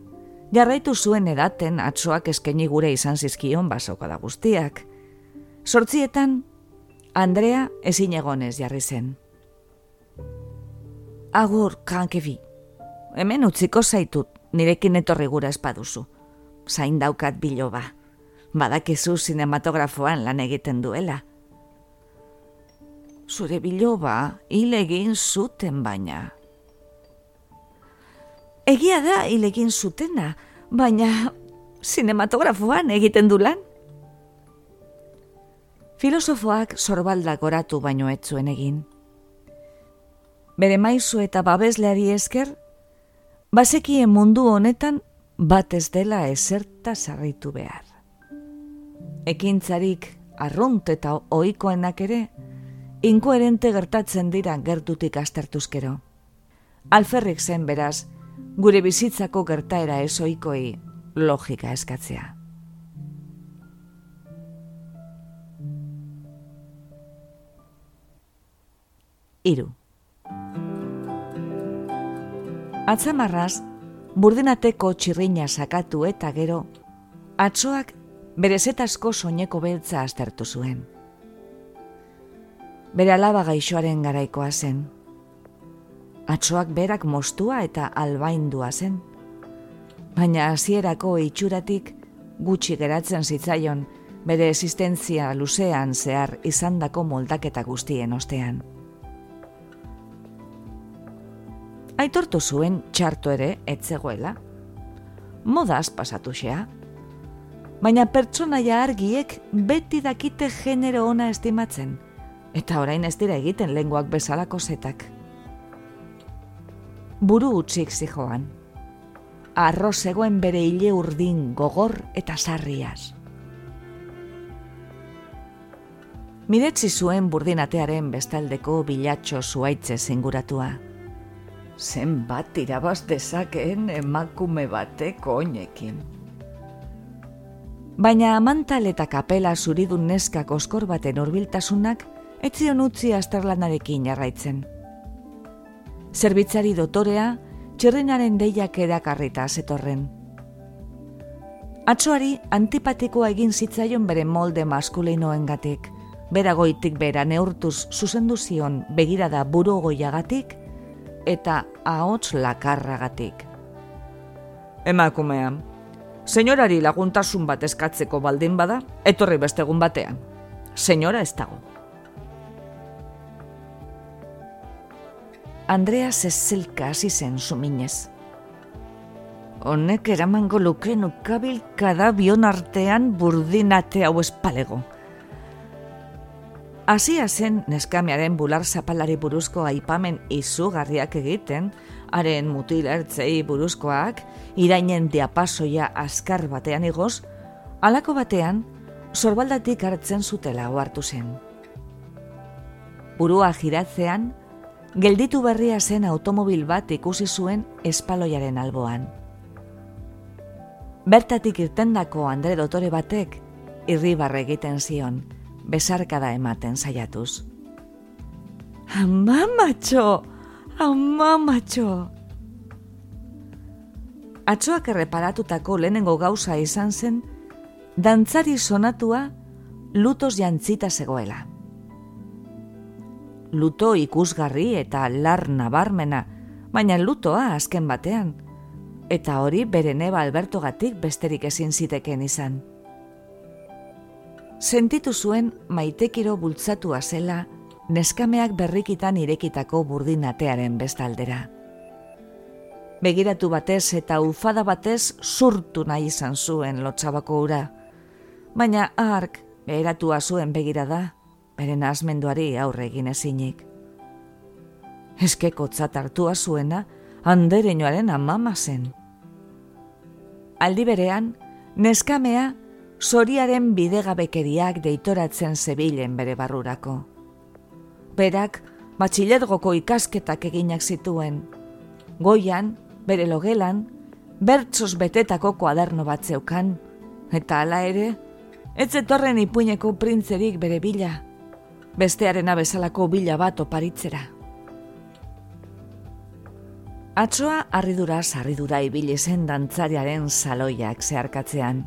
jarraitu 0.56 0.94
zuen 0.94 1.28
edaten 1.28 1.82
atzoak 1.84 2.30
eskaini 2.32 2.64
gure 2.66 2.92
izan 2.92 3.18
zizkion 3.20 3.68
basoka 3.68 4.08
da 4.08 4.16
guztiak. 4.22 4.80
Sortzietan, 5.64 6.38
Andrea 7.14 7.68
ezin 7.82 8.16
egonez 8.16 8.56
jarri 8.56 8.80
zen. 8.80 9.12
Agur, 11.32 11.76
kankebi. 11.84 12.38
Hemen 13.16 13.44
utziko 13.44 13.82
zaitut, 13.82 14.28
nirekin 14.52 14.96
etorri 14.96 15.26
gura 15.26 15.52
espaduzu. 15.52 16.06
Zain 16.68 16.98
daukat 16.98 17.36
biloba. 17.36 17.82
Badakizu 18.54 19.18
sinematografoan 19.18 20.24
lan 20.24 20.40
egiten 20.40 20.80
duela. 20.80 21.20
Zure 23.28 23.58
biloba, 23.60 24.40
hil 24.52 24.74
egin 24.76 25.14
zuten 25.14 25.82
baina. 25.84 26.28
Egia 28.68 29.00
da 29.04 29.24
hil 29.28 29.44
egin 29.44 29.70
zutena, 29.70 30.34
baina 30.70 31.32
sinematografoan 31.84 32.90
egiten 32.94 33.28
du 33.28 33.38
lan? 33.40 33.60
Filosofoak 36.00 36.76
sorbaldak 36.76 37.42
oratu 37.44 37.80
baino 37.80 38.10
etzuen 38.12 38.48
egin. 38.52 38.82
Bere 40.60 40.76
maizu 40.78 41.20
eta 41.24 41.42
babesleari 41.42 42.10
esker, 42.14 42.50
bazekien 43.52 44.10
mundu 44.10 44.46
honetan 44.50 45.00
bat 45.38 45.74
ez 45.74 45.88
dela 45.90 46.26
eserta 46.28 46.94
sarritu 46.94 47.52
behar. 47.52 47.84
Ekintzarik 49.26 50.10
arrunt 50.38 50.88
eta 50.92 51.18
ohikoenak 51.30 52.00
ere, 52.04 52.20
inkoherente 53.04 53.70
gertatzen 53.72 54.30
dira 54.32 54.56
gertutik 54.64 55.16
astertuzkero. 55.20 55.98
Alferrik 56.90 57.40
zen 57.40 57.66
beraz, 57.66 58.06
gure 58.56 58.80
bizitzako 58.80 59.42
gertaera 59.44 60.00
ezoikoi 60.00 60.78
logika 61.14 61.72
eskatzea. 61.72 62.30
Iru. 69.44 69.68
Atzamarraz, 72.88 73.60
burdinateko 74.16 74.94
txirrina 74.94 75.44
sakatu 75.48 76.06
eta 76.08 76.32
gero, 76.32 76.62
atzoak 77.36 77.92
berezetasko 78.40 79.12
soineko 79.12 79.60
beltza 79.60 80.00
aztertu 80.00 80.48
zuen. 80.48 80.93
Bere 82.94 83.12
alaba 83.12 83.42
gaixoaren 83.44 84.02
garaikoa 84.02 84.50
zen. 84.50 84.84
Atzoak 86.30 86.68
berak 86.76 87.04
mostua 87.04 87.62
eta 87.66 87.90
albaindua 87.94 88.70
zen. 88.72 89.00
Baina 90.14 90.50
hasierako 90.52 91.16
itxuratik 91.18 91.94
gutxi 92.38 92.76
geratzen 92.76 93.24
zitzaion 93.24 93.86
bere 94.24 94.48
existentzia 94.48 95.34
luzean 95.34 95.94
zehar 95.94 96.38
izandako 96.44 97.04
moldaketa 97.04 97.62
guztien 97.62 98.12
ostean. 98.12 98.62
aitortu 101.98 102.40
zuen 102.40 102.80
txarto 102.92 103.32
ere 103.34 103.50
etzegoela. 103.70 104.34
Modaz 105.44 105.88
pasatu 105.94 106.32
xea. 106.34 106.64
Baina 107.84 108.06
pertsonaia 108.06 108.80
argiek 108.82 109.36
beti 109.52 110.00
dakite 110.04 110.48
genero 110.62 111.04
ona 111.08 111.28
estimatzen, 111.32 111.98
eta 112.54 112.80
orain 112.80 113.04
ez 113.04 113.16
dira 113.18 113.36
egiten 113.36 113.74
lenguak 113.74 114.08
bezalako 114.10 114.58
zetak. 114.58 115.04
Buru 117.20 117.50
utzik 117.58 117.90
zijoan. 117.90 118.46
Arro 119.54 119.92
zegoen 119.92 120.40
bere 120.40 120.62
hile 120.62 120.92
urdin 120.92 121.54
gogor 121.54 122.00
eta 122.14 122.36
sarriaz. 122.36 123.14
Miretzi 126.48 126.90
zuen 126.90 127.30
burdinatearen 127.30 128.10
bestaldeko 128.10 128.82
bilatxo 128.84 129.42
zuaitze 129.42 129.96
zinguratua 129.98 130.72
zenbat 131.78 132.58
irabaz 132.58 133.04
dezakeen 133.08 133.90
emakume 133.90 134.66
batek 134.66 135.26
oinekin. 135.26 135.98
Baina 137.98 138.34
amantal 138.36 138.86
eta 138.86 139.06
kapela 139.06 139.54
zuridun 139.54 140.06
neskak 140.06 140.50
oskor 140.50 140.86
baten 140.86 141.18
urbiltasunak 141.18 142.06
etzion 142.44 142.80
utzi 142.84 143.14
asterlanarekin 143.16 144.04
jarraitzen. 144.04 144.58
Zerbitzari 146.12 146.74
dotorea, 146.76 147.30
txerrinaren 147.80 148.36
deiak 148.36 148.76
edakarrita 148.84 149.46
zetorren. 149.48 150.02
Atzoari 151.88 152.34
antipatikoa 152.52 153.30
egin 153.32 153.52
zitzaion 153.52 154.04
bere 154.06 154.26
molde 154.28 154.66
maskulinoen 154.68 155.48
gatik, 155.48 155.88
beragoitik 156.36 157.00
bera 157.00 157.24
neurtuz 157.24 157.88
zuzendu 157.88 158.36
zion 158.36 158.82
begirada 158.92 159.44
burugoiagatik, 159.44 160.56
eta 161.24 161.62
ahots 161.88 162.34
lakarragatik. 162.36 163.46
Emakumea, 164.84 165.52
senyorari 166.26 166.82
laguntasun 166.84 167.46
bat 167.48 167.64
eskatzeko 167.64 168.20
baldin 168.20 168.60
bada, 168.60 168.82
etorri 169.04 169.40
bestegun 169.40 169.80
batean. 169.80 170.20
Senyora 170.74 171.24
ez 171.24 171.32
dago. 171.32 171.73
Andrea 175.66 176.12
zezelka 176.12 176.88
hasi 176.88 177.08
zen 177.08 177.38
suminez. 177.38 178.10
Honek 179.64 180.10
eramango 180.12 180.58
luke 180.58 180.92
nukabil 180.96 181.62
kada 181.76 182.10
bion 182.12 182.44
artean 182.44 183.14
burdinate 183.16 184.04
hau 184.04 184.20
espalego. 184.20 184.82
Asia 186.86 187.24
zen 187.28 187.62
neskamearen 187.66 188.36
bular 188.36 188.66
zapalari 188.66 189.16
buruzko 189.16 189.64
aipamen 189.64 190.20
izugarriak 190.28 191.16
egiten, 191.16 191.72
haren 192.12 192.52
mutil 192.52 192.84
ertzei 192.84 193.42
buruzkoak, 193.42 194.20
irainen 194.60 195.08
diapasoia 195.08 195.88
askar 195.96 196.44
batean 196.52 196.84
igoz, 196.84 197.22
alako 197.80 198.12
batean, 198.20 198.66
sorbaldatik 199.14 199.88
hartzen 199.88 200.20
zutela 200.20 200.68
ohartu 200.68 201.00
zen. 201.00 201.38
Burua 203.16 203.54
giratzean, 203.56 204.34
gelditu 204.94 205.42
berria 205.42 205.80
zen 205.80 206.04
automobil 206.04 206.64
bat 206.66 206.90
ikusi 206.90 207.26
zuen 207.26 207.64
espaloiaren 207.84 208.58
alboan. 208.58 209.08
Bertatik 211.06 211.58
irtendako 211.60 212.28
Andre 212.28 212.56
Dotore 212.56 212.90
batek 212.90 213.40
irribarre 213.86 214.44
egiten 214.46 214.80
zion, 214.80 215.22
besarkada 215.68 216.32
ematen 216.32 216.76
saiatuz. 216.76 217.44
Ama 218.94 219.44
matxo! 219.58 220.22
Ama 220.78 221.36
matxo! 221.38 221.88
Atxoak 224.46 224.88
erreparatutako 224.92 225.78
lehenengo 225.80 226.18
gauza 226.20 226.56
izan 226.60 226.92
zen, 226.92 227.22
dantzari 227.96 228.58
sonatua 228.58 229.30
lutos 229.94 230.36
jantzita 230.36 230.90
zegoela. 230.90 231.53
Luto 233.54 233.94
ikusgarri 233.94 234.74
eta 234.76 235.06
lar 235.08 235.46
nabarmena, 235.48 236.24
baina 236.74 236.98
lutoa 236.98 237.54
azken 237.54 237.86
batean, 237.88 238.34
eta 239.08 239.40
hori 239.40 239.64
bere 239.64 239.94
neba 239.94 240.20
albertogatik 240.26 240.98
besterik 241.00 241.44
ezin 241.46 241.72
ziteken 241.72 242.22
izan 242.22 242.62
sentitu 244.64 245.12
zuen 245.12 245.52
maitekiro 245.68 246.36
bultzatua 246.40 247.00
zela 247.02 247.44
neskameak 247.88 248.54
berrikitan 248.56 249.16
irekitako 249.20 249.82
burdinatearen 249.84 250.78
bestaldera. 250.78 251.50
begiratu 253.04 253.50
batez 253.50 253.94
eta 253.94 254.20
ufada 254.20 254.62
batez 254.64 255.14
zurtu 255.20 255.84
nahi 255.84 256.06
izan 256.06 256.36
zuen 256.36 256.82
lotxabako 256.84 257.40
ura. 257.42 257.58
Baina 258.54 258.92
ark 258.96 259.38
beheratua 259.66 260.20
zuen 260.20 260.52
begirada, 260.52 261.14
beren 261.58 261.82
azmenduari 261.82 262.56
aurre 262.58 262.86
egin 262.86 263.06
ezinik. 263.06 263.64
Eskeko 265.22 265.68
hartua 265.94 266.34
zuena, 266.34 266.86
andereñoaren 267.22 268.10
amama 268.10 268.54
zen. 268.54 268.92
Aldi 270.58 270.84
berean, 270.84 271.36
neskamea 271.76 272.54
zoriaren 273.00 273.74
bidegabekeriak 273.74 274.82
deitoratzen 274.82 275.56
zebilen 275.56 276.16
bere 276.16 276.34
barrurako. 276.34 277.04
Berak, 278.16 278.62
batxilergoko 278.98 279.74
ikasketak 279.74 280.44
eginak 280.44 280.82
zituen. 280.82 281.42
Goian, 282.20 282.76
bere 283.06 283.26
logelan, 283.26 283.86
bertsos 284.40 284.94
betetako 284.98 285.54
kuaderno 285.58 286.04
bat 286.04 286.24
zeukan, 286.24 286.74
eta 287.32 287.60
hala 287.62 287.82
ere, 287.86 288.14
ez 288.76 288.90
zetorren 288.90 289.38
ipuineko 289.38 289.94
printzerik 289.98 290.58
bere 290.62 290.80
bila, 290.80 291.10
bestearen 291.96 292.48
abezalako 292.48 293.08
bila 293.08 293.36
bat 293.36 293.60
oparitzera. 293.60 294.20
Atsoa 297.14 297.60
arridura 297.70 298.22
sarridura 298.22 298.80
ibili 298.82 299.16
zen 299.18 299.46
dantzariaren 299.46 300.26
saloiak 300.28 301.02
zeharkatzean. 301.02 301.84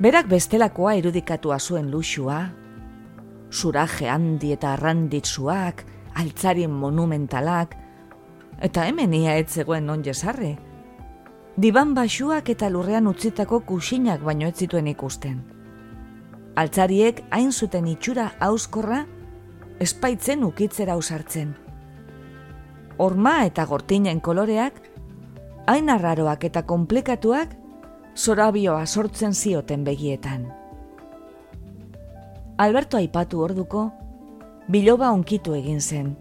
Berak 0.00 0.30
bestelakoa 0.30 0.94
irudikatua 0.96 1.58
zuen 1.60 1.90
luxua, 1.92 2.38
suraje 3.50 4.08
handi 4.08 4.54
eta 4.54 4.72
arranditzuak, 4.72 5.84
altzarien 6.16 6.72
monumentalak, 6.72 7.76
eta 8.60 8.86
hemen 8.88 9.12
ia 9.14 9.36
ez 9.36 9.50
zegoen 9.50 9.84
non 9.86 10.02
jesarre. 10.04 10.56
Diban 11.60 11.92
basuak 11.94 12.48
eta 12.48 12.70
lurrean 12.70 13.06
utzitako 13.06 13.60
kusinak 13.68 14.24
baino 14.24 14.48
ez 14.48 14.56
zituen 14.56 14.86
ikusten. 14.88 15.59
Altzariek 16.56 17.24
hain 17.30 17.52
zuten 17.52 17.86
itxura 17.86 18.32
auskorra, 18.40 19.04
espaitzen 19.80 20.44
ukitzera 20.44 20.96
usartzen 20.96 21.54
orma 23.00 23.46
eta 23.48 23.64
gortinen 23.64 24.20
koloreak, 24.20 24.76
hain 25.70 25.88
arraroak 25.88 26.44
eta 26.44 26.62
komplikatuak, 26.68 27.54
zorabioa 28.14 28.84
sortzen 28.86 29.32
zioten 29.32 29.86
begietan. 29.86 30.44
Alberto 32.60 33.00
aipatu 33.00 33.40
orduko, 33.40 33.86
biloba 34.68 35.14
onkitu 35.16 35.56
egin 35.56 35.80
zen, 35.80 36.12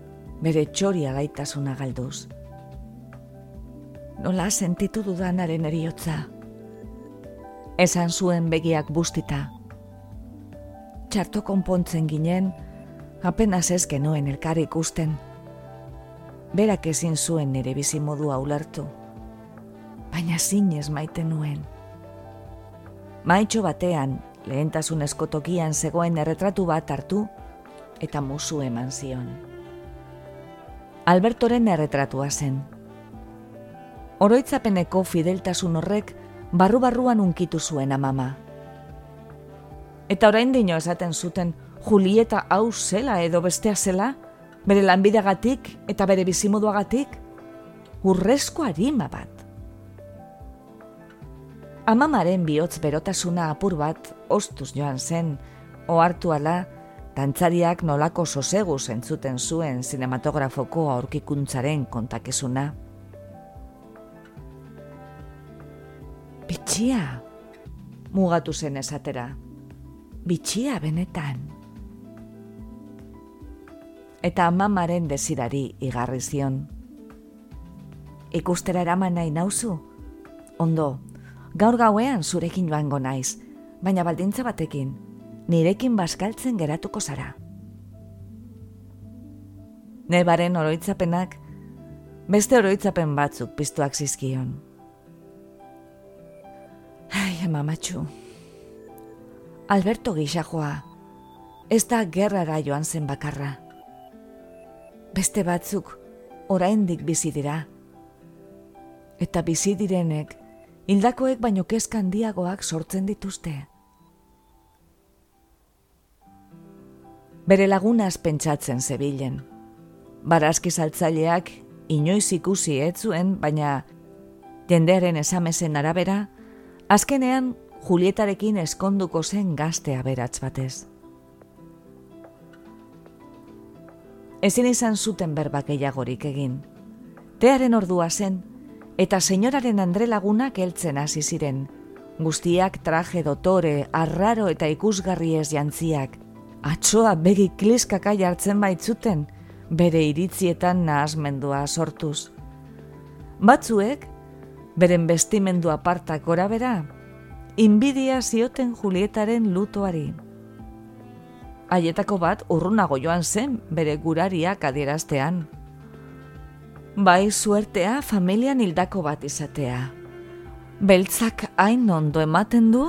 bere 0.41 0.65
txoria 0.71 1.11
gaitasuna 1.17 1.75
galduz. 1.75 2.29
Nola 4.23 4.49
sentitu 4.49 5.03
dudanaren 5.03 5.67
eriotza. 5.67 6.15
Esan 7.79 8.09
zuen 8.09 8.49
begiak 8.51 8.87
bustita. 8.91 9.47
Txarto 11.09 11.41
konpontzen 11.41 12.07
ginen, 12.07 12.53
apenas 13.23 13.71
ez 13.71 13.87
genuen 13.87 14.27
elkar 14.27 14.57
ikusten 14.57 15.17
berak 16.53 16.87
ezin 16.87 17.17
zuen 17.17 17.51
nire 17.53 17.73
bizi 17.73 17.99
modua 17.99 18.37
ulertu. 18.37 18.85
Baina 20.11 20.39
zinez 20.39 20.89
maite 20.89 21.23
nuen. 21.23 21.61
Maitxo 23.23 23.61
batean, 23.61 24.19
lehentasun 24.45 25.01
eskotokian 25.05 25.73
zegoen 25.73 26.17
erretratu 26.17 26.65
bat 26.65 26.89
hartu 26.89 27.27
eta 28.01 28.21
musu 28.21 28.61
eman 28.61 28.91
zion. 28.91 29.27
Albertoren 31.05 31.67
erretratua 31.67 32.29
zen. 32.29 32.61
Oroitzapeneko 34.19 35.03
fideltasun 35.03 35.75
horrek 35.75 36.15
barru-barruan 36.51 37.19
unkitu 37.19 37.59
zuen 37.59 37.91
amama. 37.91 38.35
Eta 40.09 40.27
orain 40.27 40.51
dino 40.51 40.75
esaten 40.77 41.13
zuten 41.13 41.53
Julieta 41.85 42.45
hau 42.49 42.71
zela 42.71 43.21
edo 43.23 43.41
bestea 43.41 43.75
zela, 43.75 44.15
bere 44.65 44.81
lanbideagatik 44.83 45.69
eta 45.87 46.05
bere 46.09 46.25
bizimoduagatik, 46.25 47.13
urrezko 48.03 48.65
harima 48.65 49.07
bat. 49.07 49.45
Amamaren 51.89 52.43
bihotz 52.45 52.79
berotasuna 52.81 53.49
apur 53.53 53.75
bat 53.77 54.11
ostuz 54.29 54.73
joan 54.75 54.99
zen, 54.99 55.37
ohartu 55.87 56.33
ala, 56.33 56.65
tantzariak 57.15 57.81
nolako 57.83 58.25
sosegu 58.25 58.77
zentzuten 58.79 59.39
zuen 59.39 59.83
sinematografoko 59.83 60.89
aurkikuntzaren 60.91 61.85
kontakizuna. 61.85 62.69
Bitxia, 66.49 67.01
mugatu 68.13 68.53
zen 68.53 68.77
esatera. 68.77 69.29
Bitxia 70.29 70.75
benetan 70.77 71.39
eta 74.21 74.45
amamaren 74.45 75.07
desirari 75.09 75.63
igarri 75.81 76.19
zion. 76.21 76.59
Ikustera 78.35 78.83
eraman 78.85 79.15
nahi 79.17 79.31
nauzu? 79.31 79.71
Ondo, 80.59 80.99
gaur 81.55 81.79
gauean 81.81 82.21
zurekin 82.23 82.69
joango 82.69 82.99
naiz, 82.99 83.39
baina 83.81 84.03
baldintza 84.03 84.43
batekin, 84.45 84.93
nirekin 85.47 85.97
baskaltzen 85.97 86.61
geratuko 86.61 86.99
zara. 86.99 87.31
Nebaren 90.09 90.57
oroitzapenak, 90.61 91.37
beste 92.29 92.61
oroitzapen 92.61 93.15
batzuk 93.15 93.55
piztuak 93.57 93.95
zizkion. 93.95 94.57
Ai, 97.09 97.39
amamatxu. 97.45 98.05
Alberto 99.69 100.15
gixajoa, 100.17 100.83
ez 101.69 101.83
da 101.87 102.03
gerrara 102.05 102.57
joan 102.65 102.83
zen 102.83 103.05
bakarra 103.07 103.57
beste 105.13 105.43
batzuk 105.43 105.97
oraindik 106.49 107.03
bizi 107.05 107.31
dira. 107.33 107.63
Eta 109.19 109.41
bizi 109.43 109.75
direnek 109.75 110.35
hildakoek 110.89 111.41
baino 111.41 111.65
kezka 111.67 111.99
handiagoak 111.99 112.63
sortzen 112.63 113.09
dituzte. 113.09 113.53
Bere 117.49 117.65
lagunaz 117.67 118.17
pentsatzen 118.21 118.81
zebilen. 118.81 119.41
Barazki 120.23 120.71
saltzaileak 120.71 121.49
inoiz 121.89 122.31
ikusi 122.35 122.77
ez 122.85 122.95
zuen, 123.01 123.35
baina 123.41 123.83
jendearen 124.69 125.17
esamesen 125.17 125.77
arabera, 125.79 126.27
azkenean 126.89 127.55
Julietarekin 127.87 128.57
eskonduko 128.57 129.23
zen 129.23 129.55
gazte 129.55 129.95
aberats 129.95 130.39
batez. 130.41 130.89
ezin 134.41 134.65
izan 134.69 134.95
zuten 134.95 135.35
berbak 135.35 135.67
gehiagorik 135.67 136.23
egin. 136.25 136.59
Tearen 137.39 137.75
ordua 137.75 138.09
zen, 138.09 138.41
eta 138.97 139.19
senyoraren 139.19 139.79
andre 139.79 140.07
lagunak 140.07 140.57
heltzen 140.59 140.97
hasi 140.97 141.21
ziren. 141.21 141.67
Guztiak 142.19 142.81
traje 142.83 143.23
dotore, 143.23 143.87
arraro 143.93 144.47
eta 144.51 144.67
ikusgarri 144.67 145.35
ez 145.39 145.49
jantziak. 145.53 146.17
Atsoa 146.63 147.15
begi 147.15 147.49
kliskaka 147.57 148.13
jartzen 148.19 148.59
baitzuten, 148.59 149.25
bere 149.71 150.01
iritzietan 150.03 150.83
nahazmendua 150.85 151.65
sortuz. 151.67 152.31
Batzuek, 153.39 154.03
beren 154.75 155.07
bestimendu 155.07 155.71
apartak 155.71 156.25
gora 156.25 156.47
bera, 156.51 156.73
inbidia 157.59 158.21
zioten 158.21 158.69
Julietaren 158.71 159.53
lutoari 159.53 160.13
haietako 161.69 162.17
bat 162.17 162.43
urrunago 162.49 162.97
joan 162.97 163.23
zen 163.23 163.59
bere 163.69 163.95
gurariak 163.97 164.63
adieraztean. 164.63 165.43
Bai 166.95 167.31
suertea 167.31 167.99
familian 168.01 168.61
hildako 168.63 169.03
bat 169.05 169.23
izatea. 169.23 169.91
Beltzak 170.79 171.45
hain 171.57 171.89
ondo 171.91 172.23
ematen 172.23 172.71
du? 172.71 172.85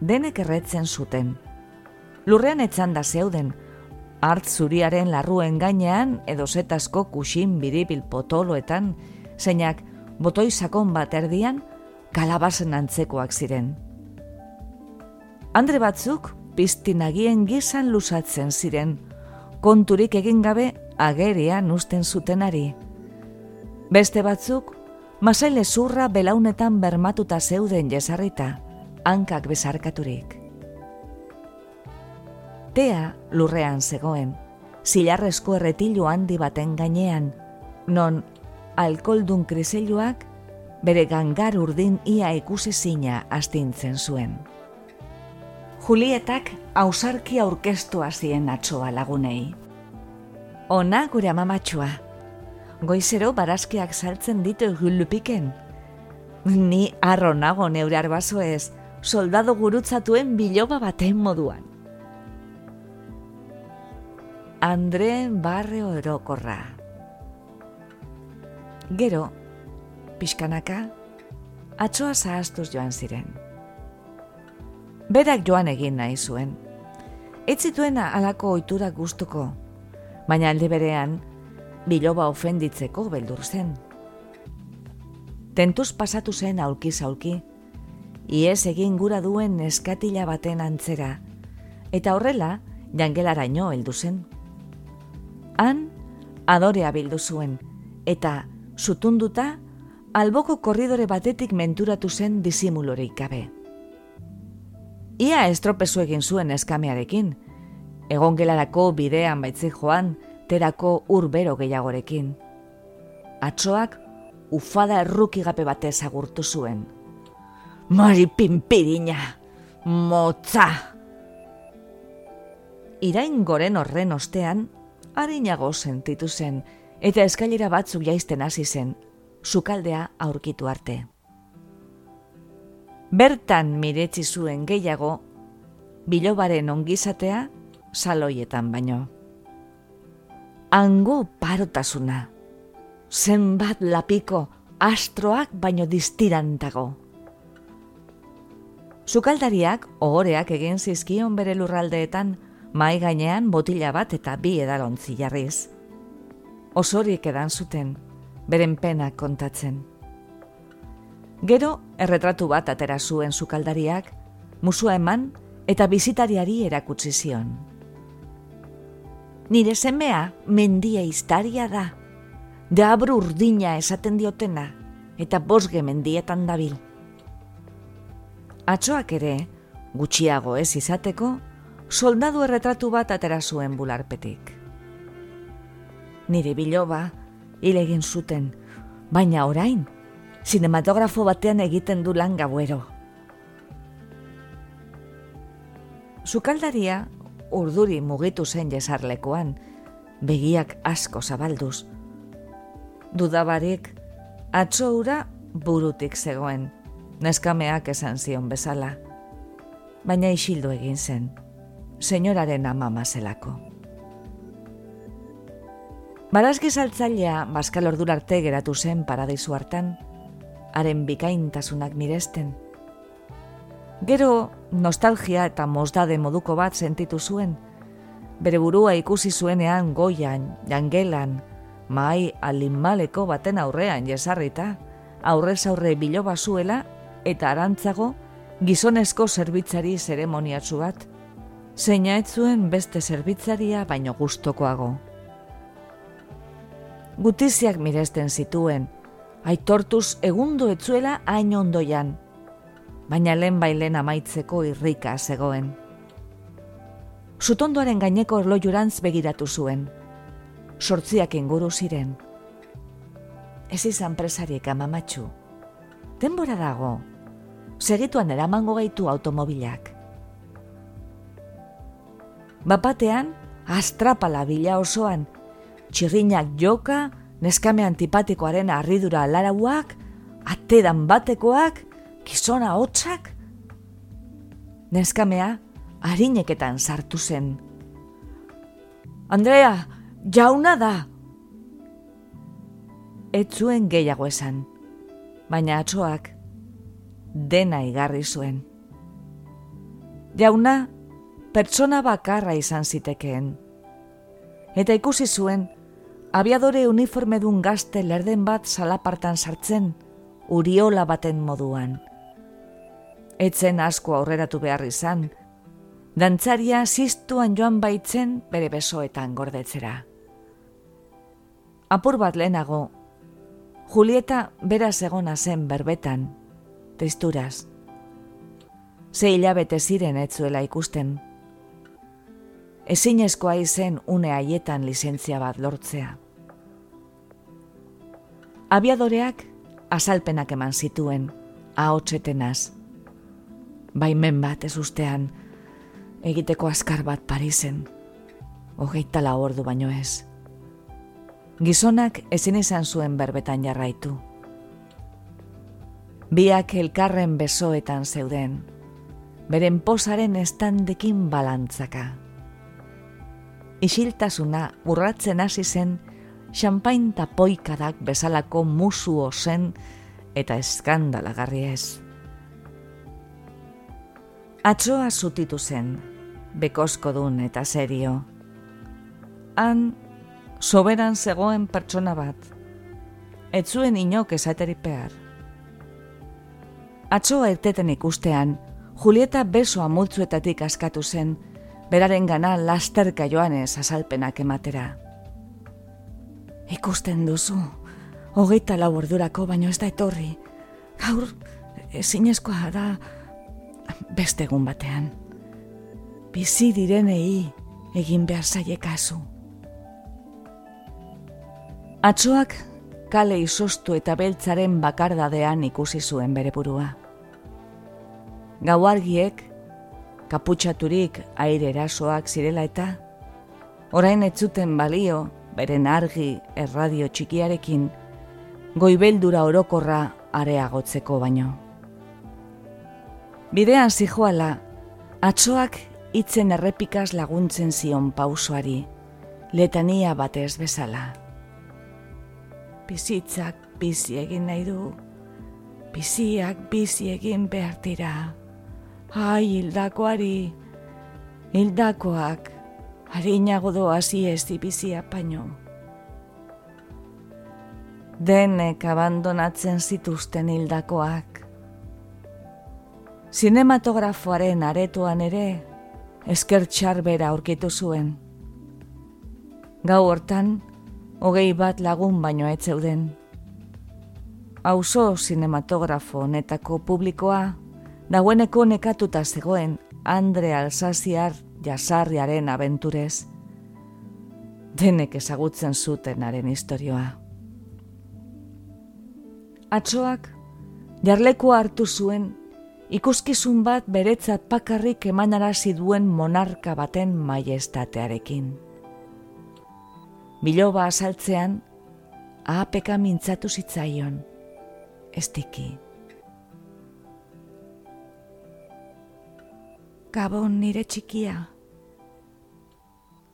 Denek 0.00 0.38
erretzen 0.38 0.86
zuten. 0.86 1.34
Lurrean 2.26 2.60
etzan 2.60 2.94
da 2.94 3.02
zeuden, 3.02 3.52
hart 4.22 4.46
zuriaren 4.46 5.10
larruen 5.10 5.58
gainean 5.58 6.20
edo 6.26 6.46
zetasko 6.46 7.08
kusin 7.10 7.58
biribil 7.58 8.02
potoloetan, 8.10 8.94
zeinak 9.38 9.82
botoi 10.18 10.50
sakon 10.50 10.92
bat 10.92 11.14
erdian, 11.14 11.62
kalabazen 12.12 12.74
antzekoak 12.74 13.32
ziren. 13.32 13.74
Andre 15.54 15.78
batzuk 15.78 16.32
piztinagien 16.58 17.46
gizan 17.46 17.92
lusatzen 17.92 18.50
ziren, 18.52 18.98
konturik 19.60 20.14
egin 20.18 20.42
gabe 20.42 20.72
agerian 20.98 21.70
usten 21.70 22.04
zutenari. 22.04 22.74
Beste 23.90 24.22
batzuk, 24.22 24.74
masaile 25.20 25.64
zurra 25.64 26.08
belaunetan 26.08 26.80
bermatuta 26.80 27.40
zeuden 27.40 27.90
jesarrita, 27.90 28.58
hankak 29.04 29.46
bezarkaturik. 29.48 30.36
Tea 32.74 33.14
lurrean 33.32 33.80
zegoen, 33.80 34.34
zilarrezko 34.84 35.56
erretilu 35.56 36.06
handi 36.06 36.36
baten 36.38 36.76
gainean, 36.76 37.32
non 37.86 38.22
alkoldun 38.78 39.44
kriseiluak 39.44 40.22
bere 40.86 41.04
gangar 41.10 41.56
urdin 41.58 41.98
ia 42.06 42.30
ikusi 42.38 42.72
zina 42.72 43.24
astintzen 43.30 43.98
zuen. 43.98 44.38
Julietak 45.88 46.52
ausarki 46.74 47.40
aurkestu 47.40 48.02
zien 48.10 48.48
atsoa 48.48 48.90
lagunei. 48.94 49.54
Ona 50.68 51.08
gure 51.08 51.28
amamatxua. 51.28 51.88
Goizero 52.82 53.32
barazkiak 53.32 53.94
saltzen 53.94 54.42
ditu 54.42 54.76
gulupiken. 54.80 55.52
Ni 56.44 56.94
arro 57.02 57.34
nago 57.34 57.68
neure 57.68 57.96
arbazo 57.96 58.40
ez, 58.40 58.70
soldado 59.02 59.54
gurutzatuen 59.54 60.36
biloba 60.36 60.78
baten 60.78 61.16
moduan. 61.16 61.64
Andre 64.60 65.28
Barrio 65.30 65.94
Erokorra 65.94 66.77
Gero, 68.96 69.28
pixkanaka, 70.16 70.88
atsoa 71.76 72.14
zahaztuz 72.14 72.70
joan 72.72 72.88
ziren. 72.92 73.26
Berak 75.12 75.44
joan 75.44 75.68
egin 75.68 76.00
nahi 76.00 76.16
zuen. 76.16 76.54
Ez 77.46 77.58
zituena 77.60 78.08
alako 78.16 78.54
ohitura 78.54 78.88
gustuko, 78.96 79.50
baina 80.28 80.48
alde 80.48 80.72
berean, 80.72 81.20
biloba 81.84 82.30
ofenditzeko 82.32 83.10
beldur 83.12 83.44
zen. 83.44 83.76
Tentuz 85.54 85.92
pasatu 85.92 86.32
zen 86.32 86.58
aulki 86.58 86.90
zaulki, 86.90 87.42
iez 88.26 88.66
egin 88.72 88.96
gura 88.96 89.20
duen 89.20 89.60
eskatila 89.60 90.24
baten 90.24 90.64
antzera, 90.64 91.18
eta 91.92 92.16
horrela, 92.16 92.62
jangelaraino 92.96 93.70
heldu 93.72 93.92
zen. 93.92 94.22
Han, 95.58 95.90
adorea 96.46 96.90
bildu 96.92 97.18
zuen, 97.18 97.58
eta, 98.06 98.46
sutunduta, 98.78 99.58
alboko 100.14 100.60
korridore 100.62 101.06
batetik 101.06 101.52
menturatu 101.52 102.08
zen 102.08 102.42
disimulorik 102.42 103.16
gabe. 103.18 103.48
Ia 105.18 105.46
estropezu 105.50 106.04
egin 106.06 106.22
zuen 106.22 106.50
eskamearekin, 106.54 107.32
egon 108.08 108.36
gelarako 108.38 108.92
bidean 108.94 109.42
baitzik 109.42 109.74
joan, 109.82 110.14
terako 110.48 111.02
urbero 111.08 111.56
gehiagorekin. 111.58 112.30
Atsoak 113.42 113.98
ufada 114.54 115.02
errukigape 115.02 115.66
batez 115.66 115.98
agurtu 116.06 116.42
zuen. 116.42 116.86
Mari 117.88 118.26
pimpirina, 118.26 119.18
motza! 119.84 120.68
Irain 123.00 123.44
goren 123.44 123.76
horren 123.76 124.12
ostean, 124.12 124.68
harinago 125.14 125.72
sentitu 125.72 126.28
zen, 126.28 126.62
eta 127.00 127.22
eskailera 127.22 127.68
batzuk 127.68 128.02
jaisten 128.06 128.42
hasi 128.42 128.64
zen, 128.64 128.96
sukaldea 129.42 130.10
aurkitu 130.18 130.68
arte. 130.68 131.04
Bertan 133.10 133.78
miretzi 133.80 134.24
zuen 134.24 134.66
gehiago, 134.66 135.20
bilobaren 136.08 136.70
ongizatea 136.70 137.48
saloietan 137.92 138.72
baino. 138.72 139.06
Ango 140.70 141.24
parotasuna, 141.40 142.28
zenbat 143.10 143.80
lapiko 143.80 144.48
astroak 144.78 145.52
baino 145.52 145.86
distirantago. 145.86 146.92
Sukaldariak 149.08 149.88
ohoreak 150.04 150.50
egin 150.52 150.76
zizkion 150.78 151.36
bere 151.36 151.54
lurraldeetan 151.56 152.36
mai 152.74 152.98
gainean 153.00 153.50
botila 153.50 153.94
bat 153.96 154.12
eta 154.12 154.36
bi 154.36 154.58
edalontzi 154.60 155.16
jarriz. 155.16 155.77
Osorik 156.74 157.26
edan 157.26 157.48
zuten, 157.48 157.94
beren 158.48 158.76
pena 158.76 159.10
kontatzen. 159.16 159.80
Gero, 161.48 161.78
erretratu 161.96 162.48
bat 162.48 162.68
atera 162.68 162.98
zuen 162.98 163.32
sukaldariak, 163.32 164.10
musua 164.60 164.96
eman 164.98 165.30
eta 165.66 165.86
bizitariari 165.86 166.64
erakutsi 166.66 167.12
zion. 167.12 167.54
Nire 169.48 169.74
semea 169.74 170.32
mendia 170.46 171.00
iztaria 171.06 171.68
da, 171.72 171.86
deabru 172.70 173.16
urdina 173.22 173.76
esaten 173.78 174.18
diotena 174.18 174.66
eta 175.18 175.40
bosge 175.40 175.82
mendietan 175.82 176.44
dabil. 176.46 176.74
Atsoak 178.68 179.16
ere, 179.16 179.34
gutxiago 179.96 180.58
ez 180.60 180.76
izateko, 180.76 181.38
soldadu 181.88 182.44
erretratu 182.44 182.90
bat 182.92 183.10
atera 183.10 183.40
zuen 183.40 183.76
bularpetik. 183.76 184.57
Nire 186.28 186.54
biloba, 186.54 187.10
hil 187.64 187.78
egin 187.80 188.02
zuten, 188.02 188.50
baina 189.10 189.46
orain, 189.48 189.86
sinematografo 190.44 191.24
batean 191.24 191.60
egiten 191.64 192.02
du 192.04 192.12
lan 192.14 192.36
gauero. 192.36 192.82
Zukaldaria 196.28 197.06
urduri 197.50 198.02
mugitu 198.04 198.44
zen 198.44 198.70
jesarlekoan, 198.70 199.54
begiak 200.20 200.76
asko 200.84 201.22
zabalduz. 201.22 201.86
Dudabarik, 203.16 203.94
atzo 204.52 204.90
ura 204.98 205.22
burutik 205.54 206.16
zegoen, 206.16 206.68
neskameak 207.24 207.88
esan 207.88 208.18
zion 208.18 208.48
bezala. 208.52 208.92
Baina 210.04 210.28
isildu 210.36 210.74
egin 210.76 210.96
zen, 210.96 211.30
senyoraren 212.00 212.66
amama 212.66 213.04
zelako. 213.04 213.67
Barazki 216.28 216.68
saltzailea 216.68 217.46
baskal 217.48 217.86
ordur 217.88 218.10
arte 218.12 218.42
geratu 218.44 218.74
zen 218.76 219.06
paradisu 219.08 219.54
hartan, 219.56 219.94
haren 220.76 221.06
bikaintasunak 221.08 221.94
miresten. 221.96 222.50
Gero, 224.04 224.50
nostalgia 224.70 225.46
eta 225.48 225.64
mozdade 225.66 226.18
moduko 226.20 226.52
bat 226.58 226.76
sentitu 226.76 227.16
zuen, 227.18 227.56
bere 228.44 228.60
burua 228.60 228.92
ikusi 229.00 229.32
zuenean 229.32 229.94
goian, 229.94 230.52
jangelan, 230.68 231.38
mai 231.88 232.34
alinmaleko 232.42 233.24
baten 233.24 233.56
aurrean 233.56 234.04
jesarrita, 234.04 234.74
aurrez 235.22 235.66
aurre 235.66 235.96
biloba 235.96 236.36
zuela 236.36 236.82
eta 237.24 237.54
arantzago 237.54 238.12
gizonezko 238.60 239.28
zerbitzari 239.28 239.96
zeremoniatzu 239.96 240.84
bat, 240.84 241.08
zeina 241.74 242.20
ez 242.20 242.28
zuen 242.28 242.68
beste 242.68 243.00
zerbitzaria 243.00 243.86
baino 243.88 244.12
gustokoago 244.12 244.98
gutiziak 247.18 247.76
miresten 247.82 248.30
zituen, 248.30 248.86
aitortuz 249.42 250.18
egundu 250.22 250.68
etzuela 250.70 251.18
hain 251.26 251.50
ondoian, 251.58 252.12
baina 253.10 253.34
lehen 253.34 253.58
bailen 253.58 253.96
amaitzeko 253.98 254.62
irrika 254.68 255.16
zegoen. 255.18 255.72
Sutondoaren 257.38 257.98
gaineko 257.98 258.38
orloiurantz 258.42 259.00
begiratu 259.02 259.46
zuen, 259.46 259.88
sortziak 260.78 261.34
inguru 261.34 261.70
ziren. 261.70 262.14
Ez 263.70 263.84
izan 263.86 264.14
presariek 264.18 264.68
amamatxu, 264.70 265.26
denbora 266.22 266.54
dago, 266.58 266.98
segituan 267.78 268.30
eramango 268.30 268.76
gaitu 268.78 269.08
automobilak. 269.10 269.90
Bapatean, 272.68 273.34
astrapala 273.66 274.44
bila 274.44 274.78
osoan, 274.78 275.26
txirrinak 275.92 276.54
joka, 276.60 277.10
neskame 277.40 277.84
antipatikoaren 277.84 278.70
arridura 278.70 279.22
alarauak, 279.22 279.94
atedan 280.44 281.06
batekoak, 281.06 281.84
gizona 282.24 282.74
hotzak. 282.76 283.32
Neskamea 284.90 285.58
harineketan 286.00 286.78
sartu 286.78 287.18
zen. 287.18 287.56
Andrea, 289.28 289.76
jauna 290.34 290.76
da! 290.80 290.94
Ez 293.32 293.46
zuen 293.52 293.90
gehiago 293.92 294.26
esan, 294.26 294.62
baina 295.50 295.82
atzoak 295.82 296.30
dena 297.34 297.82
igarri 297.84 298.22
zuen. 298.24 298.62
Jauna, 300.38 300.88
pertsona 301.52 302.00
bakarra 302.02 302.54
izan 302.56 302.84
zitekeen. 302.84 303.52
Eta 304.76 304.94
ikusi 304.96 305.26
zuen, 305.26 305.66
abiadore 306.32 306.86
uniforme 306.88 307.40
dun 307.40 307.62
gazte 307.62 308.02
lerden 308.02 308.44
bat 308.44 308.66
salapartan 308.66 309.36
sartzen, 309.36 309.94
uriola 310.48 311.04
baten 311.04 311.40
moduan. 311.40 311.98
Etzen 313.38 313.80
asko 313.80 314.14
aurreratu 314.16 314.60
behar 314.60 314.84
izan, 314.84 315.28
dantzaria 316.18 316.84
ziztuan 316.86 317.54
joan 317.56 317.80
baitzen 317.80 318.42
bere 318.50 318.68
besoetan 318.68 319.34
gordetzera. 319.34 320.04
Apur 321.88 322.18
bat 322.18 322.36
lehenago, 322.36 322.90
Julieta 323.88 324.50
beraz 324.60 325.00
egona 325.02 325.36
zen 325.36 325.68
berbetan, 325.68 326.26
tristuraz. 326.98 327.64
Ze 329.12 329.30
hilabete 329.32 329.78
ziren 329.80 330.18
etzuela 330.20 330.60
ikusten. 330.62 331.14
Ezinezkoa 332.88 333.52
izen 333.52 334.00
une 334.06 334.32
haietan 334.32 334.86
lizentzia 334.86 335.38
bat 335.38 335.58
lortzea. 335.58 336.16
Abiadoreak 338.70 339.44
azalpenak 339.90 340.52
eman 340.52 340.72
zituen, 340.72 341.32
ahotsetenaz. 341.76 342.72
Baimen 343.98 344.40
bat 344.40 344.64
ez 344.64 344.76
ustean, 344.76 345.28
egiteko 346.22 346.68
azkar 346.68 347.02
bat 347.04 347.20
Parisen, 347.26 347.82
hogeita 348.76 349.20
la 349.24 349.34
ordu 349.36 349.64
baino 349.64 349.90
ez. 349.90 350.24
Gizonak 351.64 352.22
ezin 352.30 352.56
izan 352.56 352.84
zuen 352.84 353.16
berbetan 353.16 353.64
jarraitu. 353.64 354.14
Biak 356.30 356.74
elkarren 356.74 357.36
besoetan 357.38 358.04
zeuden, 358.04 358.62
beren 359.48 359.80
posaren 359.80 360.36
estandekin 360.36 361.28
balantzaka. 361.30 362.27
Isiltasuna 363.80 364.70
urratzen 364.90 365.40
hasi 365.40 365.62
zen, 365.64 365.98
xampain 366.52 367.12
tapoikadak 367.12 368.00
bezalako 368.02 368.64
musu 368.64 369.30
zen 369.32 369.72
eta 370.34 370.56
eskandalagarri 370.58 371.64
ez. 371.64 372.00
Atsoa 374.64 375.10
zutitu 375.10 375.58
zen, 375.58 375.96
bekosko 376.54 377.12
dun 377.12 377.40
eta 377.40 377.64
serio. 377.64 378.24
Han, 379.56 379.94
soberan 380.60 381.16
zegoen 381.16 381.66
pertsona 381.66 382.14
bat, 382.14 382.36
etzuen 383.52 383.96
inok 383.96 384.32
esaterik 384.32 384.82
behar. 384.82 385.12
Atsoa 387.10 387.48
erteten 387.48 387.90
ikustean, 387.90 388.58
Julieta 388.98 389.44
besoa 389.44 389.86
multzuetatik 389.88 390.62
askatu 390.66 391.02
zen, 391.02 391.36
beraren 391.90 392.26
gana 392.26 392.56
lasterka 392.56 393.26
joanez 393.28 393.78
azalpenak 393.78 394.40
ematera. 394.40 394.98
Ikusten 396.68 397.24
duzu, 397.26 397.56
hogeita 398.34 398.76
lau 398.76 398.92
ordurako 398.96 399.46
baino 399.48 399.68
ez 399.68 399.78
da 399.80 399.88
etorri. 399.88 400.34
Gaur, 401.00 401.30
ezinezkoa 401.92 402.70
da 402.74 402.84
beste 404.16 404.44
egun 404.44 404.66
batean. 404.68 405.08
Bizi 406.32 406.72
direnei 406.76 407.48
egin 407.96 408.26
behar 408.28 408.44
zaiekazu. 408.44 409.16
Atzoak 412.04 412.54
kale 413.10 413.38
izostu 413.40 413.96
eta 413.96 414.14
beltzaren 414.14 414.80
bakardadean 414.82 415.64
ikusi 415.64 416.00
zuen 416.00 416.34
bere 416.36 416.52
burua. 416.54 416.92
Gauargiek, 418.60 419.40
kaputxaturik 420.28 421.22
aire 421.36 421.70
erasoak 421.72 422.28
zirela 422.28 422.64
eta, 422.68 422.88
orain 423.92 424.22
ez 424.22 424.34
zuten 424.36 424.76
balio 424.76 425.28
beren 425.56 425.86
argi 425.86 426.38
erradio 426.56 427.08
txikiarekin, 427.08 427.88
goibeldura 428.78 429.42
orokorra 429.48 430.02
areagotzeko 430.32 431.18
baino. 431.20 431.52
Bidean 433.52 433.90
zijoala, 433.90 434.58
atzoak 435.24 435.78
itzen 436.12 436.52
errepikaz 436.52 437.12
laguntzen 437.16 437.72
zion 437.72 438.12
pausoari, 438.12 438.82
letania 439.52 440.14
batez 440.14 440.58
bezala. 440.60 441.08
Bizitzak 442.88 443.56
bizi 443.80 444.18
egin 444.20 444.46
nahi 444.48 444.64
du, 444.68 444.92
biziak 445.94 446.68
bizi 446.70 447.10
egin 447.14 447.48
behar 447.48 447.80
dira. 447.84 448.12
Ai, 449.16 449.46
hildakoari, 449.48 450.52
hildakoak, 451.54 452.50
harinago 453.08 453.70
doazi 453.72 454.26
ez 454.28 454.42
dibizia 454.44 455.00
paino. 455.00 455.46
Denek 458.20 458.84
abandonatzen 458.84 459.80
zituzten 459.80 460.50
hildakoak. 460.52 461.40
Zinematografoaren 463.32 464.62
aretoan 464.62 465.22
ere, 465.24 465.46
eskertxar 466.26 467.00
bera 467.02 467.30
aurkitu 467.32 467.70
zuen. 467.70 468.10
Gau 469.88 470.02
hortan, 470.04 470.58
hogei 471.20 471.54
bat 471.54 471.80
lagun 471.80 472.20
baino 472.20 472.44
ez 472.46 472.60
zeuden. 472.60 473.08
Auzo 474.64 475.16
zinematografo 475.16 476.26
netako 476.26 476.78
publikoa, 476.78 477.54
dagoeneko 478.10 478.64
nekatuta 478.64 479.24
zegoen 479.24 479.78
Andre 480.04 480.54
Alsaziar 480.54 481.32
jasarriaren 481.64 482.48
abenturez, 482.48 483.26
denek 484.80 485.14
ezagutzen 485.14 485.74
zutenaren 485.74 486.48
historioa. 486.48 487.06
Atzoak, 489.70 490.28
jarlekoa 491.04 491.58
hartu 491.58 491.86
zuen, 491.86 492.30
ikuskizun 492.88 493.62
bat 493.64 493.84
beretzat 493.92 494.48
pakarrik 494.48 495.06
emanarazi 495.06 495.74
duen 495.76 496.06
monarka 496.06 496.74
baten 496.74 497.12
maiestatearekin. 497.16 498.54
Biloba 500.44 500.86
asaltzean, 500.86 501.60
ahapeka 502.46 502.96
mintzatu 502.98 503.48
zitzaion, 503.48 504.22
ez 505.12 505.28
Gabon 510.18 510.56
nire 510.58 510.82
txikia. 510.82 511.32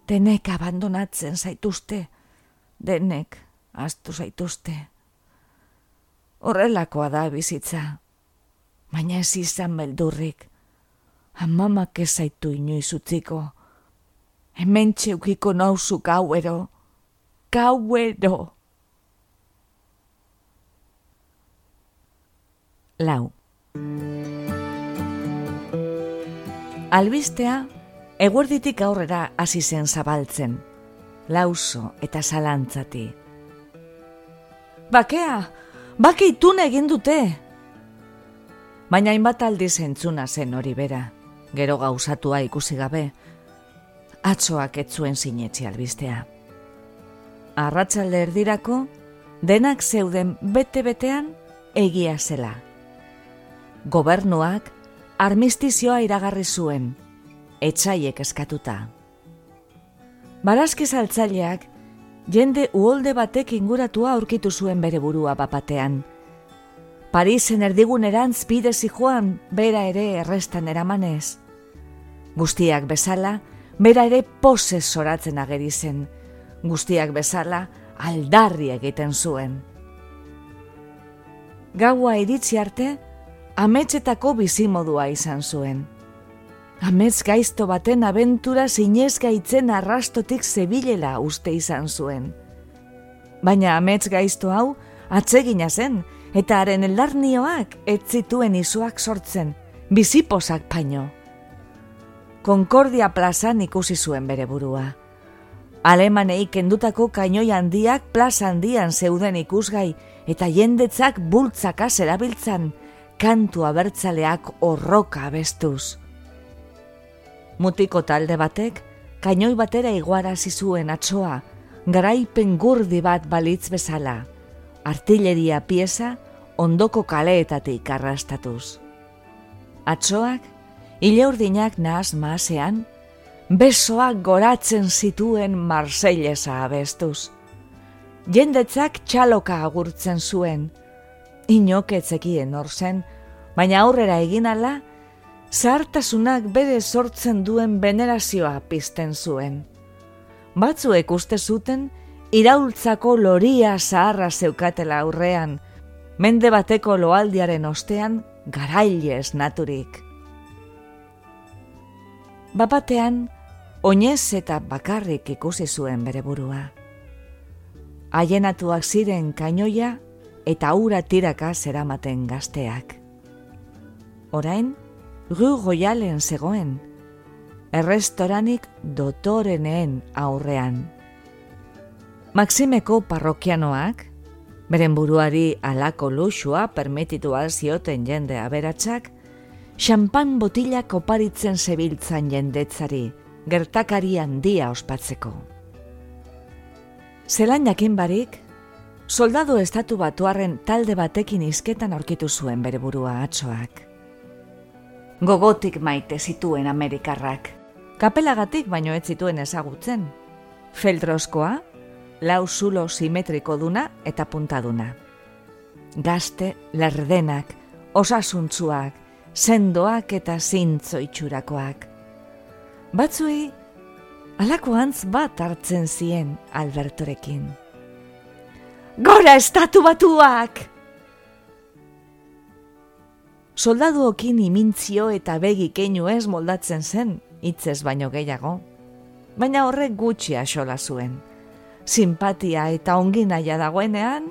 Denek 0.05 0.49
abandonatzen 0.53 1.39
zaituzte, 1.39 2.03
denek 2.77 3.39
astu 3.73 4.13
zaituzte. 4.13 4.75
Horrelakoa 6.45 7.07
da 7.15 7.23
bizitza, 7.33 7.81
baina 8.93 9.23
ez 9.23 9.31
izan 9.41 9.79
beldurrik. 9.81 10.45
Amamak 11.47 12.03
ez 12.05 12.11
zaitu 12.19 12.53
inoiz 12.53 12.93
utziko. 12.99 13.41
Hemen 14.61 14.93
txeukiko 14.93 15.55
nauzu 15.57 16.03
gauero, 16.05 16.59
gauero. 17.49 18.37
Lau. 23.09 23.33
Albistea, 26.95 27.67
eguerditik 28.23 28.79
aurrera 28.87 29.33
hasi 29.37 29.59
zen 29.63 29.89
zabaltzen, 29.91 30.53
lauso 31.27 31.89
eta 32.07 32.21
zalantzati. 32.23 33.09
Bakea, 34.95 35.41
bake 35.99 36.29
itun 36.31 36.61
egin 36.63 36.87
dute! 36.87 37.17
Baina 38.95 39.11
hainbat 39.11 39.43
aldi 39.43 39.67
zentzuna 39.67 40.29
zen 40.29 40.55
hori 40.55 40.77
bera, 40.79 41.01
gero 41.51 41.81
gauzatua 41.83 42.45
ikusi 42.47 42.79
gabe, 42.79 43.03
atzoak 44.23 44.79
etzuen 44.85 45.19
sinetzi 45.19 45.67
albistea. 45.67 46.21
Arratsalde 47.65 48.23
erdirako, 48.29 48.85
denak 49.43 49.83
zeuden 49.83 50.37
bete-betean 50.41 51.35
egia 51.75 52.15
zela. 52.23 52.55
Gobernuak 53.91 54.71
armistizioa 55.25 56.03
iragarri 56.05 56.45
zuen, 56.45 56.91
etxaiek 57.65 58.19
eskatuta. 58.21 58.75
Barazki 60.45 60.85
saltzaileak, 60.85 61.63
jende 62.29 62.67
uolde 62.77 63.15
batek 63.17 63.55
inguratua 63.57 64.11
aurkitu 64.19 64.51
zuen 64.53 64.83
bere 64.85 65.01
burua 65.01 65.33
bapatean. 65.39 66.03
Parisen 67.15 67.63
erdigunerantz 67.63 68.45
bide 68.51 68.73
joan 68.75 69.39
bera 69.51 69.87
ere 69.89 70.05
errestan 70.21 70.69
eramanez. 70.69 71.39
Guztiak 72.37 72.85
bezala, 72.85 73.41
bera 73.79 74.05
ere 74.05 74.23
pose 74.23 74.83
zoratzen 74.83 75.39
ageri 75.39 75.71
zen. 75.71 76.07
Guztiak 76.63 77.13
bezala, 77.17 77.69
aldarri 77.97 78.71
egiten 78.77 79.15
zuen. 79.15 79.63
Gaua 81.75 82.19
iritzi 82.19 82.59
arte, 82.59 82.99
ametsetako 83.57 84.35
bizimodua 84.35 85.07
izan 85.13 85.43
zuen. 85.43 85.85
Amets 86.83 87.23
gaizto 87.25 87.67
baten 87.71 88.03
abentura 88.05 88.67
zinez 88.69 89.19
gaitzen 89.23 89.71
arrastotik 89.71 90.43
zebilela 90.43 91.19
uste 91.23 91.53
izan 91.55 91.89
zuen. 91.89 92.33
Baina 93.43 93.77
amets 93.77 94.09
gaizto 94.11 94.51
hau 94.51 94.75
atsegina 95.09 95.71
zen, 95.71 96.03
eta 96.35 96.61
haren 96.61 96.85
elarnioak 96.85 97.79
ez 97.87 98.01
zituen 98.09 98.57
izuak 98.59 98.99
sortzen, 98.99 99.55
biziposak 99.91 100.67
paino. 100.69 101.07
Concordia 102.43 103.09
plazan 103.15 103.63
ikusi 103.63 103.97
zuen 103.97 104.27
bere 104.27 104.47
burua. 104.47 104.97
Alemanei 105.85 106.47
kendutako 106.51 107.09
kainoi 107.09 107.51
handiak 107.53 108.03
plaza 108.13 108.49
handian 108.49 108.93
zeuden 108.93 109.37
ikusgai, 109.37 109.95
eta 110.27 110.49
jendetzak 110.49 111.21
bultzaka 111.31 111.89
zerabiltzan, 111.89 112.73
kantu 113.19 113.65
abertzaleak 113.65 114.51
horroka 114.61 115.31
bestuz. 115.31 115.97
Mutiko 117.59 118.03
talde 118.03 118.37
batek, 118.37 118.81
kainoi 119.23 119.55
batera 119.55 119.93
iguara 119.95 120.35
zizuen 120.37 120.91
atsoa, 120.91 121.41
garaipen 121.87 122.57
gurdi 122.59 123.01
bat 123.05 123.27
balitz 123.31 123.71
bezala, 123.71 124.25
artilleria 124.85 125.61
pieza 125.61 126.17
ondoko 126.59 127.03
kaleetatik 127.03 127.91
arrastatuz. 127.91 128.79
Atsoak, 129.87 130.43
ilaurdinak 131.01 131.79
nahaz 131.79 132.15
maasean, 132.15 132.85
besoak 133.51 134.23
goratzen 134.25 134.89
zituen 134.91 135.57
Marseillesa 135.59 136.63
abestuz. 136.65 137.31
Jendetzak 138.33 139.03
txaloka 139.05 139.61
agurtzen 139.67 140.21
zuen, 140.21 140.71
inoketzekien 141.49 142.55
hor 142.55 142.69
zen, 142.69 143.03
baina 143.57 143.81
aurrera 143.85 144.19
egin 144.25 144.47
ala, 144.47 144.81
zartasunak 145.53 146.49
bere 146.53 146.81
sortzen 146.81 147.45
duen 147.45 147.81
venerazioa 147.81 148.61
pizten 148.69 149.15
zuen. 149.15 149.63
Batzuek 150.55 151.11
uste 151.11 151.39
zuten, 151.39 151.91
iraultzako 152.35 153.17
loria 153.17 153.77
zaharra 153.79 154.31
zeukatela 154.31 155.01
aurrean, 155.05 155.61
mende 156.19 156.51
bateko 156.51 156.97
loaldiaren 156.99 157.67
ostean 157.67 158.23
garaile 158.47 159.19
esnaturik. 159.19 160.01
Bapatean, 162.55 163.29
oinez 163.83 164.33
eta 164.39 164.61
bakarrik 164.61 165.31
ikusi 165.35 165.67
zuen 165.67 166.05
bere 166.07 166.23
burua. 166.23 166.71
Haienatuak 168.15 168.85
ziren 168.87 169.33
kainoia 169.35 169.97
eta 170.47 170.75
ura 170.75 171.03
tiraka 171.03 171.55
zeramaten 171.55 172.27
gazteak. 172.27 172.99
Orain, 174.33 174.75
gu 175.31 175.55
goialen 175.63 176.21
zegoen, 176.21 176.77
errestoranik 177.73 178.69
dotoreneen 178.83 180.03
aurrean. 180.15 180.85
Maximeko 182.35 183.01
parrokianoak, 183.09 184.05
beren 184.69 184.95
buruari 184.95 185.55
alako 185.63 186.11
luxua 186.11 186.67
permititu 186.75 187.35
alzioten 187.35 188.07
jende 188.07 188.39
aberatsak, 188.39 189.11
xampan 189.79 190.39
botilak 190.39 190.95
oparitzen 190.95 191.59
zebiltzan 191.59 192.31
jendetzari, 192.31 193.09
gertakari 193.51 194.17
handia 194.19 194.71
ospatzeko. 194.71 195.33
Zelan 197.29 197.67
jakin 197.67 197.97
barik, 197.97 198.44
soldadu 199.07 199.57
estatu 199.61 199.97
batuarren 200.01 200.59
talde 200.65 200.95
batekin 200.97 201.43
izketan 201.43 201.93
aurkitu 201.93 202.29
zuen 202.29 202.63
bere 202.63 202.79
burua 202.79 203.23
atsoak. 203.23 203.83
Gogotik 205.21 205.79
maite 205.81 206.19
zituen 206.19 206.67
Amerikarrak. 206.67 207.51
Kapelagatik 207.99 208.69
baino 208.69 208.93
ez 208.93 209.05
zituen 209.05 209.39
ezagutzen. 209.39 210.09
Feldroskoa, 210.75 211.61
lau 212.21 212.47
zulo 212.49 212.89
simetriko 212.89 213.57
duna 213.57 213.89
eta 214.05 214.25
puntaduna. 214.25 214.95
Gazte, 215.97 216.55
lerdenak, 216.73 217.55
osasuntzuak, 217.95 218.95
sendoak 219.35 220.13
eta 220.13 220.39
zintzo 220.41 220.99
itxurakoak. 220.99 221.87
Batzuei, 222.95 223.53
alako 224.39 224.75
antz 224.75 225.05
bat 225.05 225.41
hartzen 225.41 225.87
zien 225.87 226.37
Albertorekin. 226.53 227.64
Gora 228.99 229.35
estatu 229.37 229.83
batuak! 229.83 230.71
Soldaduokin 233.55 234.39
imintzio 234.39 235.09
eta 235.11 235.39
begi 235.39 235.71
keinu 235.75 236.09
ez 236.11 236.27
moldatzen 236.27 236.83
zen, 236.83 237.21
hitzez 237.43 237.83
baino 237.83 238.11
gehiago. 238.11 238.59
Baina 239.39 239.67
horrek 239.67 239.95
gutxi 239.99 240.37
asola 240.39 240.79
zuen 240.79 241.15
simpatia 241.85 242.69
eta 242.73 242.97
onginaia 242.97 243.59
dagoenean, 243.61 244.31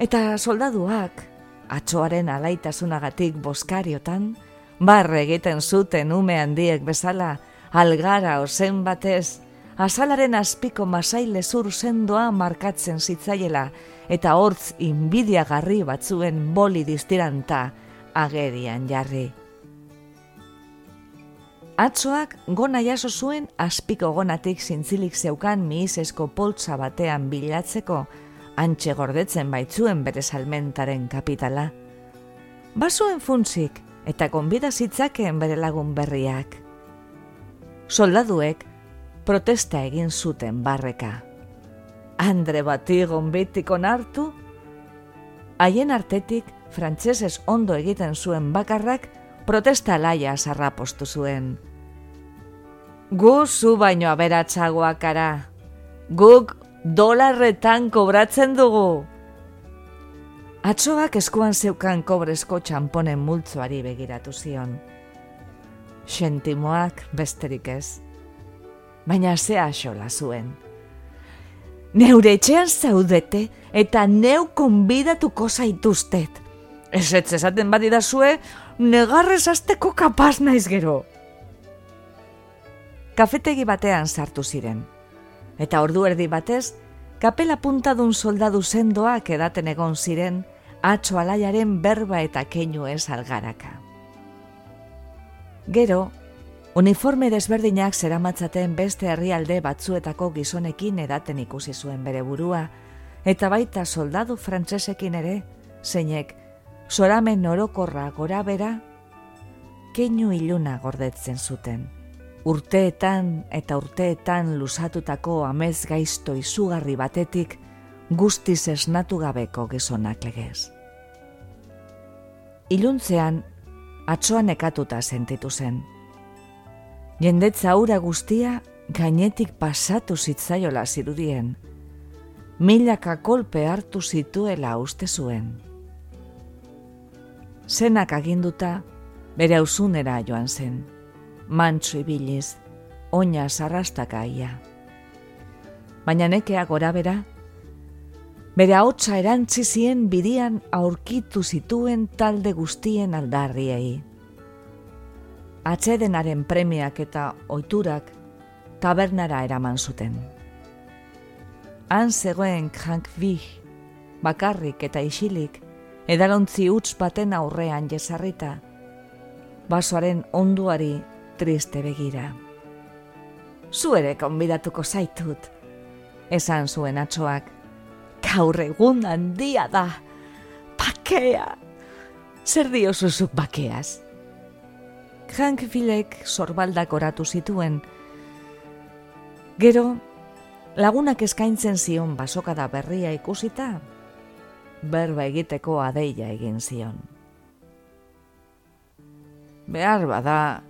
eta 0.00 0.38
soldaduak, 0.38 1.24
atxoaren 1.68 2.30
alaitasunagatik 2.32 3.36
boskariotan, 3.44 4.32
barre 4.80 5.22
egiten 5.26 5.60
zuten 5.60 6.12
ume 6.12 6.38
handiek 6.40 6.84
bezala, 6.84 7.36
algara 7.72 8.40
ozen 8.40 8.82
batez, 8.84 9.40
azalaren 9.78 10.34
azpiko 10.34 10.86
masaile 10.86 11.42
zur 11.42 11.70
sendoa 11.72 12.30
markatzen 12.34 12.98
zitzaiela, 12.98 13.68
eta 14.08 14.34
hortz 14.34 14.74
inbidiagarri 14.82 15.84
batzuen 15.86 16.48
boli 16.54 16.82
diztiranta 16.84 17.68
agerian 18.14 18.88
jarri. 18.90 19.28
Atzoak 21.78 22.34
gona 22.58 22.80
jaso 22.82 23.08
zuen 23.08 23.46
azpiko 23.56 24.10
gonatik 24.12 24.58
zintzilik 24.58 25.14
zeukan 25.14 25.62
miizesko 25.62 26.26
poltsa 26.26 26.76
batean 26.76 27.28
bilatzeko, 27.30 28.00
antxe 28.58 28.94
gordetzen 28.98 29.52
baitzuen 29.54 30.02
bere 30.02 30.22
salmentaren 30.22 31.06
kapitala. 31.06 31.68
Basuen 32.74 33.20
funtzik 33.22 33.78
eta 34.10 34.26
konbida 34.32 34.72
zitzakeen 34.72 35.38
bere 35.38 35.54
lagun 35.54 35.94
berriak. 35.94 36.58
Soldaduek 37.86 38.66
protesta 39.28 39.82
egin 39.84 40.08
zuten 40.08 40.62
barreka. 40.64 41.18
Andre 42.16 42.62
bati 42.64 43.02
gonbitik 43.04 43.68
onartu, 43.70 44.30
haien 45.60 45.92
artetik 45.92 46.48
frantsesez 46.72 47.34
ondo 47.46 47.76
egiten 47.76 48.16
zuen 48.16 48.46
bakarrak 48.54 49.04
protesta 49.44 49.98
laia 50.00 50.32
sarrapostu 50.36 51.04
zuen. 51.04 51.58
Gu 53.10 53.34
zu 53.46 53.76
baino 53.76 54.08
aberatzagoak 54.08 55.04
ara. 55.04 55.28
Guk 56.08 56.56
dolarretan 56.84 57.90
kobratzen 57.90 58.56
dugu. 58.56 59.04
Atsoak 60.64 61.20
eskuan 61.20 61.52
zeukan 61.52 62.02
kobrezko 62.02 62.64
txamponen 62.64 63.20
multzoari 63.20 63.84
begiratu 63.84 64.32
zion. 64.32 64.78
Sentimoak 66.06 67.04
besterik 67.12 67.68
ez. 67.68 68.07
Baina 69.08 69.36
ze 69.36 69.58
asola 69.58 70.10
zuen. 70.10 70.52
Neure 71.94 72.34
etxean 72.36 72.68
zaudete 72.68 73.48
eta 73.72 74.06
neu 74.06 74.50
konbidatuko 74.54 75.48
zaituztet. 75.48 76.42
Ez 76.92 77.12
ez 77.12 77.32
esaten 77.32 77.70
badidazue, 77.70 78.36
negarrez 78.78 79.46
azteko 79.48 79.94
kapaz 79.96 80.40
naiz 80.40 80.68
gero 80.68 81.02
kafetegi 83.18 83.64
batean 83.66 84.06
sartu 84.06 84.44
ziren. 84.46 84.84
Eta 85.58 85.80
ordu 85.82 86.04
erdi 86.06 86.28
batez, 86.30 86.74
kapela 87.18 87.56
puntadun 87.58 88.12
soldadu 88.14 88.62
sendoak 88.62 89.32
edaten 89.34 89.70
egon 89.72 89.96
ziren, 89.98 90.44
atxo 90.86 91.18
alaiaren 91.18 91.80
berba 91.82 92.20
eta 92.22 92.44
keinu 92.46 92.86
ez 92.86 93.08
algaraka. 93.10 93.72
Gero, 95.74 96.12
uniforme 96.78 97.26
desberdinak 97.30 97.94
zeramatzaten 97.94 98.76
beste 98.78 99.08
herrialde 99.10 99.58
batzuetako 99.64 100.30
gizonekin 100.36 101.00
edaten 101.02 101.40
ikusi 101.42 101.74
zuen 101.74 102.04
bere 102.04 102.22
burua, 102.22 102.68
eta 103.24 103.50
baita 103.50 103.84
soldadu 103.84 104.36
frantsesekin 104.36 105.18
ere, 105.18 105.36
zeinek, 105.82 106.34
soramen 106.88 107.46
orokorra 107.50 108.08
gora 108.14 108.42
bera, 108.46 108.72
keinu 109.96 110.30
iluna 110.32 110.78
gordetzen 110.78 111.38
zuten 111.38 111.88
urteetan 112.48 113.44
eta 113.52 113.76
urteetan 113.76 114.54
lusatutako 114.58 115.42
amez 115.44 115.84
gaizto 115.88 116.34
izugarri 116.38 116.94
batetik 116.96 117.58
guztiz 118.10 118.68
esnatu 118.72 119.18
gabeko 119.20 119.66
gizonak 119.68 120.24
legez. 120.24 120.70
Iluntzean, 122.70 123.42
atsoan 124.06 124.48
ekatuta 124.54 125.02
sentitu 125.02 125.50
zen. 125.50 125.82
Jendetza 127.20 127.72
aura 127.72 127.98
guztia 127.98 128.60
gainetik 128.94 129.56
pasatu 129.58 130.16
zitzaiola 130.16 130.84
zirudien, 130.86 131.56
milaka 132.58 133.16
kolpe 133.16 133.66
hartu 133.66 134.00
zituela 134.00 134.76
uste 134.78 135.06
zuen. 135.06 135.48
Zenak 137.66 138.12
aginduta, 138.12 138.82
bere 139.36 139.58
ausunera 139.58 140.20
joan 140.22 140.46
zen 140.48 140.78
mantso 141.48 141.98
ibiliz, 141.98 142.56
oina 143.10 143.48
sarrastaka 143.48 144.24
ia. 144.24 144.50
Baina 146.06 146.28
nekea 146.28 146.64
gora 146.68 146.92
bera, 146.92 147.16
bere 148.56 148.74
haotza 148.76 149.16
erantzi 149.18 149.64
zien 149.64 150.08
bidian 150.12 150.60
aurkitu 150.72 151.42
zituen 151.42 152.06
talde 152.16 152.52
guztien 152.52 153.14
aldarriei. 153.14 154.07
Atxedenaren 155.68 156.46
premiak 156.48 157.00
eta 157.04 157.34
oiturak 157.52 158.06
tabernara 158.80 159.42
eraman 159.44 159.76
zuten. 159.76 160.14
Han 161.92 162.12
zegoen 162.12 162.70
Hank 162.86 163.08
Vig, 163.20 163.44
bakarrik 164.22 164.82
eta 164.88 165.00
isilik, 165.04 165.60
edalontzi 166.08 166.70
utz 166.72 166.94
baten 166.96 167.34
aurrean 167.36 167.88
jesarrita, 167.90 168.54
basoaren 169.68 170.24
onduari 170.32 171.02
triste 171.36 171.82
begira. 171.82 172.32
zu 173.70 173.94
ere 173.94 174.14
konbidatuko 174.14 174.82
zaitut, 174.82 175.50
esan 176.30 176.68
zuen 176.68 176.98
atxoak. 176.98 177.44
Gaur 178.22 178.60
egun 178.60 179.04
handia 179.04 179.68
da, 179.68 179.86
bakea, 180.78 181.56
zer 182.44 182.70
diosuzuk 182.72 183.32
bakeaz? 183.34 184.07
Hank 185.36 185.60
Filek 185.70 186.16
sorbaldak 186.24 186.92
oratu 186.92 187.24
zituen, 187.24 187.76
gero 189.60 189.96
lagunak 190.76 191.20
eskaintzen 191.22 191.76
zion 191.76 192.16
basokada 192.16 192.66
berria 192.72 193.12
ikusita, 193.14 193.68
berba 194.82 195.26
egiteko 195.28 195.80
adeia 195.82 196.30
egin 196.34 196.58
zion. 196.60 196.96
Behar 199.68 200.06
bada, 200.10 200.62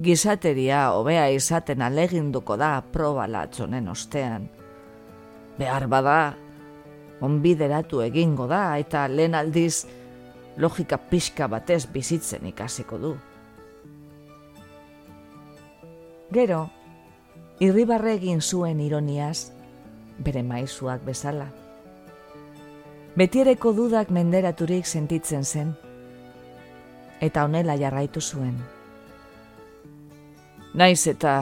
gizateria 0.00 0.86
hobea 0.94 1.28
izaten 1.34 1.82
aleginduko 1.82 2.56
da 2.56 2.78
proba 2.80 3.26
latzonen 3.26 3.88
ostean. 3.88 4.48
Behar 5.58 5.88
bada, 5.90 6.34
onbideratu 7.20 8.00
egingo 8.06 8.46
da 8.48 8.78
eta 8.78 9.04
lehen 9.08 9.34
aldiz 9.34 9.84
logika 10.56 10.96
pixka 10.96 11.48
batez 11.48 11.84
bizitzen 11.92 12.46
ikasiko 12.46 12.98
du. 12.98 13.14
Gero, 16.34 16.64
irribarre 17.62 18.16
egin 18.16 18.40
zuen 18.42 18.80
ironiaz, 18.82 19.52
bere 20.18 20.40
maizuak 20.42 21.04
bezala. 21.06 21.46
Betiereko 23.14 23.70
dudak 23.76 24.10
menderaturik 24.10 24.88
sentitzen 24.90 25.44
zen, 25.44 25.70
eta 27.22 27.44
honela 27.46 27.78
jarraitu 27.78 28.18
zuen. 28.18 28.56
Naiz 30.74 31.06
eta 31.06 31.36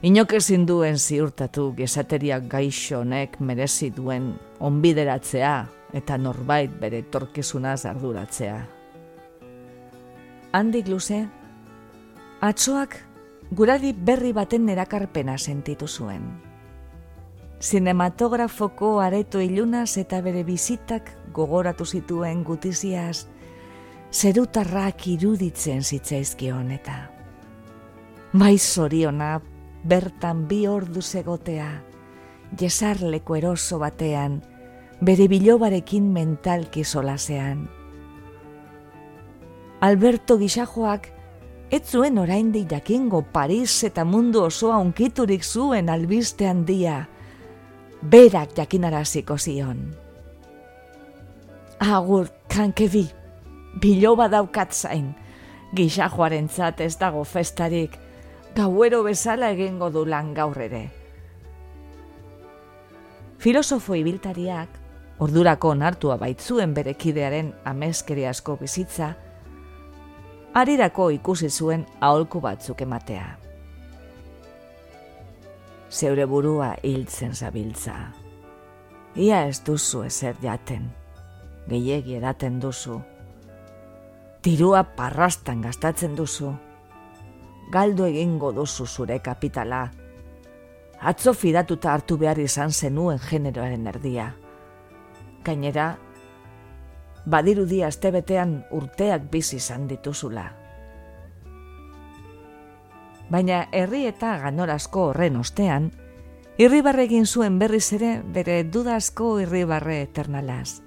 inok 0.00 0.38
ezin 0.40 0.64
duen 0.64 0.96
ziurtatu 0.96 1.68
gesateriak 1.76 2.48
gaixo 2.48 3.02
honek 3.02 3.38
merezi 3.44 3.92
duen 3.92 4.32
onbideratzea 4.58 5.54
eta 5.92 6.16
norbait 6.16 6.80
bere 6.80 7.04
torkizuna 7.12 7.76
arduratzea. 7.92 8.58
Handik 10.56 10.88
luze, 10.88 11.26
atzoak 12.40 13.11
guradi 13.52 13.92
berri 13.92 14.32
baten 14.32 14.68
erakarpena 14.72 15.36
sentitu 15.38 15.86
zuen. 15.86 16.24
Sinematografoko 17.60 18.98
areto 19.00 19.40
ilunaz 19.40 19.98
eta 20.00 20.20
bere 20.24 20.42
bizitak 20.42 21.12
gogoratu 21.36 21.84
zituen 21.84 22.42
gutiziaz, 22.44 23.28
zerutarrak 24.12 25.06
iruditzen 25.06 25.82
zitzaizkion 25.82 26.70
eta 26.72 26.96
Bai 28.32 28.56
zoriona, 28.58 29.42
bertan 29.84 30.46
bi 30.48 30.62
ordu 30.66 31.02
zegotea, 31.02 31.68
jesarleko 32.56 33.36
eroso 33.36 33.78
batean, 33.78 34.38
bere 35.04 35.26
bilobarekin 35.28 36.06
mentalki 36.14 36.84
solasean. 36.84 37.66
Alberto 39.84 40.38
Gixajoak, 40.40 41.10
ez 41.72 41.88
zuen 41.88 42.18
oraindik 42.18 42.68
jakingo 42.70 43.22
Paris 43.32 43.84
eta 43.88 44.04
mundu 44.04 44.42
osoa 44.44 44.76
unkiturik 44.78 45.44
zuen 45.44 45.88
albiste 45.88 46.44
handia, 46.46 47.06
berak 48.02 48.52
jakinaraziko 48.58 49.38
zion. 49.38 49.80
Agur, 51.80 52.28
kankebi, 52.52 53.06
biloba 53.80 54.28
daukat 54.28 54.72
zain, 54.72 55.14
Gixajoaren 55.72 56.50
ez 56.78 56.98
dago 56.98 57.24
festarik, 57.24 57.98
gauero 58.54 59.02
bezala 59.02 59.50
egingo 59.50 59.88
du 59.90 60.04
lan 60.04 60.34
gaur 60.34 60.58
ere. 60.58 60.90
Filosofo 63.38 63.94
ibiltariak, 63.94 64.68
ordurako 65.18 65.74
nartua 65.74 66.18
baitzuen 66.18 66.74
berekidearen 66.74 67.54
ameskeri 67.64 68.26
asko 68.26 68.56
bizitza, 68.60 69.16
arirako 70.54 71.10
ikusi 71.10 71.50
zuen 71.50 71.86
aholku 72.00 72.40
batzuk 72.40 72.80
ematea. 72.80 73.38
Zeure 75.90 76.26
burua 76.26 76.74
hiltzen 76.82 77.34
zabiltza. 77.34 77.94
Ia 79.16 79.42
ez 79.48 79.60
duzu 79.64 80.04
ezer 80.06 80.36
jaten, 80.42 80.90
gehiegi 81.68 82.16
edaten 82.16 82.60
duzu. 82.60 83.00
Tirua 84.42 84.82
parrastan 84.96 85.60
gastatzen 85.62 86.16
duzu, 86.16 86.52
galdu 87.72 88.08
egingo 88.08 88.52
duzu 88.52 88.86
zure 88.86 89.18
kapitala. 89.20 89.82
Atzo 91.00 91.34
fidatuta 91.34 91.92
hartu 91.92 92.16
behar 92.18 92.38
izan 92.38 92.72
zenuen 92.72 93.20
generoaren 93.28 93.86
erdia. 93.86 94.32
Gainera, 95.44 95.96
badirudi 97.24 97.82
astebetean 97.84 98.62
urteak 98.70 99.30
bizi 99.30 99.56
izan 99.56 99.86
dituzula. 99.88 100.44
Baina 103.32 103.66
herri 103.72 104.04
eta 104.10 104.34
ganorazko 104.42 105.08
horren 105.10 105.38
ostean, 105.40 105.90
irribarre 106.60 107.06
egin 107.08 107.26
zuen 107.26 107.58
berriz 107.58 107.92
ere 107.96 108.18
bere 108.34 108.62
dudazko 108.64 109.38
irribarre 109.40 110.02
eternalaz. 110.02 110.82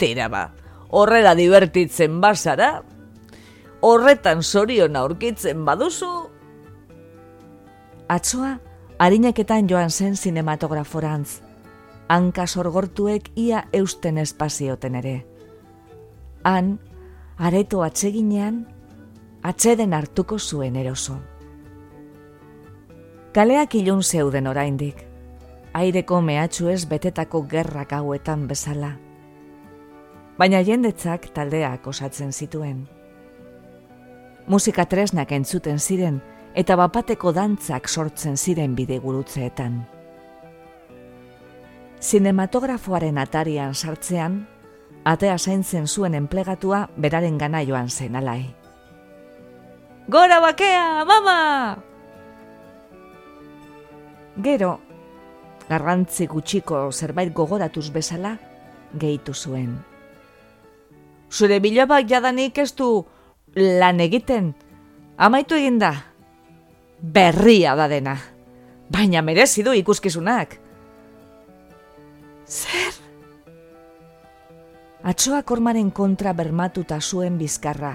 Tira 0.00 0.30
ba, 0.32 0.46
horrela 0.88 1.34
divertitzen 1.36 2.20
bazara, 2.22 2.70
horretan 3.84 4.42
zorion 4.42 4.96
aurkitzen 4.96 5.66
baduzu. 5.66 6.08
Atzoa, 8.08 8.56
harineketan 8.98 9.68
joan 9.68 9.90
zen 9.90 10.16
sinematograforantz, 10.16 11.42
hanka 12.10 12.46
sorgortuek 12.46 13.30
ia 13.38 13.62
eusten 13.72 14.18
espazioten 14.18 14.96
ere. 14.98 15.14
Han, 16.44 16.72
areto 17.38 17.84
atseginean, 17.86 18.64
atseden 19.42 19.94
hartuko 19.94 20.38
zuen 20.38 20.76
eroso. 20.76 21.20
Kaleak 23.32 23.78
ilun 23.78 24.02
zeuden 24.02 24.50
oraindik, 24.50 25.04
aireko 25.72 26.20
mehatxu 26.20 26.68
ez 26.68 26.82
betetako 26.90 27.44
gerrak 27.46 27.92
hauetan 27.94 28.48
bezala. 28.50 28.96
Baina 30.38 30.64
jendetzak 30.66 31.30
taldeak 31.36 31.86
osatzen 31.86 32.32
zituen 32.32 32.88
musika 34.50 34.84
tresnak 34.84 35.30
entzuten 35.32 35.78
ziren 35.78 36.18
eta 36.58 36.76
bapateko 36.76 37.32
dantzak 37.32 37.88
sortzen 37.88 38.36
ziren 38.36 38.74
bide 38.74 38.98
gurutzeetan. 42.00 42.10
Sinematografoaren 42.40 43.18
atarian 43.18 43.74
sartzean, 43.74 44.46
atea 45.04 45.38
zaintzen 45.38 45.86
zuen 45.86 46.14
enplegatua 46.14 46.88
beraren 46.96 47.38
gana 47.38 47.62
joan 47.62 47.88
zen 47.88 48.16
alai. 48.16 48.54
Gora 50.08 50.40
bakea, 50.40 51.04
mama! 51.04 51.78
Gero, 54.42 54.80
garrantzi 55.68 56.26
gutxiko 56.26 56.90
zerbait 56.92 57.32
gogoratuz 57.34 57.90
bezala, 57.92 58.38
gehitu 58.94 59.34
zuen. 59.34 59.78
Zure 61.30 61.60
bilabak 61.60 62.08
jadanik 62.08 62.58
ez 62.58 62.74
du 62.74 63.06
lan 63.54 64.00
egiten, 64.00 64.54
amaitu 65.16 65.54
egin 65.54 65.78
da, 65.78 65.94
berria 67.00 67.76
da 67.76 67.88
dena, 67.88 68.16
baina 68.90 69.22
merezi 69.22 69.62
du 69.62 69.72
ikuskizunak. 69.72 70.69
Zer? 72.50 72.94
Atsoak 75.06 75.50
ormaren 75.54 75.92
kontra 75.94 76.32
bermatuta 76.34 76.98
zuen 77.00 77.38
bizkarra, 77.38 77.94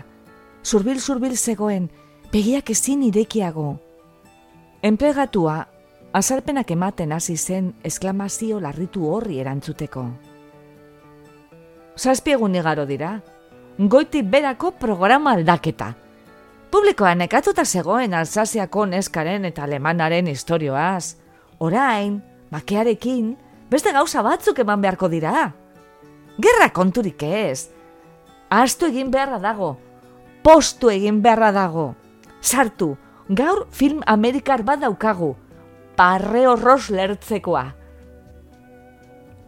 zurbil-zurbil 0.63 1.35
zegoen, 1.35 1.89
begiak 2.31 2.71
ezin 2.71 3.03
irekiago. 3.03 3.75
Enplegatua, 4.81 5.57
azalpenak 6.15 6.71
ematen 6.71 7.11
hasi 7.11 7.35
zen 7.35 7.73
esklamazio 7.83 8.61
larritu 8.63 9.09
horri 9.11 9.41
erantzuteko. 9.43 10.05
Zazpiegun 11.99 12.55
igaro 12.55 12.85
dira, 12.87 13.19
goiti 13.77 14.23
berako 14.23 14.71
programa 14.79 15.35
aldaketa. 15.35 15.93
Publikoa 16.71 17.13
nekatuta 17.15 17.65
zegoen 17.65 18.13
Alsaziako 18.13 18.85
neskaren 18.85 19.45
eta 19.45 19.63
alemanaren 19.63 20.27
historioaz. 20.27 21.15
Orain, 21.59 22.21
makearekin, 22.51 23.35
beste 23.69 23.91
gauza 23.93 24.23
batzuk 24.25 24.59
eman 24.59 24.81
beharko 24.81 25.09
dira. 25.09 25.51
Gerra 26.41 26.69
konturik 26.73 27.23
ez. 27.23 27.69
Astu 28.49 28.89
egin 28.91 29.11
beharra 29.11 29.39
dago. 29.39 29.75
Postu 30.43 30.91
egin 30.91 31.21
beharra 31.21 31.51
dago. 31.51 31.95
Sartu, 32.41 32.95
gaur 33.29 33.65
film 33.71 34.03
amerikar 34.05 34.63
bat 34.63 34.83
daukagu. 34.83 35.35
Parre 35.95 36.45
horroz 36.47 36.89
lertzekoa. 36.89 37.65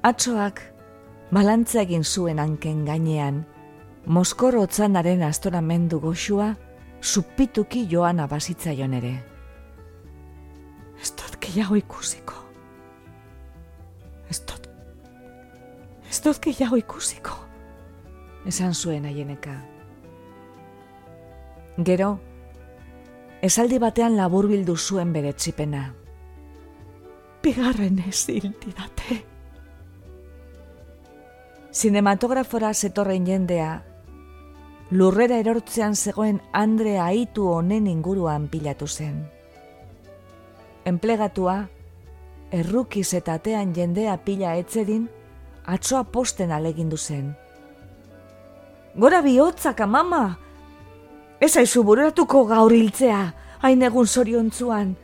Atsoak, 0.07 0.61
balantza 1.31 1.81
egin 1.83 2.03
zuen 2.03 2.39
hanken 2.39 2.85
gainean, 2.87 3.43
Moskor 4.07 4.55
otzanaren 4.55 5.19
astoramendu 5.27 5.99
goxua, 5.99 6.53
supituki 7.01 7.81
joan 7.91 8.21
abazitzaion 8.23 8.93
ere. 8.93 9.15
gehiago 11.41 11.75
ikusiko. 11.75 12.46
Ez 14.29 14.41
dut, 14.45 14.67
ez 16.09 16.19
dut 16.23 16.39
gehiago 16.43 16.77
ikusiko. 16.79 17.35
Esan 18.47 18.73
zuen 18.73 19.05
aieneka. 19.05 19.55
Gero, 21.77 22.17
esaldi 23.41 23.77
batean 23.79 24.15
labur 24.17 24.47
bildu 24.49 24.77
zuen 24.77 25.11
bere 25.13 25.33
txipena. 25.33 25.83
Bigarren 27.43 27.99
ez 28.07 28.25
date. 28.27 29.19
Sinematografora 31.71 32.73
zetorren 32.73 33.27
jendea, 33.27 33.83
lurrera 34.89 35.37
erortzean 35.37 35.95
zegoen 35.95 36.39
Andre 36.51 36.97
aitu 36.99 37.45
honen 37.51 37.87
inguruan 37.87 38.47
pilatu 38.49 38.87
zen. 38.87 39.19
Enplegatua, 40.85 41.67
errukiz 42.51 43.13
eta 43.13 43.37
atean 43.37 43.73
jendea 43.75 44.17
pila 44.23 44.55
etzedin, 44.55 45.07
atsoa 45.65 46.03
posten 46.03 46.51
alegindu 46.51 46.97
zen. 46.97 47.35
Gora 48.95 49.21
bihotzak, 49.21 49.83
mama! 49.87 50.37
Ez 51.39 51.53
aizu 51.57 51.83
bururatuko 51.85 52.45
gaur 52.49 52.73
hiltzea, 52.73 53.19
hain 53.61 53.83
egun 53.85 54.07
zoriontzuan. 54.07 54.95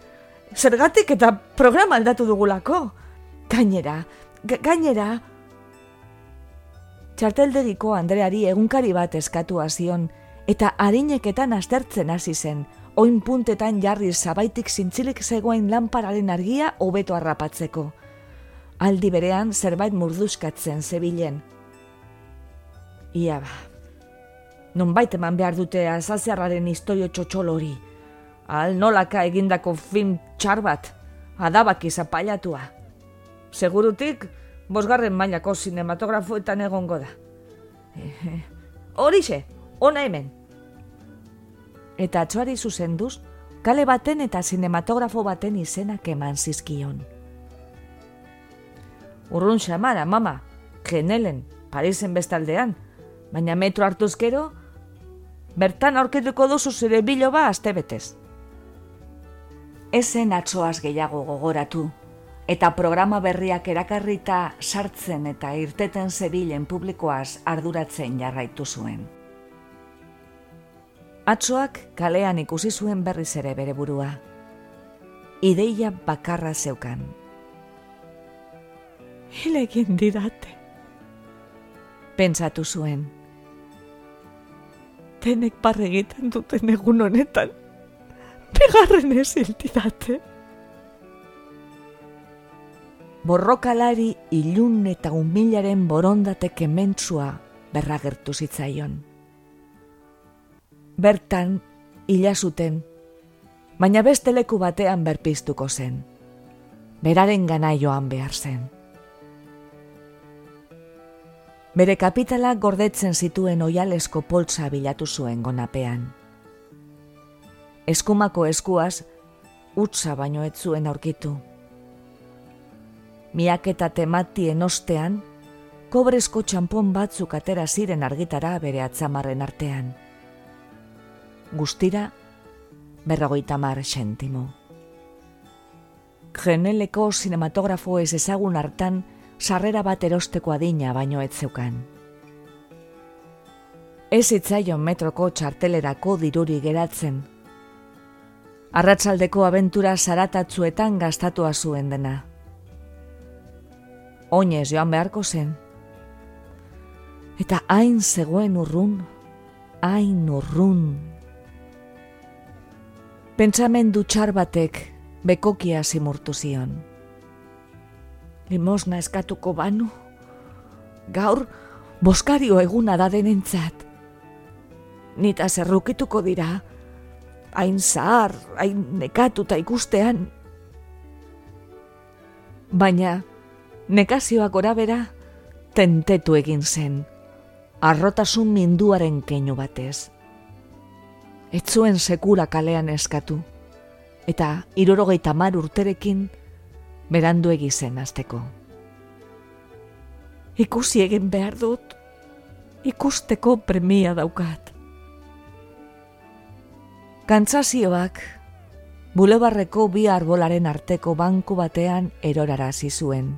Zergatik 0.56 1.12
eta 1.14 1.32
programa 1.58 2.00
aldatu 2.00 2.26
dugulako. 2.26 2.88
Gainera, 3.50 4.04
gainera... 4.44 5.20
Txarteldegiko 7.14 7.94
Andreari 7.94 8.48
egunkari 8.50 8.94
bat 8.94 9.14
eskatu 9.16 9.62
zion 9.70 10.10
eta 10.48 10.74
harineketan 10.78 11.54
astertzen 11.54 12.10
hasi 12.10 12.34
zen, 12.34 12.66
oin 12.96 13.22
puntetan 13.22 13.82
jarri 13.82 14.12
zabaitik 14.14 14.70
zintzilik 14.70 15.22
zegoen 15.24 15.70
lanpararen 15.72 16.30
argia 16.30 16.74
hobeto 16.80 17.16
harrapatzeko. 17.16 17.92
Aldi 18.80 19.10
berean 19.10 19.54
zerbait 19.54 19.94
murduskatzen 19.94 20.82
zebilen. 20.82 21.42
Ia 23.14 23.40
ba, 23.40 23.56
non 24.76 24.94
baita 24.94 25.18
eman 25.18 25.38
behar 25.38 25.56
dute 25.58 25.88
azaziarraren 25.90 26.68
historio 26.68 27.08
txotxol 27.10 27.50
hori. 27.50 27.74
Al 28.48 28.78
nolaka 28.78 29.24
egindako 29.26 29.74
film 29.80 30.18
txar 30.38 30.62
bat, 30.62 30.92
adabak 31.38 31.86
izapailatua. 31.86 32.62
Segurutik, 33.54 34.28
bosgarren 34.68 35.14
mailako 35.14 35.56
sinematografoetan 35.56 36.62
egongo 36.66 37.00
da. 37.02 37.10
Horixe, 39.04 39.44
ona 39.80 40.06
hemen. 40.06 40.43
Eta 41.98 42.22
atxoari 42.22 42.58
zuzenduz, 42.58 43.20
kale 43.62 43.86
baten 43.86 44.22
eta 44.22 44.42
sinematografo 44.42 45.24
baten 45.24 45.56
izenak 45.58 46.08
eman 46.08 46.38
zizkion. 46.38 47.04
Urrun 49.32 49.60
xamara, 49.60 50.06
mama, 50.06 50.42
genelen, 50.84 51.46
Parisen 51.74 52.14
bestaldean, 52.14 52.76
baina 53.34 53.56
metro 53.56 53.86
hartuzkero, 53.86 54.52
bertan 55.58 55.98
aurketuko 55.98 56.48
duzu 56.52 56.72
zure 56.72 57.02
biloba 57.02 57.48
aste 57.48 57.74
betez. 57.74 58.14
Ezen 59.92 60.34
atzoaz 60.38 60.80
gehiago 60.82 61.24
gogoratu, 61.26 61.88
eta 62.48 62.76
programa 62.76 63.20
berriak 63.26 63.68
erakarrita 63.74 64.54
sartzen 64.60 65.26
eta 65.34 65.56
irteten 65.58 66.12
zebilen 66.12 66.66
publikoaz 66.70 67.40
arduratzen 67.46 68.20
jarraitu 68.20 68.66
zuen. 68.66 69.06
Atzoak 71.26 71.80
kalean 71.96 72.40
ikusi 72.44 72.72
zuen 72.72 73.04
berriz 73.04 73.36
ere 73.40 73.56
bere 73.56 73.74
burua. 73.74 74.10
Ideia 75.42 75.92
bakarra 75.92 76.54
zeukan. 76.54 77.04
Hilegin 79.32 79.98
didate. 79.98 80.56
Pentsatu 82.18 82.64
zuen 82.64 83.08
denek 85.24 85.56
barre 85.64 85.88
egiten 85.88 86.32
duten 86.34 86.72
egun 86.74 87.02
honetan. 87.06 87.52
Begarren 88.54 89.16
ez 89.18 89.32
hiltidate. 89.40 90.20
Borrokalari 93.24 94.10
ilun 94.36 94.84
eta 94.92 95.14
umilaren 95.16 95.88
borondatek 95.88 96.66
ementzua 96.68 97.30
berragertu 97.74 98.36
zitzaion. 98.36 99.00
Bertan, 100.98 101.62
hila 102.08 102.36
zuten, 102.36 102.84
baina 103.80 104.04
beste 104.06 104.32
leku 104.32 104.60
batean 104.62 105.04
berpiztuko 105.04 105.68
zen. 105.70 106.04
Beraren 107.02 107.48
gana 107.48 107.74
joan 107.74 108.10
behar 108.10 108.34
zen. 108.34 108.70
Bere 111.74 111.96
kapitala 111.98 112.54
gordetzen 112.56 113.14
zituen 113.18 113.62
oialesko 113.66 114.22
poltsa 114.22 114.70
bilatu 114.70 115.08
zuen 115.08 115.42
gonapean. 115.42 116.14
Eskumako 117.88 118.46
eskuaz, 118.46 119.04
utza 119.76 120.14
baino 120.16 120.44
ez 120.44 120.54
zuen 120.54 120.86
aurkitu. 120.88 121.34
Miak 123.34 123.68
eta 123.68 123.90
tematien 123.90 124.62
ostean, 124.62 125.24
kobrezko 125.90 126.44
txampon 126.44 126.94
batzuk 126.94 127.34
atera 127.34 127.66
ziren 127.68 128.04
argitara 128.04 128.60
bere 128.60 128.86
atzamarren 128.86 129.42
artean. 129.42 130.03
Guztira, 131.54 132.12
berrogeita 133.06 133.58
mar 133.58 133.84
sentimo. 133.86 134.54
Geneleko 136.34 137.12
sinematografo 137.12 138.00
ez 138.00 138.14
ezagun 138.18 138.56
hartan, 138.58 139.04
sarrera 139.38 139.84
bat 139.84 140.04
erosteko 140.04 140.52
adina 140.52 140.94
baino 140.94 141.22
ez 141.22 141.32
zeukan. 141.32 141.78
Ez 144.10 144.32
itzaion 144.32 144.82
metroko 144.82 145.30
txartelerako 145.30 146.18
diruri 146.18 146.60
geratzen. 146.62 147.22
Arratsaldeko 148.74 149.46
abentura 149.46 149.96
zaratatzuetan 149.98 150.98
gastatua 150.98 151.54
zuen 151.54 151.90
dena. 151.94 152.16
Oinez 154.32 154.72
joan 154.72 154.90
beharko 154.90 155.24
zen. 155.24 155.54
Eta 157.38 157.62
hain 157.68 158.02
zegoen 158.02 158.58
urrun, 158.58 159.02
hain 159.82 160.30
urrun. 160.30 161.13
Pentsamendu 163.38 164.04
txar 164.04 164.32
batek 164.32 164.80
bekokia 165.26 165.84
simurtu 165.84 166.34
zion 166.34 166.94
limosna 168.50 169.00
eskatuko 169.02 169.54
banu. 169.54 169.88
Gaur, 171.14 171.46
boskario 172.02 172.60
eguna 172.62 172.98
da 172.98 173.10
denentzat. 173.10 173.86
Nita 175.18 175.50
zerrukituko 175.50 176.22
dira, 176.26 176.48
hain 177.54 177.80
zahar, 177.80 178.34
hain 178.58 178.86
nekatuta 179.00 179.58
ikustean. 179.62 180.28
Baina, 182.74 183.22
nekazioak 183.90 184.54
bera, 184.76 185.06
tentetu 185.74 186.36
egin 186.36 186.62
zen, 186.62 187.06
arrotasun 187.82 188.48
minduaren 188.48 189.22
keinu 189.22 189.56
batez. 189.56 190.10
Etzuen 191.54 192.00
sekura 192.00 192.48
kalean 192.50 192.88
eskatu, 192.90 193.36
eta 194.26 194.64
irorogeita 194.76 195.36
mar 195.38 195.54
urterekin, 195.54 196.24
berandu 197.14 197.52
egizen 197.54 198.00
azteko. 198.02 198.40
Ikusi 200.58 201.04
egin 201.06 201.30
behar 201.30 201.60
dut, 201.60 201.94
ikusteko 202.84 203.58
premia 203.70 204.16
daukat. 204.18 204.74
Kantzazioak, 207.30 208.20
bulebarreko 209.14 209.88
bi 209.94 210.08
arbolaren 210.10 210.66
arteko 210.66 211.14
banku 211.16 211.56
batean 211.56 212.10
erorara 212.22 212.72
zizuen. 212.74 213.36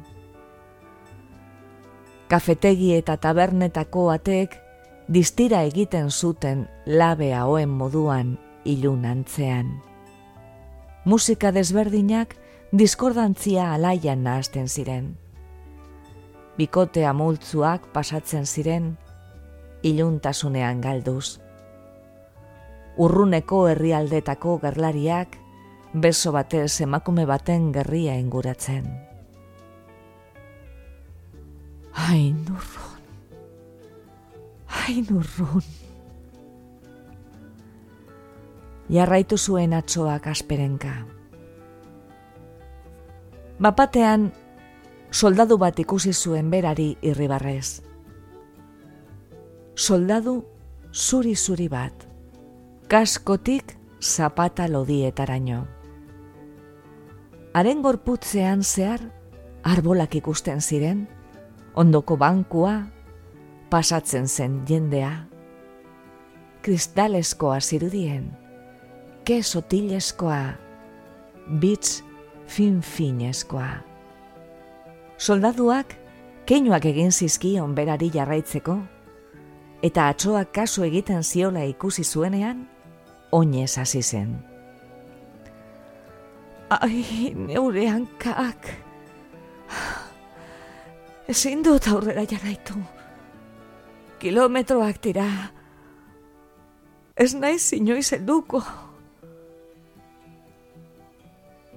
Kafetegi 2.31 2.95
eta 2.95 3.19
tabernetako 3.21 4.09
ateek 4.15 4.55
distira 5.07 5.61
egiten 5.63 6.09
zuten 6.11 6.67
labe 6.85 7.33
hauen 7.33 7.69
moduan 7.69 8.37
ilun 8.65 9.05
antzean. 9.05 9.81
Musika 11.05 11.51
desberdinak 11.53 12.35
diskordantzia 12.73 13.73
alaian 13.73 14.23
nahazten 14.23 14.67
ziren. 14.67 15.15
Bikote 16.57 17.05
amultzuak 17.05 17.91
pasatzen 17.93 18.45
ziren, 18.45 18.95
iluntasunean 19.83 20.81
galduz. 20.81 21.37
Urruneko 22.97 23.67
herrialdetako 23.67 24.57
gerlariak, 24.63 25.37
beso 25.93 26.31
batez 26.31 26.81
emakume 26.81 27.25
baten 27.29 27.71
gerria 27.75 28.15
inguratzen. 28.17 28.87
Hain 31.95 32.41
urrun, 32.49 32.84
hain 34.75 35.07
urrun. 35.09 35.65
Jarraitu 38.89 39.37
zuen 39.37 39.73
atzoak 39.73 40.27
asperenka 40.29 40.93
Bapatean, 43.55 44.33
soldadu 45.11 45.55
bat 45.57 45.77
ikusi 45.79 46.11
zuen 46.11 46.49
berari 46.51 46.97
irribarrez. 47.01 47.79
Soldadu 49.75 50.41
zuri-zuri 50.91 51.69
bat, 51.71 52.03
kaskotik 52.91 53.77
zapata 54.01 54.67
lodietaraino. 54.67 55.61
Haren 57.55 57.81
gorputzean 57.81 58.63
zehar, 58.63 58.99
arbolak 59.63 60.19
ikusten 60.19 60.59
ziren, 60.59 61.07
ondoko 61.79 62.17
bankua, 62.19 62.75
pasatzen 63.69 64.27
zen 64.27 64.61
jendea, 64.67 65.11
kristaleskoa 66.61 67.59
zirudien, 67.59 68.29
kesotileskoa, 69.25 70.41
bitz 71.59 72.01
fin-fineskoa. 72.47 73.69
Soldaduak 75.17 75.95
keinuak 76.45 76.85
egin 76.85 77.11
zizkion 77.11 77.75
berari 77.75 78.09
jarraitzeko, 78.13 78.79
eta 79.83 80.09
atsoak 80.13 80.51
kasu 80.53 80.85
egiten 80.85 81.23
ziola 81.23 81.63
ikusi 81.69 82.03
zuenean, 82.03 82.65
oinez 83.31 83.77
hasi 83.77 84.01
zen. 84.01 84.35
Ai, 86.69 87.33
neure 87.35 87.87
hankak. 87.89 88.71
Ezin 91.31 91.63
dut 91.65 91.87
aurrera 91.89 92.25
jarraitu. 92.29 92.77
Kilometroak 94.19 95.01
dira. 95.03 95.27
Ez 97.19 97.33
naiz 97.35 97.73
inoiz 97.75 98.13
eduko. 98.15 98.61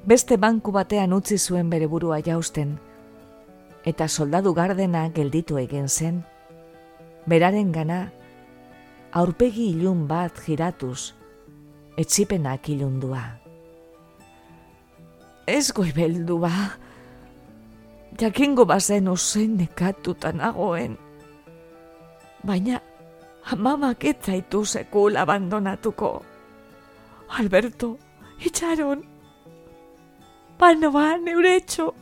Beste 0.06 0.38
banku 0.38 0.70
batean 0.72 1.12
utzi 1.12 1.38
zuen 1.38 1.70
bere 1.70 1.88
burua 1.90 2.20
jausten, 2.24 2.76
eta 3.84 4.06
soldadu 4.08 4.54
gardena 4.54 5.08
gelditu 5.14 5.58
egin 5.58 5.88
zen, 5.88 6.22
beraren 7.26 7.72
gana, 7.74 7.98
aurpegi 9.12 9.72
ilun 9.74 10.06
bat 10.08 10.38
giratuz, 10.46 11.12
etxipenak 11.98 12.70
ilundua. 12.70 13.24
Ez 15.46 15.72
goi 15.74 15.90
beldu 15.92 16.38
ba, 16.46 16.54
jakingo 18.20 18.64
bazen 18.64 19.10
ozen 19.10 19.58
nekatuta 19.58 20.32
nagoen, 20.32 20.96
baina 22.48 22.80
amamak 23.52 24.04
etzaitu 24.04 24.64
sekul 24.64 25.16
abandonatuko. 25.20 26.10
Alberto, 27.38 27.96
itxaron, 28.40 29.04
Bano 30.58 30.90
ba, 30.90 31.14
neure 31.22 31.52
etxo. 31.60 31.92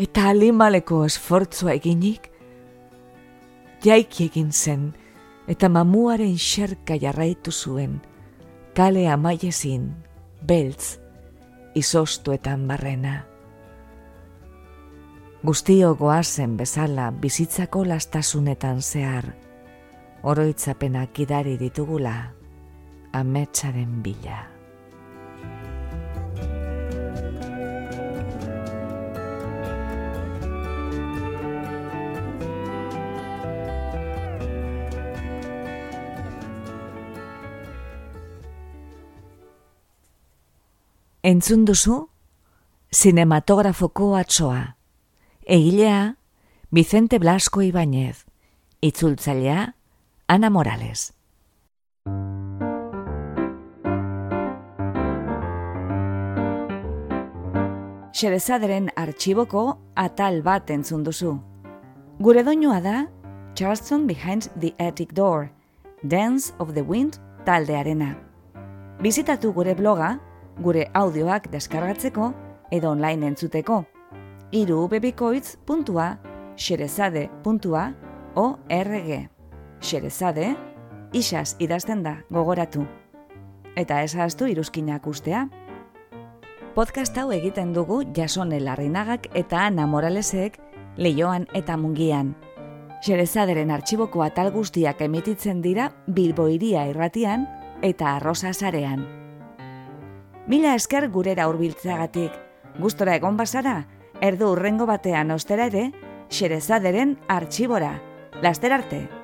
Eta 0.00 0.30
alimaleko 0.30 1.02
esfortzua 1.04 1.74
eginik, 1.76 2.30
jaiki 3.84 4.30
egin 4.30 4.54
zen, 4.56 4.86
eta 5.52 5.68
mamuaren 5.68 6.38
xerka 6.40 6.96
jarraitu 7.02 7.52
zuen, 7.52 7.98
kale 8.72 9.04
amaiezin, 9.12 9.90
beltz, 10.48 10.96
izostuetan 11.76 12.64
barrena. 12.70 13.31
Guztio 15.42 15.96
goazen 15.98 16.52
bezala 16.56 17.08
bizitzako 17.10 17.80
lastasunetan 17.82 18.76
zehar, 18.78 19.24
oroitzapenak 20.22 21.18
idari 21.18 21.56
ditugula 21.58 22.12
ametsaren 23.12 23.96
bila. 24.04 24.36
Entzun 41.22 41.66
duzu, 41.66 41.98
sinematografoko 42.92 44.14
atsoa. 44.20 44.81
Egilea, 45.44 46.18
Vicente 46.70 47.18
Blasco 47.18 47.62
Ibañez. 47.62 48.26
Itzultzailea, 48.80 49.74
Ana 50.28 50.50
Morales. 50.50 51.14
Xerezaderen 58.12 58.92
artxiboko 58.94 59.80
atal 59.96 60.42
bat 60.42 60.70
entzun 60.70 61.02
duzu. 61.02 61.40
Gure 62.20 62.44
doinua 62.44 62.80
da 62.80 63.08
Charleston 63.54 64.06
Behind 64.06 64.46
the 64.60 64.74
Attic 64.78 65.12
Door, 65.12 65.50
Dance 66.02 66.54
of 66.58 66.74
the 66.74 66.82
Wind 66.82 67.18
taldearena. 67.44 68.14
Bizitatu 69.02 69.52
gure 69.52 69.74
bloga, 69.74 70.20
gure 70.62 70.86
audioak 70.94 71.50
deskargatzeko 71.50 72.32
edo 72.70 72.90
online 72.90 73.26
entzuteko. 73.26 73.91
Iru 74.52 74.86
xerezade.org 76.56 79.28
Xerezade, 79.80 80.56
isaz 81.12 81.56
idazten 81.58 82.02
da 82.02 82.18
gogoratu. 82.28 82.84
Eta 83.76 84.02
ezaztu 84.02 84.46
iruzkinak 84.46 85.06
ustea. 85.06 85.48
Podcast 86.74 87.16
hau 87.16 87.32
egiten 87.32 87.72
dugu 87.72 88.02
Jasone 88.14 88.60
Larrinagak 88.60 89.30
eta 89.32 89.64
Ana 89.64 89.86
Moralesek 89.86 90.60
leioan 90.98 91.46
eta 91.54 91.78
mungian. 91.78 92.36
Xerezaderen 93.00 93.70
artxiboko 93.70 94.22
atal 94.22 94.52
guztiak 94.52 95.00
emititzen 95.00 95.62
dira 95.62 95.94
Bilbo 96.06 96.48
iria 96.48 96.84
irratian 96.92 97.48
eta 97.80 98.18
arrosa 98.18 98.52
zarean. 98.52 99.08
Mila 100.46 100.74
esker 100.74 101.08
gurera 101.08 101.48
hurbiltzeagatik, 101.48 102.32
gustora 102.78 103.16
egon 103.16 103.36
bazara, 103.36 103.86
erdu 104.22 104.52
urrengo 104.54 104.86
batean 104.86 105.34
ostera 105.34 105.66
ere, 105.72 105.90
Xerezaderen 106.32 107.18
artxibora. 107.28 107.96
Laster 108.40 108.72
arte! 108.72 109.21